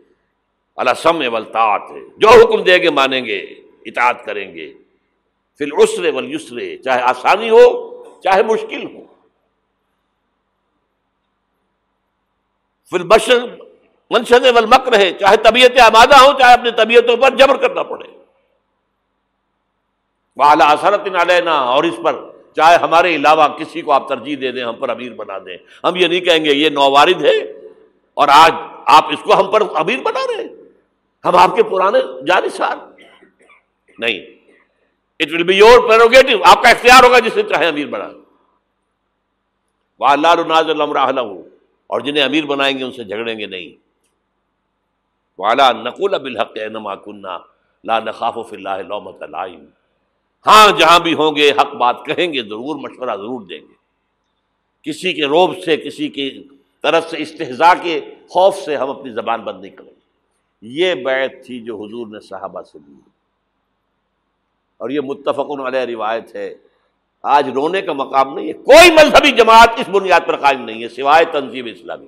اللہ 0.76 0.90
سم 0.96 1.16
ولطاط 1.16 1.90
ہے۔ 1.90 2.00
جو 2.16 2.28
حکم 2.28 2.62
دے 2.62 2.78
گے، 2.78 2.90
مانیں 2.90 3.24
گے، 3.24 3.38
اطاعت 3.86 4.24
کریں 4.24 4.54
گے۔ 4.54 4.74
پھر 5.58 5.66
عسرے 5.84 6.10
ولیسرے 6.10 6.78
چاہے 6.78 7.00
آسانی 7.00 7.50
ہو، 7.50 7.92
چاہے 8.20 8.42
مشکل 8.42 8.96
ہو۔ 8.96 9.01
پھر 12.92 13.02
بشر 13.10 13.44
والمک 14.54 14.88
رہے 14.88 15.10
چاہے 15.20 15.36
طبیعت 15.44 15.78
آمادہ 15.80 16.16
ہو، 16.16 16.32
چاہے 16.38 16.52
اپنی 16.52 16.70
طبیعتوں 16.76 17.16
پر 17.16 17.36
جبر 17.36 17.56
کرنا 17.56 17.82
پڑے۔ 17.82 18.08
وہ 20.36 20.44
اعلیٰ 20.44 20.68
اثرت 20.70 21.14
علینا، 21.20 21.54
اور 21.72 21.84
اس 21.84 21.94
پر 22.04 22.14
چاہے 22.56 22.76
ہمارے 22.82 23.14
علاوہ 23.16 23.46
کسی 23.58 23.80
کو 23.82 23.92
آپ 23.92 24.08
ترجیح 24.08 24.36
دے 24.40 24.52
دیں، 24.52 24.64
ہم 24.64 24.76
پر 24.76 24.88
امیر 24.88 25.12
بنا 25.14 25.38
دیں۔ 25.46 25.56
ہم 25.84 25.96
یہ 25.96 26.06
نہیں 26.06 26.20
کہیں 26.20 26.44
گے 26.44 26.52
یہ 26.54 26.70
نووارد 26.70 27.24
ہے، 27.24 27.36
اور 28.16 28.28
آج 28.32 28.52
آپ 28.96 29.12
اس 29.12 29.22
کو 29.24 29.38
ہم 29.40 29.50
پر 29.50 29.62
امیر 29.74 30.00
بنا 30.02 30.26
رہے 30.26 30.42
ہیں۔ 30.42 30.50
ہم 31.24 31.36
آپ 31.36 31.54
کے 31.56 31.62
پرانے 31.62 31.98
جانسار 32.26 32.76
نہیں۔ 33.98 34.18
It 35.20 35.32
will 35.32 35.42
be 35.42 35.54
your 35.54 35.88
prerogative 35.88 36.42
آپ 36.44 36.62
کا 36.62 36.68
اختیار 36.68 37.04
ہوگا 37.04 37.18
جسے 37.18 37.42
چاہے 37.42 37.68
امیر 37.68 37.86
بنا۔ 37.86 38.08
وہ 40.00 40.06
اللہ 40.06 40.34
رناز 40.34 40.70
اللہ 40.70 41.32
اور 41.92 42.00
جنہیں 42.00 42.24
امیر 42.24 42.44
بنائیں 42.44 42.78
گے 42.78 42.84
ان 42.84 42.92
سے 42.92 43.04
جھگڑیں 43.04 43.38
گے 43.38 43.46
نہیں۔ 43.46 43.76
والا 45.38 45.72
نقول 45.72 46.18
بالحق 46.18 46.56
نما 46.56 46.94
کنہ 46.94 47.38
لا 47.84 47.98
نخاف 47.98 48.38
فی 48.50 48.56
اللہ 48.56 48.88
لومت 48.88 49.22
لائم 49.22 49.64
ہاں 50.46 50.78
جہاں 50.78 50.98
بھی 50.98 51.14
ہوں 51.14 51.36
گے، 51.36 51.50
حق 51.50 51.74
بات 51.74 51.96
کہیں 52.06 52.32
گے، 52.32 52.42
ضرور 52.42 52.76
مشورہ 52.76 53.16
ضرور 53.16 53.40
دیں 53.40 53.60
گے۔ 53.60 53.74
کسی 54.82 55.12
کے 55.12 55.26
روب 55.26 55.58
سے، 55.64 55.76
کسی 55.76 56.08
کی 56.08 56.48
طرف 56.82 57.10
سے، 57.10 57.16
استحضاء 57.18 57.72
کے 57.82 58.00
خوف 58.28 58.56
سے 58.56 58.76
ہم 58.76 58.90
اپنی 58.90 59.12
زبان 59.12 59.40
بند 59.40 59.60
نہیں 59.60 59.76
کریں۔ 59.76 59.90
گے 59.90 60.00
یہ 60.62 60.94
بیعت 60.94 61.46
تھی 61.46 61.60
جو 61.60 61.76
حضور 61.76 62.06
نے 62.06 62.20
صحابہ 62.20 62.62
سے 62.62 62.78
لی۔ 62.88 62.94
اور 64.76 64.90
یہ 64.90 65.00
متفق 65.00 65.60
علیہ 65.66 65.80
روایت 65.80 66.34
ہے۔ 66.34 66.54
آج 67.22 67.48
رونے 67.48 67.82
کا 67.82 67.92
مقام 67.92 68.34
نہیں 68.34 68.48
ہے۔ 68.48 68.52
کوئی 68.52 68.90
مذہبی 68.90 69.30
جماعت 69.30 69.68
اس 69.76 69.88
بنیاد 69.88 70.20
پر 70.26 70.36
قائم 70.36 70.64
نہیں 70.64 70.82
ہے، 70.82 70.88
سوائے 70.88 71.24
تنظیم 71.24 71.66
اسلامی 71.66 72.06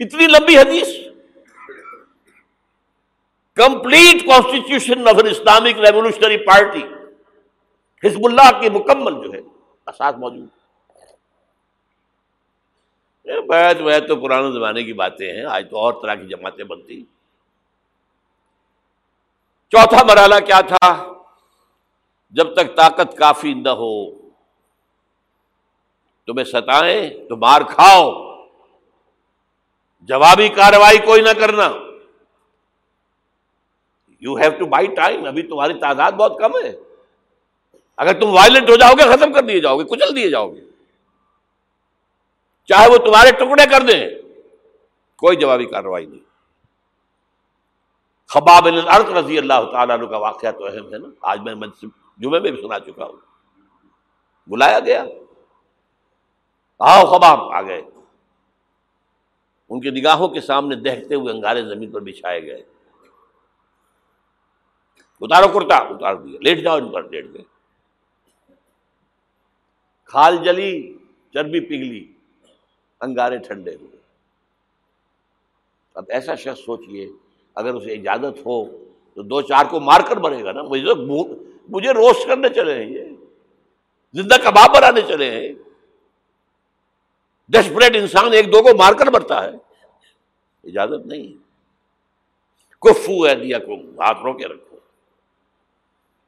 اتنی 0.00 0.26
لمبی 0.26 0.58
حدیث؟ 0.58 0.88
Complete 3.54 4.26
constitution 4.26 5.08
of 5.08 5.14
an 5.16 5.26
Islamic 5.26 5.78
revolutionary 5.78 6.36
party 6.36 6.82
حزب 8.04 8.20
اللہ 8.24 8.60
کی 8.60 8.70
مکمل 8.70 9.14
جو 9.24 9.32
ہے، 9.32 9.38
اساس 9.86 10.14
موجود۔ 10.18 10.48
بیت 13.48 13.80
ویت 13.80 14.08
تو 14.08 14.16
پرانے 14.16 14.52
زمانے 14.52 14.82
کی 14.84 14.92
باتیں 14.92 15.32
ہیں، 15.32 15.44
آج 15.44 15.66
تو 15.70 15.78
اور 15.78 15.92
طرح 16.02 16.14
کی 16.14 16.26
جماعتیں 16.26 16.64
بنتی۔ 16.64 17.04
چوتھا 19.70 20.04
مرحلہ 20.04 20.34
کیا 20.46 20.60
تھا؟ 20.60 21.12
جب 22.30 22.54
تک 22.54 22.76
طاقت 22.76 23.16
کافی 23.16 23.54
نہ 23.54 23.68
ہو، 23.68 24.10
تمہیں 26.26 26.44
ستائیں 26.44 27.10
تو 27.28 27.36
مار 27.36 27.60
کھاؤ۔ 27.62 28.30
جوابی 30.00 30.48
کاروائی 30.48 30.98
کوئی 30.98 31.22
نہ 31.22 31.40
کرنا۔ 31.40 31.72
You 34.20 34.34
have 34.34 34.50
to 34.58 34.66
buy 34.66 34.86
time 34.86 35.24
ابھی 35.26 35.42
تمہاری 35.42 35.74
تعداد 35.74 36.12
بہت 36.12 36.32
کم 36.38 36.56
ہے۔ 36.64 36.72
اگر 37.96 38.20
تم 38.20 38.28
وائلنٹ 38.28 38.70
ہو 38.70 38.76
جاؤ 38.76 38.92
گے، 38.92 39.16
ختم 39.16 39.32
کر 39.32 39.42
دیے 39.42 39.60
جاؤ 39.60 39.78
گے، 39.78 39.84
کچل 39.84 40.16
دیے 40.16 40.30
جاؤ 40.30 40.48
گے۔ 40.48 40.60
چاہے 42.68 42.90
وہ 42.90 42.96
تمہارے 42.96 43.30
ٹکڑے 43.30 43.68
کر 43.70 43.80
دیں، 43.80 44.10
کوئی 45.16 45.36
جوابی 45.36 45.66
کارروائی 45.66 46.06
نہیں۔ 46.06 46.29
خباب 48.30 48.64
الارض 48.64 49.12
رضی 49.12 49.38
اللہ 49.38 49.70
تعالیٰ 49.72 50.10
کا 50.10 50.16
واقعہ 50.16 50.50
تو 50.52 50.66
اہم 50.66 50.92
ہے 50.92 50.98
نا۔ 50.98 51.08
آج 51.20 51.40
میں 51.40 51.54
جمعے 52.18 52.40
میں 52.40 52.50
بھی 52.50 52.62
سنا 52.62 52.78
چکا 52.78 53.04
ہوں۔ 53.04 53.16
بلایا 54.46 54.80
گیا۔ 54.80 55.04
آؤ 56.78 57.06
خباب، 57.06 57.40
آ 57.40 57.62
گئے۔ 57.62 57.82
ان 59.68 59.80
کی 59.80 59.90
نگاہوں 59.90 60.28
کے 60.28 60.40
سامنے 60.40 60.76
دہتے 60.76 61.14
ہوئے 61.14 61.34
انگارے 61.34 61.62
زمین 61.62 61.90
پر 61.90 62.00
بچھائے 62.00 62.42
گئے۔ 62.42 62.64
اتارو 65.20 65.48
کرتا، 65.48 65.76
اتار 65.76 66.14
دیا۔ 66.14 66.38
لیٹ 66.40 66.58
جاؤ 66.62 66.76
ان 66.76 66.92
پر، 66.92 67.08
لیٹ 67.08 67.24
گئے۔ 67.32 67.42
کھال 70.04 70.36
جلی، 70.36 70.98
چربی 71.34 71.60
پگلی 71.60 72.12
انگارے 73.00 73.38
ٹھنڈے 73.38 73.74
ہوئے۔ 73.74 73.96
اب 75.94 76.04
ایسا 76.08 76.34
شخص 76.34 76.60
سوچئے 76.60 77.29
اگر 77.54 77.74
اسے 77.74 77.92
اجازت 77.92 78.46
ہو 78.46 78.84
تو 79.14 79.22
دو 79.22 79.40
چار 79.40 79.64
کو 79.70 79.80
مار 79.80 80.00
کر 80.08 80.16
بنے 80.16 80.44
گا 80.44 80.52
نا۔ 80.52 80.62
مجھے 80.62 80.94
مجھے 81.68 81.90
روسٹ 81.90 82.26
کرنے 82.26 82.48
چلے 82.48 82.84
ہیں 82.84 82.90
یہ۔ 82.90 83.04
زندہ 84.12 84.34
کباب 84.44 84.76
بنانے 84.76 85.00
چلے 85.08 85.30
ہیں۔ 85.30 85.52
ڈسپریٹ 87.48 87.96
انسان 87.96 88.32
ایک 88.32 88.46
دو 88.46 88.62
کو 88.62 88.76
مار 88.76 88.92
کر 88.92 89.06
مرتا 89.06 89.44
ہے۔ 89.44 89.50
اجازت 90.64 91.06
نہیں 91.06 91.32
کفو 92.80 93.26
ہے۔ 93.26 93.34
دیا 93.34 93.58
کو 93.58 93.74
ہاتھ 93.74 94.18
رو 94.22 94.32
کے 94.32 94.48
رکھو۔ 94.48 94.76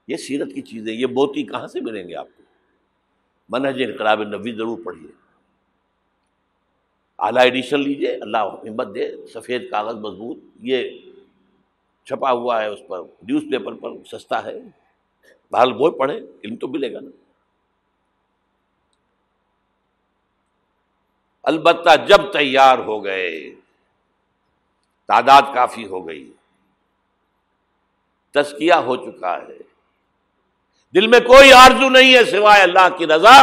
یہ 0.08 0.16
سیرت 0.16 0.48
کی 0.54 0.62
چیزیں، 0.62 0.92
یہ 0.92 1.06
موتی 1.06 1.42
کہاں 1.42 1.66
سے 1.66 1.80
ملیں 1.80 2.08
گے 2.08 2.14
آپ 2.14 2.26
کو؟ 2.36 2.42
منہج 3.48 3.82
انقلاب 3.82 4.22
نبی 4.22 4.52
ضرور 4.52 4.78
پڑھیے۔ 4.84 5.08
اعلیٰ 7.18 7.42
ایڈیشن 7.42 7.80
لیجیے 7.80 8.16
اللہ 8.16 8.38
ہمت 8.38 8.86
دے، 8.94 9.26
سفید 9.26 9.70
کاغذ 9.70 9.94
مضبوط، 9.94 10.38
یہ 10.60 10.90
چھپا 12.04 12.30
ہوا 12.30 12.62
ہے 12.62 12.66
اس 12.66 12.78
پر 12.88 12.98
نیوز 12.98 13.42
پیپر 13.42 13.72
پر 13.74 13.90
سستا 14.12 14.44
ہے۔ 14.44 14.60
بہرحال 15.50 15.72
وہ 15.78 15.90
پڑھے 15.90 16.20
علم 16.44 16.56
تو 16.56 16.68
ملے 16.68 16.94
گا 16.94 17.00
نا۔ 17.00 17.10
البتہ 21.42 21.90
جب 22.08 22.32
تیار 22.32 22.78
ہو 22.78 23.04
گئے، 23.04 23.50
تعداد 25.08 25.42
کافی 25.54 25.86
ہو 25.86 26.08
گئی۔ 26.08 26.32
تسکیہ 28.30 28.72
ہو 28.72 28.96
چکا 28.96 29.38
ہے۔ 29.38 29.58
دل 30.94 31.06
میں 31.06 31.20
کوئی 31.20 31.52
آرزو 31.52 31.88
نہیں 31.88 32.14
ہے 32.14 32.24
سوائے 32.24 32.62
اللہ 32.62 32.96
کی 32.98 33.06
رضا 33.06 33.42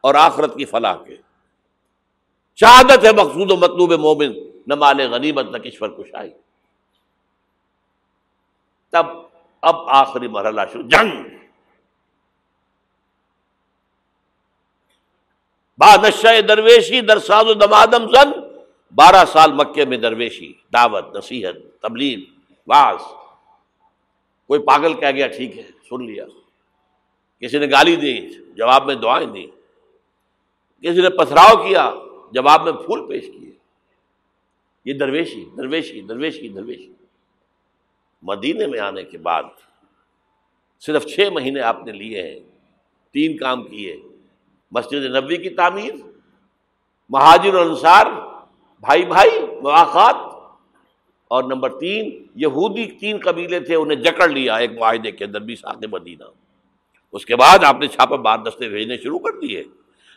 اور 0.00 0.14
آخرت 0.14 0.56
کی 0.56 0.64
فلاح 0.64 0.96
کے۔ 0.96 1.16
شہادت 2.56 3.04
ہے 3.04 3.12
مقصود 3.12 3.50
و 3.50 3.56
مطلوب 3.56 3.92
مومن، 3.92 4.32
نہ 4.66 4.74
مال 4.74 5.00
غنیمت، 5.00 5.44
نہ 5.44 5.58
کشور 5.58 5.88
کشائی۔ 5.88 6.30
تب 8.92 9.06
اب 9.62 9.76
آخری 9.88 10.28
مرحلہ 10.28 10.60
شروع 10.72 10.88
جنگ! 10.88 11.10
با 15.78 15.96
نشہ 15.96 16.40
درویشی 16.40 17.00
درساز 17.00 17.46
و 17.46 17.54
دمادم 17.54 18.08
زن، 18.10 18.30
بارہ 18.94 19.24
سال 19.24 19.52
مکے 19.52 19.84
میں 19.84 19.98
درویشی، 19.98 20.52
دعوت، 20.72 21.16
نصیحت، 21.16 21.82
تبلیغ 21.82 22.18
واس 22.66 23.02
کوئی 24.46 24.60
پاگل 24.60 24.94
کہہ 24.94 25.10
گیا، 25.10 25.26
ٹھیک 25.26 25.58
ہے، 25.58 25.62
سن 25.62 26.06
لیا۔ 26.06 26.26
کسی 27.40 27.58
نے 27.58 27.66
گالی 27.66 27.96
دی، 27.96 28.28
جواب 28.54 28.86
میں 28.86 28.94
دعائیں 28.94 29.26
دی۔ 29.26 29.46
کسی 30.82 31.02
نے 31.02 31.10
پتھراؤ 31.10 31.68
کیا، 31.68 31.94
جواب 32.32 32.64
میں 32.64 32.72
پھول 32.72 33.08
پیش 33.08 33.24
کیے۔ 33.24 33.52
یہ 34.84 34.94
درویشی 34.94 35.44
درویشی 35.56 36.00
درویشی 36.00 36.48
درویشی۔ 36.48 36.92
مدینے 38.22 38.66
میں 38.66 38.80
آنے 38.80 39.02
کے 39.02 39.18
بعد 39.18 39.42
صرف 40.80 41.06
چھ 41.06 41.28
مہینے 41.32 41.60
آپ 41.60 41.86
نے 41.86 41.92
لیے 41.92 42.22
ہیں، 42.22 42.40
تین 43.12 43.36
کام 43.36 43.62
کیے۔ 43.62 43.96
مسجد 44.70 45.16
نبوی 45.16 45.36
کی 45.36 45.50
تعمیر، 45.50 45.94
مہاجر 47.10 47.54
انصار، 47.54 48.06
بھائی 48.80 49.06
بھائی 49.06 49.30
مواقع 49.62 50.10
اور 51.28 51.44
نمبر 51.44 51.78
تین، 51.78 52.26
یہودی 52.34 52.90
تین 52.90 53.18
قبیلے 53.24 53.60
تھے، 53.60 53.74
انہیں 53.74 54.02
جکڑ 54.02 54.28
لیا 54.28 54.56
ایک 54.56 54.70
معاہدے 54.78 55.10
کے 55.10 55.24
اندر 55.24 55.40
بھی 55.40 55.56
ساتھ 55.56 55.84
مدینہ۔ 55.90 56.24
اس 57.12 57.26
کے 57.26 57.36
بعد 57.36 57.64
آپ 57.64 57.76
نے 57.80 57.88
چھاپا 57.88 58.16
بار 58.16 58.38
دستے 58.38 58.68
بھیجنے 58.68 58.96
شروع 58.96 59.18
کر 59.18 59.40
دیے۔ 59.40 59.64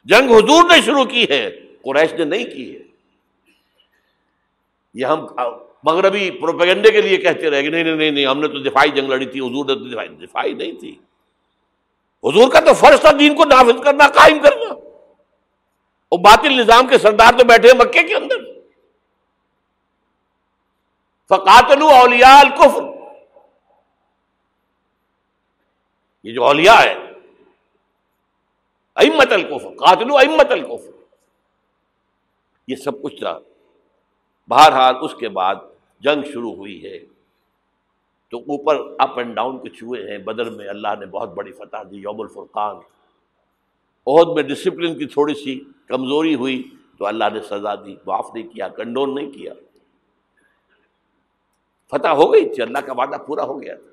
جنگ 0.06 0.32
حضور 0.32 0.64
نے 0.64 0.82
شروع 0.82 1.06
کی 1.06 1.26
ہے، 1.30 1.52
قریش 1.82 2.14
نے 2.14 2.26
نہیں 2.26 2.46
کی 2.46 2.76
ہے۔ 2.76 2.84
یہ 4.94 5.06
ہم 5.06 5.28
مغربی 5.86 6.32
پروپیگنڈے 6.32 6.92
کے 6.92 7.02
لیے 7.02 7.18
کہتے 7.18 7.50
رہے 7.50 7.62
نہیں 7.62 7.84
نہیں 7.84 8.12
نہیں 8.12 8.26
ہم 8.26 8.40
نے 8.40 8.48
تو 8.48 8.60
دفاعی 8.60 8.90
جنگ 8.90 9.10
لڑی 9.10 9.26
تھی، 9.26 9.40
حضور 9.40 9.66
نے 9.66 9.74
تو 9.74 9.90
دفاعی 9.90 10.08
دفاعی 10.08 10.54
نہیں 10.54 10.72
تھی۔ 10.72 11.00
حضور 12.24 12.52
کا 12.52 12.60
تو 12.60 12.74
فرض 12.74 13.02
تھا 13.02 13.12
دین 13.20 13.36
کو 13.36 13.46
نافذ 13.46 13.84
کرنا، 13.84 14.08
قائم 14.08 14.40
کرنا۔ 14.40 14.74
وہ 16.12 16.18
باطل 16.18 16.54
نظام 16.54 16.88
کے 16.88 16.98
سردار 16.98 17.40
تو 17.40 17.46
بیٹھے 17.46 17.74
مکے 17.74 18.04
کے 18.08 18.16
اندر۔ 18.16 18.38
فقاتلو 21.30 21.88
اولیاء 21.88 22.40
الکفر 22.40 22.84
یہ 26.24 26.34
جو 26.34 26.44
اولیاء 26.44 26.82
ہے 26.84 26.94
امت 28.96 29.32
الکفر 29.32 29.70
قاتلو 29.70 30.18
امت 30.18 30.52
الکفر 30.52 30.92
یہ 32.68 32.76
سب 32.76 33.02
کچھ 33.02 33.20
تھا۔ 33.20 33.40
بہرحال 34.48 34.96
اس 35.02 35.16
کے 35.16 35.30
بعد 35.30 35.56
جنگ 36.06 36.24
شروع 36.34 36.54
ہوئی 36.54 36.86
ہے۔ 36.86 37.00
تو 38.32 38.38
اوپر 38.38 38.76
اپ 39.00 39.18
اینڈ 39.18 39.36
ڈاؤن 39.36 39.58
کچھ 39.58 39.84
ہوئے 39.84 40.12
ہیں۔ 40.12 40.18
بدر 40.18 40.50
میں 40.50 40.68
اللہ 40.68 40.88
نے 41.00 41.06
بہت 41.06 41.30
بڑی 41.30 41.52
فتح 41.52 41.78
دی، 41.92 41.98
یوم 41.98 42.22
الفرقان۔ 42.22 42.76
عہد 44.08 44.28
میں 44.36 44.44
ڈسپلن 44.44 44.98
کی 44.98 45.06
تھوڑی 45.06 45.34
سی 45.34 45.60
کمزوری 45.88 46.36
ہوئی 46.36 46.64
تو 46.98 47.06
اللہ 47.06 47.24
نے 47.34 47.40
سزا 47.42 47.76
دی۔ 47.76 47.96
معاف 48.06 48.28
نہیں 48.34 48.48
کیا 48.48 48.68
کنڈون 48.68 49.16
نہیں 49.16 49.32
کیا۔ 49.32 49.54
فتح 51.92 52.08
ہو 52.08 52.34
گئی 52.34 52.54
تھی، 52.54 52.64
اللہ 52.64 52.78
کا 52.78 52.94
وعدہ 52.94 53.16
پورا 53.28 53.44
ہو 53.44 53.62
گیا 53.62 53.76
تھا۔ 53.76 53.92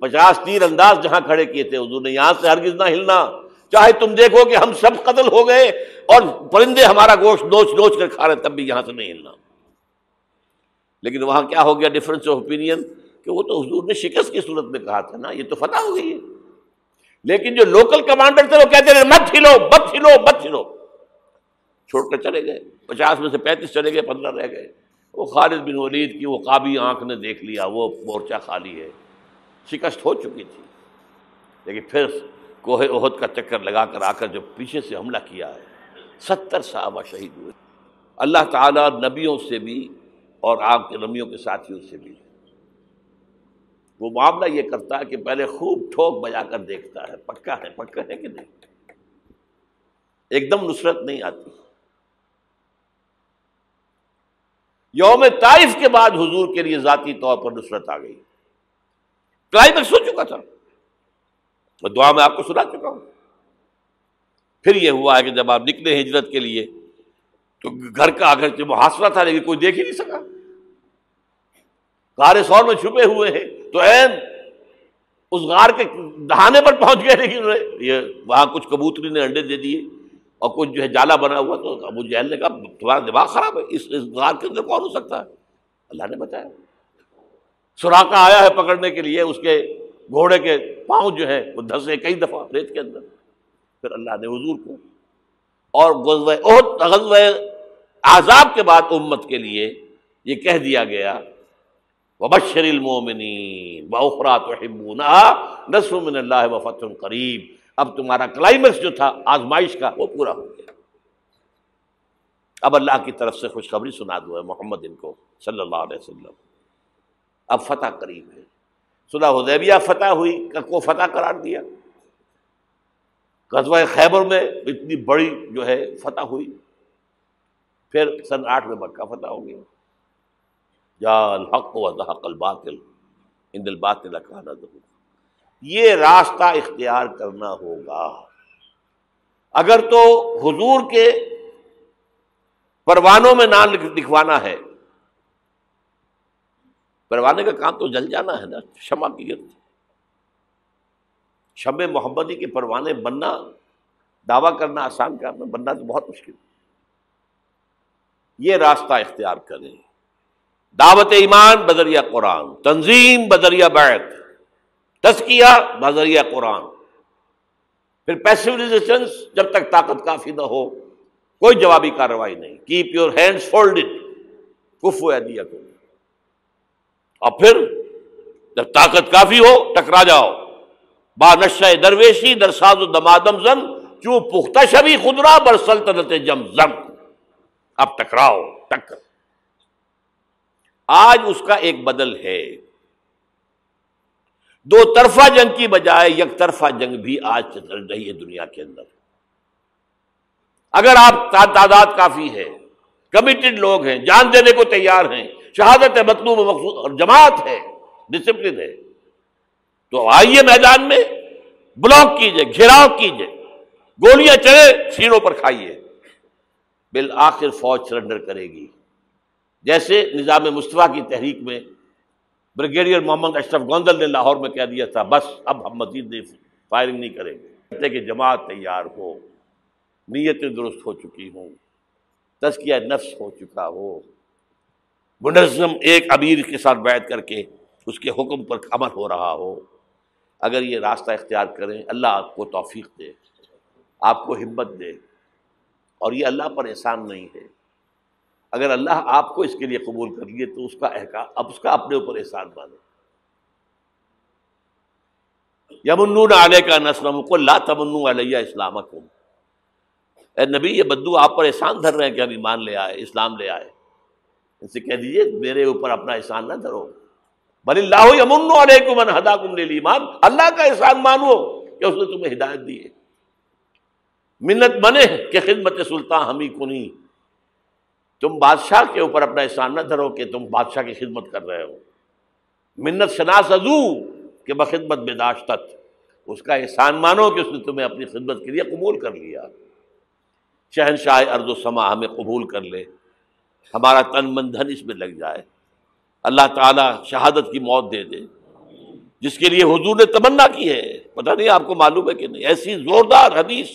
پچاس 0.00 0.40
تیر 0.44 0.62
انداز 0.62 0.98
جہاں 1.02 1.20
کھڑے 1.20 1.46
کیے 1.46 1.62
تھے، 1.62 1.76
حضور 1.76 2.00
نے 2.00 2.10
یہاں 2.10 2.32
سے 2.40 2.48
ہرگز 2.48 2.74
نہ 2.74 2.82
ہلنا۔ 2.82 3.30
چاہے 3.72 3.92
تم 3.92 4.14
دیکھو 4.14 4.44
کہ 4.44 4.56
ہم 4.56 4.72
سب 4.72 5.04
قتل 5.04 5.28
ہو 5.28 5.48
گئے 5.48 5.68
اور 6.06 6.48
پرندے 6.48 6.84
ہمارا 6.84 7.14
گوشت 7.14 7.42
نوچ 7.42 7.66
نوچ 7.66 7.98
کر 7.98 8.06
کھا 8.06 8.28
رہے 8.28 8.34
تب 8.34 8.52
بھی 8.52 8.68
یہاں 8.68 8.82
سے 8.86 8.92
نہیں 8.92 9.12
ہلنا۔ 9.12 9.30
لیکن 11.06 11.22
وہاں 11.22 11.42
کیا 11.42 11.62
ہو 11.62 11.80
گیا 11.80 11.88
ڈفرینس 11.88 12.28
آف 12.28 12.34
اوپینین 12.34 12.82
کہ 13.24 13.30
وہ 13.30 13.42
تو 13.42 13.60
حضور 13.60 13.84
نے 13.84 13.94
شکست 13.94 14.32
کی 14.32 14.40
صورت 14.40 14.64
میں 14.64 14.80
کہا 14.80 15.00
تھا 15.00 15.16
نا، 15.16 15.30
یہ 15.30 15.42
تو 15.42 15.54
فتح 15.54 15.76
ہو 15.76 15.96
گئی 15.96 16.12
ہے۔ 16.12 16.18
لیکن 17.24 17.54
جو 17.54 17.64
لوکل 17.64 18.02
کمانڈر 18.02 18.46
تھے، 18.46 18.56
وہ 18.56 18.70
کہتے 18.70 18.94
رہے، 18.94 19.04
مت 19.04 19.34
ہلو 19.34 19.66
مت 19.66 19.94
ہلو 19.94 20.22
مت 20.22 20.46
ہلو۔ 20.46 20.76
چھوڑ 21.88 22.10
کر 22.10 22.22
چلے 22.22 22.46
گئے۔ 22.46 22.60
پچاس 22.86 23.20
میں 23.20 23.28
سے 23.28 23.38
پینتیس 23.38 23.72
چلے 23.72 23.92
گئے، 23.92 24.02
پندرہ 24.02 24.32
رہ 24.32 24.46
گئے۔ 24.46 24.72
وہ 25.14 25.24
خالد 25.24 25.60
بن 25.60 25.78
ولید 25.78 26.18
کی 26.18 26.26
وہ 26.26 26.38
قابی 26.38 26.78
آنکھ 26.78 27.04
نے 27.04 27.16
دیکھ 27.16 27.44
لیا، 27.44 27.66
وہ 27.66 27.88
مورچہ 27.88 28.34
خالی 28.42 28.80
ہے۔ 28.80 28.88
شکست 29.70 30.04
ہو 30.04 30.14
چکی 30.14 30.44
تھی۔ 30.44 30.62
لیکن 31.64 31.80
پھر 31.90 32.06
کوہ 32.60 32.78
عہد 32.78 33.20
کا 33.20 33.26
چکر 33.28 33.58
لگا 33.58 33.84
کر 33.84 34.02
آ 34.02 34.12
کر 34.12 34.26
جو 34.26 34.40
پیچھے 34.56 34.80
سے 34.80 34.96
حملہ 34.96 35.18
کیا 35.24 35.54
ہے، 35.54 35.60
ستر 36.20 36.62
صحابہ 36.62 37.02
شہید 37.02 37.30
ہوئے۔ 37.36 37.52
اللہ 38.16 38.44
تعالیٰ 38.50 38.90
نبیوں 38.90 39.38
سے 39.48 39.58
بھی 39.58 39.88
اور 40.40 40.58
آپ 40.62 40.88
کے 40.88 40.96
نبیوں 40.96 41.26
کے 41.26 41.36
ساتھیوں 41.36 41.80
سے 41.90 41.96
بھی۔ 41.96 42.14
وہ 44.00 44.10
معاملہ 44.10 44.50
یہ 44.50 44.70
کرتا 44.70 44.98
ہے 44.98 45.04
کہ 45.04 45.16
پہلے 45.16 45.46
خوب 45.46 45.92
ٹھوک 45.92 46.24
بجا 46.24 46.42
کر 46.42 46.58
دیکھتا 46.58 47.02
ہے، 47.08 47.16
پکا 47.16 47.56
ہے 47.58 47.70
پکا 47.70 48.00
ہے 48.00 48.16
کہ 48.16 48.28
نہیں؟ 48.28 48.66
ایک 50.30 50.50
دم 50.50 50.70
نصرت 50.70 50.96
نہیں 50.96 51.22
آتی۔ 51.22 51.50
یوم 54.94 55.24
طائف 55.40 55.76
کے 55.80 55.88
بعد 55.88 56.10
حضور 56.10 56.54
کے 56.54 56.62
لیے 56.62 56.78
ذاتی 56.78 57.14
طور 57.14 57.38
پر 57.38 57.52
نصرت 57.52 57.88
آ 57.88 57.98
گئی۔ 57.98 58.22
کلائمیکس 59.52 59.92
ہو 59.92 59.98
چکا 59.98 60.22
تھا۔ 60.22 60.36
میں 61.82 61.90
دعا 61.90 62.12
میں 62.12 62.24
آپ 62.24 62.36
کو 62.36 62.42
سنا 62.42 62.64
چکا 62.64 62.88
ہوں۔ 62.88 63.00
پھر 64.62 64.76
یہ 64.76 64.90
ہوا 64.90 65.18
ہے 65.18 65.22
کہ 65.22 65.30
جب 65.30 65.50
آپ 65.50 65.62
نکلے 65.62 66.00
ہجرت 66.00 66.30
کے 66.30 66.38
لیے 66.40 66.66
تو 67.66 67.88
گھر 67.96 68.10
کا 68.10 68.30
اگر 68.30 68.64
محاصرہ 68.64 69.08
تھا 69.08 69.22
لیکن 69.24 69.44
کوئی 69.44 69.58
دیکھ 69.58 69.78
ہی 69.78 69.82
نہیں 69.82 69.92
سکا۔ 69.92 70.18
غار 72.18 72.42
سور 72.42 72.64
میں 72.64 72.74
چھپے 72.74 73.04
ہوئے 73.04 73.30
ہیں۔ 73.30 73.70
تو 73.72 73.78
این 73.78 74.10
اس 75.32 75.42
غار 75.42 75.70
کے 75.70 75.84
دہانے 76.16 76.60
پر 76.60 76.74
پہنچ 76.74 76.98
گئے 76.98 77.16
لیکن 77.16 77.42
یہ 77.80 78.00
وہاں 78.26 78.46
کچھ 78.46 78.68
کبوتری 78.68 79.08
نے 79.08 79.20
انڈے 79.20 79.42
دے 79.42 79.56
دیے 79.56 79.80
اور 80.38 80.50
کچھ 80.56 80.68
جو 80.68 80.82
ہے 80.82 80.88
جالا 80.88 81.16
بنا 81.16 81.38
ہوا 81.38 81.56
تو 81.56 81.86
ابو 81.86 82.08
جہل 82.08 82.30
نے 82.30 82.36
کہا، 82.36 82.48
تمہارا 82.48 82.98
دماغ 82.98 83.26
خراب 83.26 83.58
ہے، 83.58 83.64
اس 83.68 83.88
غار 83.90 84.34
کے 84.40 84.46
اندر 84.46 84.62
کون 84.62 84.80
ہو 84.80 84.88
سکتا 84.88 85.18
ہے؟ 85.18 85.30
اللہ 85.88 86.02
نے 86.10 86.16
بتایا۔ 86.16 86.44
سوراخا 87.76 88.26
آیا 88.26 88.42
ہے 88.42 88.50
پکڑنے 88.50 88.90
کے 88.90 89.02
لیے، 89.02 89.20
اس 89.20 89.36
کے 89.42 89.78
گھوڑے 90.10 90.38
کے 90.38 90.58
پاؤں 90.86 91.10
جو 91.10 91.26
ہے 91.26 91.52
وہ 91.56 91.62
دھسے 91.62 91.96
کئی 91.96 92.14
دفعہ 92.14 92.46
ریت 92.54 92.74
کے 92.74 92.80
اندر۔ 92.80 93.00
پھر 93.80 93.90
اللہ 93.90 94.10
نے 94.10 94.26
حضور 94.26 94.56
کو 94.64 94.76
اور 95.70 95.92
غزوہ 96.90 97.16
عذاب 98.08 98.54
کے 98.54 98.62
بعد 98.62 98.82
امت 98.90 99.28
کے 99.28 99.38
لیے 99.38 99.74
یہ 100.24 100.34
کہہ 100.34 100.58
دیا 100.58 100.84
گیا، 100.84 101.20
وبشر 102.20 102.64
المومنین 102.64 103.86
بخرا 103.86 104.38
تو 104.38 104.94
نسر 105.68 106.00
من 106.00 106.16
اللہ 106.16 106.48
و 106.50 106.58
قریب 107.00 107.56
اب 107.76 107.96
تمہارا 107.96 108.26
کلائمیکس 108.26 108.82
جو 108.82 108.90
تھا، 108.90 109.12
آزمائش 109.24 109.76
کا، 109.80 109.90
وہ 109.96 110.06
پورا 110.06 110.32
ہو 110.32 110.44
گیا۔ 110.44 110.72
اب 112.62 112.76
اللہ 112.76 113.04
کی 113.04 113.12
طرف 113.12 113.36
سے 113.36 113.48
خوشخبری 113.48 113.90
سنا 113.90 114.18
دو 114.18 114.36
ہے 114.36 114.42
محمد 114.42 114.78
ان 114.82 114.94
کو، 114.94 115.14
صلی 115.44 115.60
اللہ 115.60 115.76
علیہ 115.76 115.96
وسلم۔ 115.96 116.30
اب 117.48 117.62
فتح 117.62 117.90
قریب 117.90 118.28
ہے۔ 118.36 118.42
صلح 119.12 119.28
حدیبیہ 119.28 119.72
فتح 119.82 120.04
ہوئی، 120.04 120.48
کو 120.48 120.80
فتح 120.80 121.06
قرار 121.12 121.34
دیا۔ 121.34 121.60
قصبہ 123.48 123.78
خیبر 123.88 124.24
میں 124.24 124.40
اتنی 124.40 124.96
بڑی 124.96 125.46
جو 125.50 125.66
ہے 125.66 125.96
فتح 125.96 126.20
ہوئی۔ 126.20 126.46
پھر 127.96 128.22
سن 128.22 128.46
آٹھ 128.48 128.66
میں 128.66 128.76
مکہ 128.76 129.04
فتح 129.04 129.26
ہو 129.26 129.46
گیا۔ 129.46 129.56
یا 131.00 131.26
الحق 131.26 131.76
و 131.76 132.02
حق 132.02 132.20
الباطل، 132.22 132.76
ان 133.52 133.62
الباطل 133.66 134.18
کا 134.18 134.40
یہ 135.62 135.94
راستہ 135.94 136.42
اختیار 136.42 137.06
کرنا 137.06 137.52
ہوگا۔ 137.52 138.26
اگر 139.52 139.90
تو 139.90 140.36
حضور 140.38 140.90
کے 140.90 141.28
پروانوں 142.84 143.34
میں 143.34 143.46
نام 143.46 143.72
لکھوانا 143.72 144.42
ہے، 144.42 144.56
پروانے 147.08 147.42
کا 147.42 147.52
کام 147.52 147.78
تو 147.78 147.88
جل 147.88 148.10
جانا 148.10 148.40
ہے 148.40 148.46
نا، 148.46 148.58
شمع 148.76 149.08
کی 149.08 149.28
گرد۔ 149.28 149.58
شب 151.54 151.82
محمدی 151.82 152.36
کے 152.36 152.46
پروانے 152.46 152.94
بننا، 152.94 153.38
دعویٰ 154.28 154.58
کرنا، 154.58 154.84
آسان 154.84 155.16
کرنا، 155.16 155.44
بننا 155.44 155.72
تو 155.72 155.84
بہت 155.84 156.08
مشکل۔ 156.08 156.32
یہ 158.38 158.56
راستہ 158.56 158.92
اختیار 158.92 159.36
کریں۔ 159.36 159.76
دعوت 160.78 161.08
ایمان، 161.10 161.56
بدریہ 161.56 162.00
قرآن۔ 162.12 162.54
تنظیم، 162.54 163.28
بدریہ 163.28 163.64
بیت 163.64 164.02
تسکیہ 165.02 165.76
بدریہ 165.80 166.20
قرآن۔ 166.30 166.62
پھر 168.06 168.14
پیسو 168.14 168.56
ریزسٹنس 168.56 169.10
جب 169.34 169.50
تک 169.52 169.70
طاقت 169.70 170.04
کافی 170.04 170.30
نہ 170.30 170.42
ہو، 170.42 170.70
کوئی 171.40 171.56
جوابی 171.56 171.90
کارروائی 171.90 172.34
نہیں۔ 172.34 172.56
کیپ 172.56 172.86
یور 172.94 173.10
ہینڈس 173.18 173.50
فولڈ 173.50 173.78
کفو 174.82 175.18
دیا 175.18 175.44
کو 175.44 175.56
اور 177.18 177.32
پھر 177.32 177.74
جب 178.56 178.64
طاقت 178.74 179.12
کافی 179.12 179.38
ہو، 179.38 179.74
ٹکرا 179.74 180.02
جاؤ۔ 180.02 180.32
با 181.16 181.34
نشہ 181.34 181.74
درویشی 181.74 182.34
درساز 182.34 182.76
و 182.76 182.86
دمادم 182.86 183.44
زن 183.44 183.60
کیوں 184.00 184.20
پختہ 184.20 184.76
شبی 184.76 184.96
خدرا 184.96 185.38
بر 185.38 185.56
سلطنت 185.56 186.08
جم 186.26 186.42
زم۔ 186.42 186.85
اب 187.78 187.96
ٹکراؤ 187.98 188.42
ٹکر 188.68 188.94
آج 190.88 191.18
اس 191.26 191.42
کا 191.46 191.54
ایک 191.54 191.82
بدل 191.84 192.14
ہے۔ 192.16 192.40
دو 194.66 194.78
طرفہ 194.94 195.28
جنگ 195.34 195.56
کی 195.56 195.66
بجائے 195.68 196.10
یک 196.10 196.38
طرفہ 196.38 196.70
جنگ 196.78 196.96
بھی 197.02 197.16
آج 197.24 197.44
چل 197.54 197.84
رہی 197.86 198.06
ہے 198.08 198.12
دنیا 198.12 198.44
کے 198.44 198.62
اندر۔ 198.62 198.82
اگر 200.74 200.94
آپ 200.98 201.32
تعداد 201.32 201.96
کافی 201.96 202.28
ہے 202.34 202.44
کمیٹڈ 203.12 203.58
لوگ 203.58 203.84
ہیں، 203.84 203.98
جان 203.98 204.32
دینے 204.32 204.52
کو 204.52 204.64
تیار 204.64 205.04
ہیں، 205.12 205.26
شہادت 205.56 205.96
ہے، 205.96 206.02
مطلوب 206.02 206.38
مقصود، 206.38 206.76
اور 206.76 206.90
جماعت 206.98 207.46
ہے 207.46 207.58
ڈسپلن 208.10 208.60
ہے، 208.60 208.74
تو 209.92 210.08
آئیے 210.08 210.42
میدان 210.42 210.88
میں 210.88 211.02
بلاک 211.78 212.18
کیجیے، 212.18 212.44
گھیراؤ 212.44 212.86
کیجیے، 212.98 213.26
گولیاں 214.00 214.36
چلے، 214.36 214.90
سینوں 214.90 215.20
پر 215.20 215.32
کھائیے۔ 215.32 215.75
بالآخر 216.92 217.50
فوج 217.50 217.80
سرنڈر 217.88 218.18
کرے 218.18 218.42
گی۔ 218.42 218.66
جیسے 219.62 220.10
نظام 220.14 220.44
مصطفیٰ 220.44 220.94
کی 220.94 221.02
تحریک 221.10 221.38
میں 221.42 221.60
بریگیڈیئر 222.56 223.00
محمد 223.00 223.36
اشرف 223.36 223.60
گوندل 223.60 223.98
نے 223.98 224.06
لاہور 224.06 224.36
میں 224.36 224.50
کہہ 224.50 224.64
دیا 224.64 224.86
تھا، 224.86 225.02
بس 225.02 225.24
اب 225.44 225.72
ہم 225.72 225.76
مزید 225.76 226.10
نہیں 226.10 226.22
فائرنگ 226.68 227.00
نہیں 227.00 227.10
کریں 227.10 227.32
گے۔ 227.32 227.48
کہ 227.88 228.00
جماعت 228.00 228.40
تیار 228.46 228.84
ہو، 228.96 229.14
نیتیں 230.08 230.48
درست 230.48 230.86
ہو 230.86 230.92
چکی 230.92 231.30
ہوں، 231.34 231.48
تزکیہ 232.40 232.74
نفس 232.74 233.20
ہو 233.20 233.30
چکا 233.30 233.68
ہو۔ 233.68 234.00
منظم 235.20 235.68
ایک 235.80 236.12
امیر 236.12 236.38
کے 236.42 236.58
ساتھ 236.58 236.78
بیٹھ 236.78 237.08
کر 237.08 237.20
کے 237.20 237.42
اس 237.86 238.00
کے 238.00 238.10
حکم 238.10 238.44
پر 238.44 238.56
عمل 238.70 238.88
ہو 238.96 239.08
رہا 239.08 239.32
ہو۔ 239.32 239.60
اگر 240.40 240.62
یہ 240.62 240.78
راستہ 240.78 241.10
اختیار 241.10 241.46
کریں، 241.46 241.82
اللہ 241.88 242.06
آپ 242.06 242.36
کو 242.36 242.44
توفیق 242.44 242.88
دے، 242.98 243.12
آپ 244.00 244.26
کو 244.26 244.36
ہمت 244.36 244.68
دے۔ 244.78 244.92
اور 245.98 246.12
یہ 246.12 246.26
اللہ 246.26 246.48
پر 246.48 246.64
احسان 246.68 247.08
نہیں 247.08 247.28
ہے۔ 247.34 247.46
اگر 248.52 248.70
اللہ 248.70 249.02
آپ 249.04 249.34
کو 249.34 249.42
اس 249.42 249.54
کے 249.54 249.66
لیے 249.66 249.78
قبول 249.78 250.14
کر 250.14 250.26
لیے 250.26 250.46
تو 250.46 250.64
اس 250.64 250.74
کا 250.80 250.86
احکام، 250.86 251.26
اب 251.34 251.46
اس 251.48 251.58
کا 251.58 251.70
اپنے 251.70 251.96
اوپر 251.96 252.18
احسان 252.18 252.48
مانے 252.56 252.76
یمنون 255.84 256.32
علیہ 256.32 256.60
کا 256.60 256.78
نسلم 256.78 257.22
کو 257.22 257.36
لا 257.36 257.58
تمن 257.58 258.08
علیہ 258.08 258.36
اسلام 258.36 258.76
اے 258.76 260.46
نبی، 260.46 260.78
یہ 260.78 260.82
بدو 260.82 261.16
آپ 261.16 261.36
پر 261.36 261.44
احسان 261.44 261.82
دھر 261.82 261.94
رہے 261.94 262.08
ہیں 262.08 262.14
کہ 262.14 262.20
ہم 262.20 262.28
ایمان 262.28 262.64
لے 262.64 262.76
آئے، 262.76 262.94
اسلام 262.96 263.36
لے 263.36 263.48
آئے۔ 263.48 263.70
ان 264.62 264.68
سے 264.68 264.80
کہہ 264.80 264.96
دیجیے 264.96 265.24
میرے 265.38 265.64
اوپر 265.64 265.90
اپنا 265.90 266.12
احسان 266.12 266.48
نہ 266.48 266.52
دھرو۔ 266.52 266.92
بل 267.66 267.78
اللہ 267.78 268.22
یمن 268.22 268.50
علیکم 268.56 268.96
من 268.96 269.18
ہداکم 269.18 269.56
للایمان 269.56 270.00
اللہ 270.22 270.56
کا 270.56 270.62
احسان 270.62 271.02
مانو 271.02 271.60
کہ 271.60 271.84
اس 271.84 271.94
نے 271.94 272.04
تمہیں 272.04 272.32
ہدایت 272.32 272.60
دی 272.66 272.84
ہے۔ 272.84 272.95
منت 274.40 274.76
بنے 274.82 275.24
کہ 275.32 275.40
خدمت 275.40 275.86
سلطان 275.88 276.28
ہمیں 276.28 276.48
کنی۔ 276.48 276.88
تم 278.20 278.38
بادشاہ 278.38 278.82
کے 278.92 279.00
اوپر 279.00 279.22
اپنا 279.22 279.42
احسان 279.42 279.74
نہ 279.74 279.80
دھرو 279.80 280.08
کہ 280.08 280.24
تم 280.24 280.46
بادشاہ 280.46 280.82
کی 280.82 280.94
خدمت 280.94 281.30
کر 281.32 281.42
رہے 281.42 281.62
ہو۔ 281.62 281.78
منت 282.76 283.10
شناس 283.10 283.52
ازو 283.52 284.04
کہ 284.44 284.52
بخدمت 284.52 284.98
بداشت 284.98 285.50
اس 286.26 286.42
کا 286.42 286.54
احسان 286.54 286.94
مانو 286.94 287.30
کہ 287.30 287.40
اس 287.40 287.46
نے 287.52 287.64
تمہیں 287.64 287.84
اپنی 287.84 288.04
خدمت 288.04 288.44
کے 288.44 288.50
لیے 288.50 288.76
قبول 288.76 289.00
کر 289.00 289.10
لیا۔ 289.10 289.42
شہنشاہ 290.74 291.34
ارد 291.34 291.48
و 291.48 291.54
سما 291.54 291.92
ہمیں 291.92 292.08
قبول 292.08 292.48
کر 292.48 292.60
لے۔ 292.60 292.84
ہمارا 293.74 294.02
تن 294.02 294.34
من 294.34 294.52
دھن 294.52 294.68
اس 294.68 294.82
میں 294.82 294.94
لگ 294.94 295.04
جائے۔ 295.04 295.42
اللہ 296.22 296.46
تعالیٰ 296.54 297.04
شہادت 297.04 297.52
کی 297.52 297.58
موت 297.58 297.92
دے 297.92 298.04
دے۔ 298.04 298.18
جس 299.20 299.38
کے 299.38 299.48
لیے 299.48 299.62
حضور 299.62 299.96
نے 299.96 300.04
تمنا 300.04 300.46
کی 300.46 300.72
ہے۔ 300.72 300.98
پتہ 301.14 301.30
نہیں 301.30 301.48
آپ 301.48 301.62
کو 301.66 301.74
معلوم 301.74 302.08
ہے 302.08 302.14
کہ 302.14 302.26
نہیں۔ 302.26 302.46
ایسی 302.46 302.74
زوردار 302.74 303.40
حدیث 303.40 303.68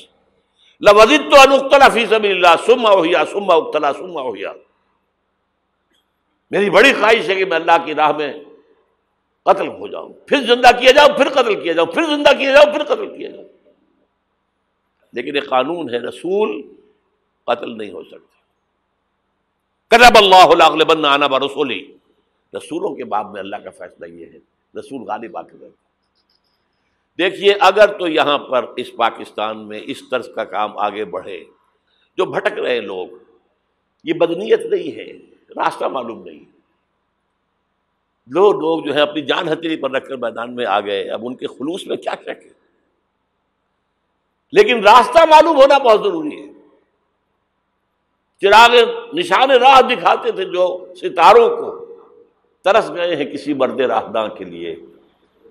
لوزد 0.81 1.29
تو 1.31 1.39
انختلا 1.41 1.87
فی 1.93 2.05
سبھی 2.09 2.31
اللہ 2.31 2.55
سما 2.65 2.91
ہویا 2.91 3.23
سما 3.31 3.53
اختلا 3.53 3.91
سما 3.93 4.21
ہویا 4.21 4.51
میری 6.51 6.69
بڑی 6.69 6.91
خواہش 6.93 7.29
ہے 7.29 7.35
کہ 7.35 7.45
میں 7.45 7.57
اللہ 7.57 7.85
کی 7.85 7.95
راہ 7.95 8.11
میں 8.17 8.31
قتل 9.45 9.67
ہو 9.67 9.87
جاؤں۔ 9.87 10.13
پھر 10.27 10.41
زندہ 10.47 10.71
کیا 10.79 10.91
جاؤ 10.91 11.07
پھر 11.17 11.29
قتل 11.29 11.61
کیا 11.61 11.73
جاؤ 11.73 11.85
پھر 11.85 12.03
زندہ 12.09 12.31
کیا 12.37 12.51
جاؤ 12.51 12.71
پھر 12.73 12.83
قتل 12.83 13.15
کیا 13.17 13.29
جاؤ 13.29 13.43
لیکن 15.13 15.35
ایک 15.35 15.47
قانون 15.49 15.89
ہے، 15.89 15.99
رسول 15.99 16.61
قتل 17.47 17.77
نہیں 17.77 17.91
ہو 17.91 18.03
سکتا 18.03 18.39
کرب 19.91 20.17
اللہ 20.17 20.83
بن 20.83 21.05
آنا 21.05 21.27
برسولی 21.27 21.81
رسولوں 22.53 22.93
کے 22.95 23.03
بعد 23.05 23.23
میں 23.23 23.39
اللہ 23.41 23.55
کا 23.63 23.69
فیصلہ 23.77 24.05
یہ 24.05 24.25
ہے۔ 24.25 24.39
رسول 24.79 25.01
غالب 25.03 25.37
آ 25.37 25.41
کے 25.41 25.57
دیکھیے، 27.21 27.53
اگر 27.59 27.99
تو 27.99 28.07
یہاں 28.07 28.37
پر 28.37 28.65
اس 28.75 28.95
پاکستان 28.95 29.67
میں 29.67 29.81
اس 29.83 30.09
طرز 30.09 30.29
کا 30.35 30.43
کام 30.43 30.77
آگے 30.77 31.05
بڑھے، 31.05 31.43
جو 32.17 32.25
بھٹک 32.25 32.53
رہے 32.53 32.81
لوگ، 32.81 33.07
یہ 34.03 34.13
بدنیت 34.13 34.65
نہیں 34.65 34.95
ہے، 34.95 35.13
راستہ 35.49 35.85
معلوم 35.85 36.23
نہیں۔ 36.23 36.39
لو 38.27 38.51
لوگ 38.51 38.83
جو 38.83 38.93
ہے 38.93 39.01
اپنی 39.01 39.21
جان 39.21 39.47
ہتھیلی 39.47 39.75
پر 39.75 39.91
رکھ 39.91 40.07
کر 40.07 40.15
میدان 40.15 40.55
میں 40.55 40.65
آ 40.65 40.79
گئے، 40.79 41.09
اب 41.09 41.21
ان 41.23 41.35
کے 41.35 41.47
خلوص 41.47 41.87
میں 41.87 41.97
کیا 41.97 42.15
کیا؟ 42.15 42.33
لیکن 44.51 44.83
راستہ 44.83 45.19
معلوم 45.29 45.57
ہونا 45.57 45.77
بہت 45.77 45.99
ضروری 46.03 46.41
ہے۔ 46.41 46.51
چراغ 48.41 48.75
نشان 49.13 49.51
راہ 49.51 49.81
دکھاتے 49.81 50.31
تھے 50.31 50.45
جو 50.45 50.85
ستاروں 50.95 51.49
کو 51.49 51.95
ترس 52.61 52.91
گئے 52.95 53.15
ہیں 53.15 53.25
کسی 53.25 53.53
مرد 53.53 53.79
راہداں 53.79 54.27
کے 54.27 54.43
لیے۔ 54.43 54.75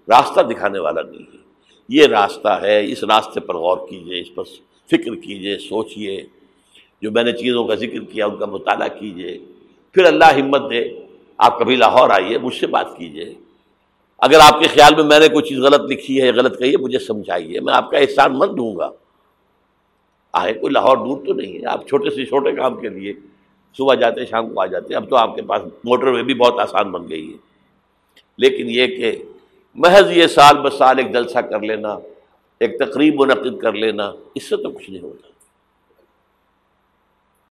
راستہ 0.09 0.41
دکھانے 0.41 0.79
والا 0.79 1.03
نہیں 1.03 1.35
ہے۔ 1.35 1.50
یہ 1.93 2.07
راستہ 2.07 2.49
ہے، 2.49 2.93
اس 2.93 3.05
راستے 3.05 3.41
پر 3.41 3.57
غور 3.57 3.89
کیجیے، 3.89 4.21
اس 4.21 4.35
پر 4.35 4.45
فکر 4.87 5.15
کیجیے، 5.15 5.59
سوچئے، 5.59 6.25
جو 7.03 7.11
میں 7.11 7.23
نے 7.23 7.33
چیزوں 7.33 7.65
کا 7.65 7.75
ذکر 7.75 8.05
کیا، 8.13 8.27
ان 8.27 8.37
کا 8.37 8.47
مطالعہ 8.47 8.89
کیجیے۔ 8.89 9.39
پھر 9.93 10.05
اللہ 10.05 10.25
ہمت 10.25 10.71
دے، 10.71 10.85
آپ 11.39 11.59
کبھی 11.59 11.77
لاہور 11.77 12.11
آئیے، 12.11 12.39
مجھ 12.39 12.55
سے 12.55 12.67
بات 12.67 12.97
کیجیے۔ 12.97 13.35
اگر 14.19 14.39
آپ 14.43 14.61
کے 14.61 14.69
خیال 14.69 14.95
میں 14.95 15.05
میں 15.05 15.21
نے 15.21 15.29
کوئی 15.29 15.49
چیز 15.49 15.59
غلط 15.59 15.81
لکھی 15.81 16.23
ہے، 16.23 16.33
غلط 16.33 16.59
کہی 16.59 16.71
ہے، 16.71 16.83
مجھے 16.83 16.99
سمجھائیے، 16.99 17.61
میں 17.61 17.75
آپ 17.75 17.91
کا 17.91 17.99
احسان 17.99 18.39
مند 18.39 18.59
دوں 18.59 18.77
گا۔ 18.77 18.91
آئے، 20.33 20.53
کوئی 20.53 20.73
لاہور 20.73 20.97
دور 20.97 21.27
تو 21.27 21.33
نہیں 21.33 21.53
ہے، 21.53 21.67
آپ 21.67 21.89
چھوٹے 21.89 22.11
سے 22.11 22.25
چھوٹے 22.25 22.53
کام 22.53 22.81
کے 22.81 22.89
لیے 22.89 23.13
صبح 23.79 23.95
جاتے، 23.95 24.27
شام 24.27 24.55
کو 24.55 24.61
آ 24.61 24.67
جاتے، 24.67 24.95
اب 24.95 25.11
تو 25.11 25.17
آپ 25.17 25.37
کے 25.37 25.43
پاس 25.43 25.63
موٹر 25.85 26.07
وے 26.07 26.23
بھی 26.23 26.35
بہت 26.35 26.61
آسان 26.61 26.91
بن 26.91 27.09
گئی 27.11 27.33
ہے۔ 27.33 27.37
لیکن 28.39 28.67
یہ 28.69 28.87
کہ 28.87 29.23
محض 29.75 30.11
یہ 30.11 30.27
سال 30.27 30.59
بسال 30.59 30.79
سال 30.79 30.99
ایک 30.99 31.13
جلسہ 31.13 31.39
کر 31.39 31.61
لینا، 31.61 31.99
ایک 32.61 32.79
تقریب 32.79 33.21
منعقد 33.21 33.59
کر 33.59 33.73
لینا، 33.73 34.13
اس 34.35 34.49
سے 34.49 34.57
تو 34.57 34.71
کچھ 34.71 34.91
نہیں 34.91 35.03
ہوتا۔ 35.03 35.29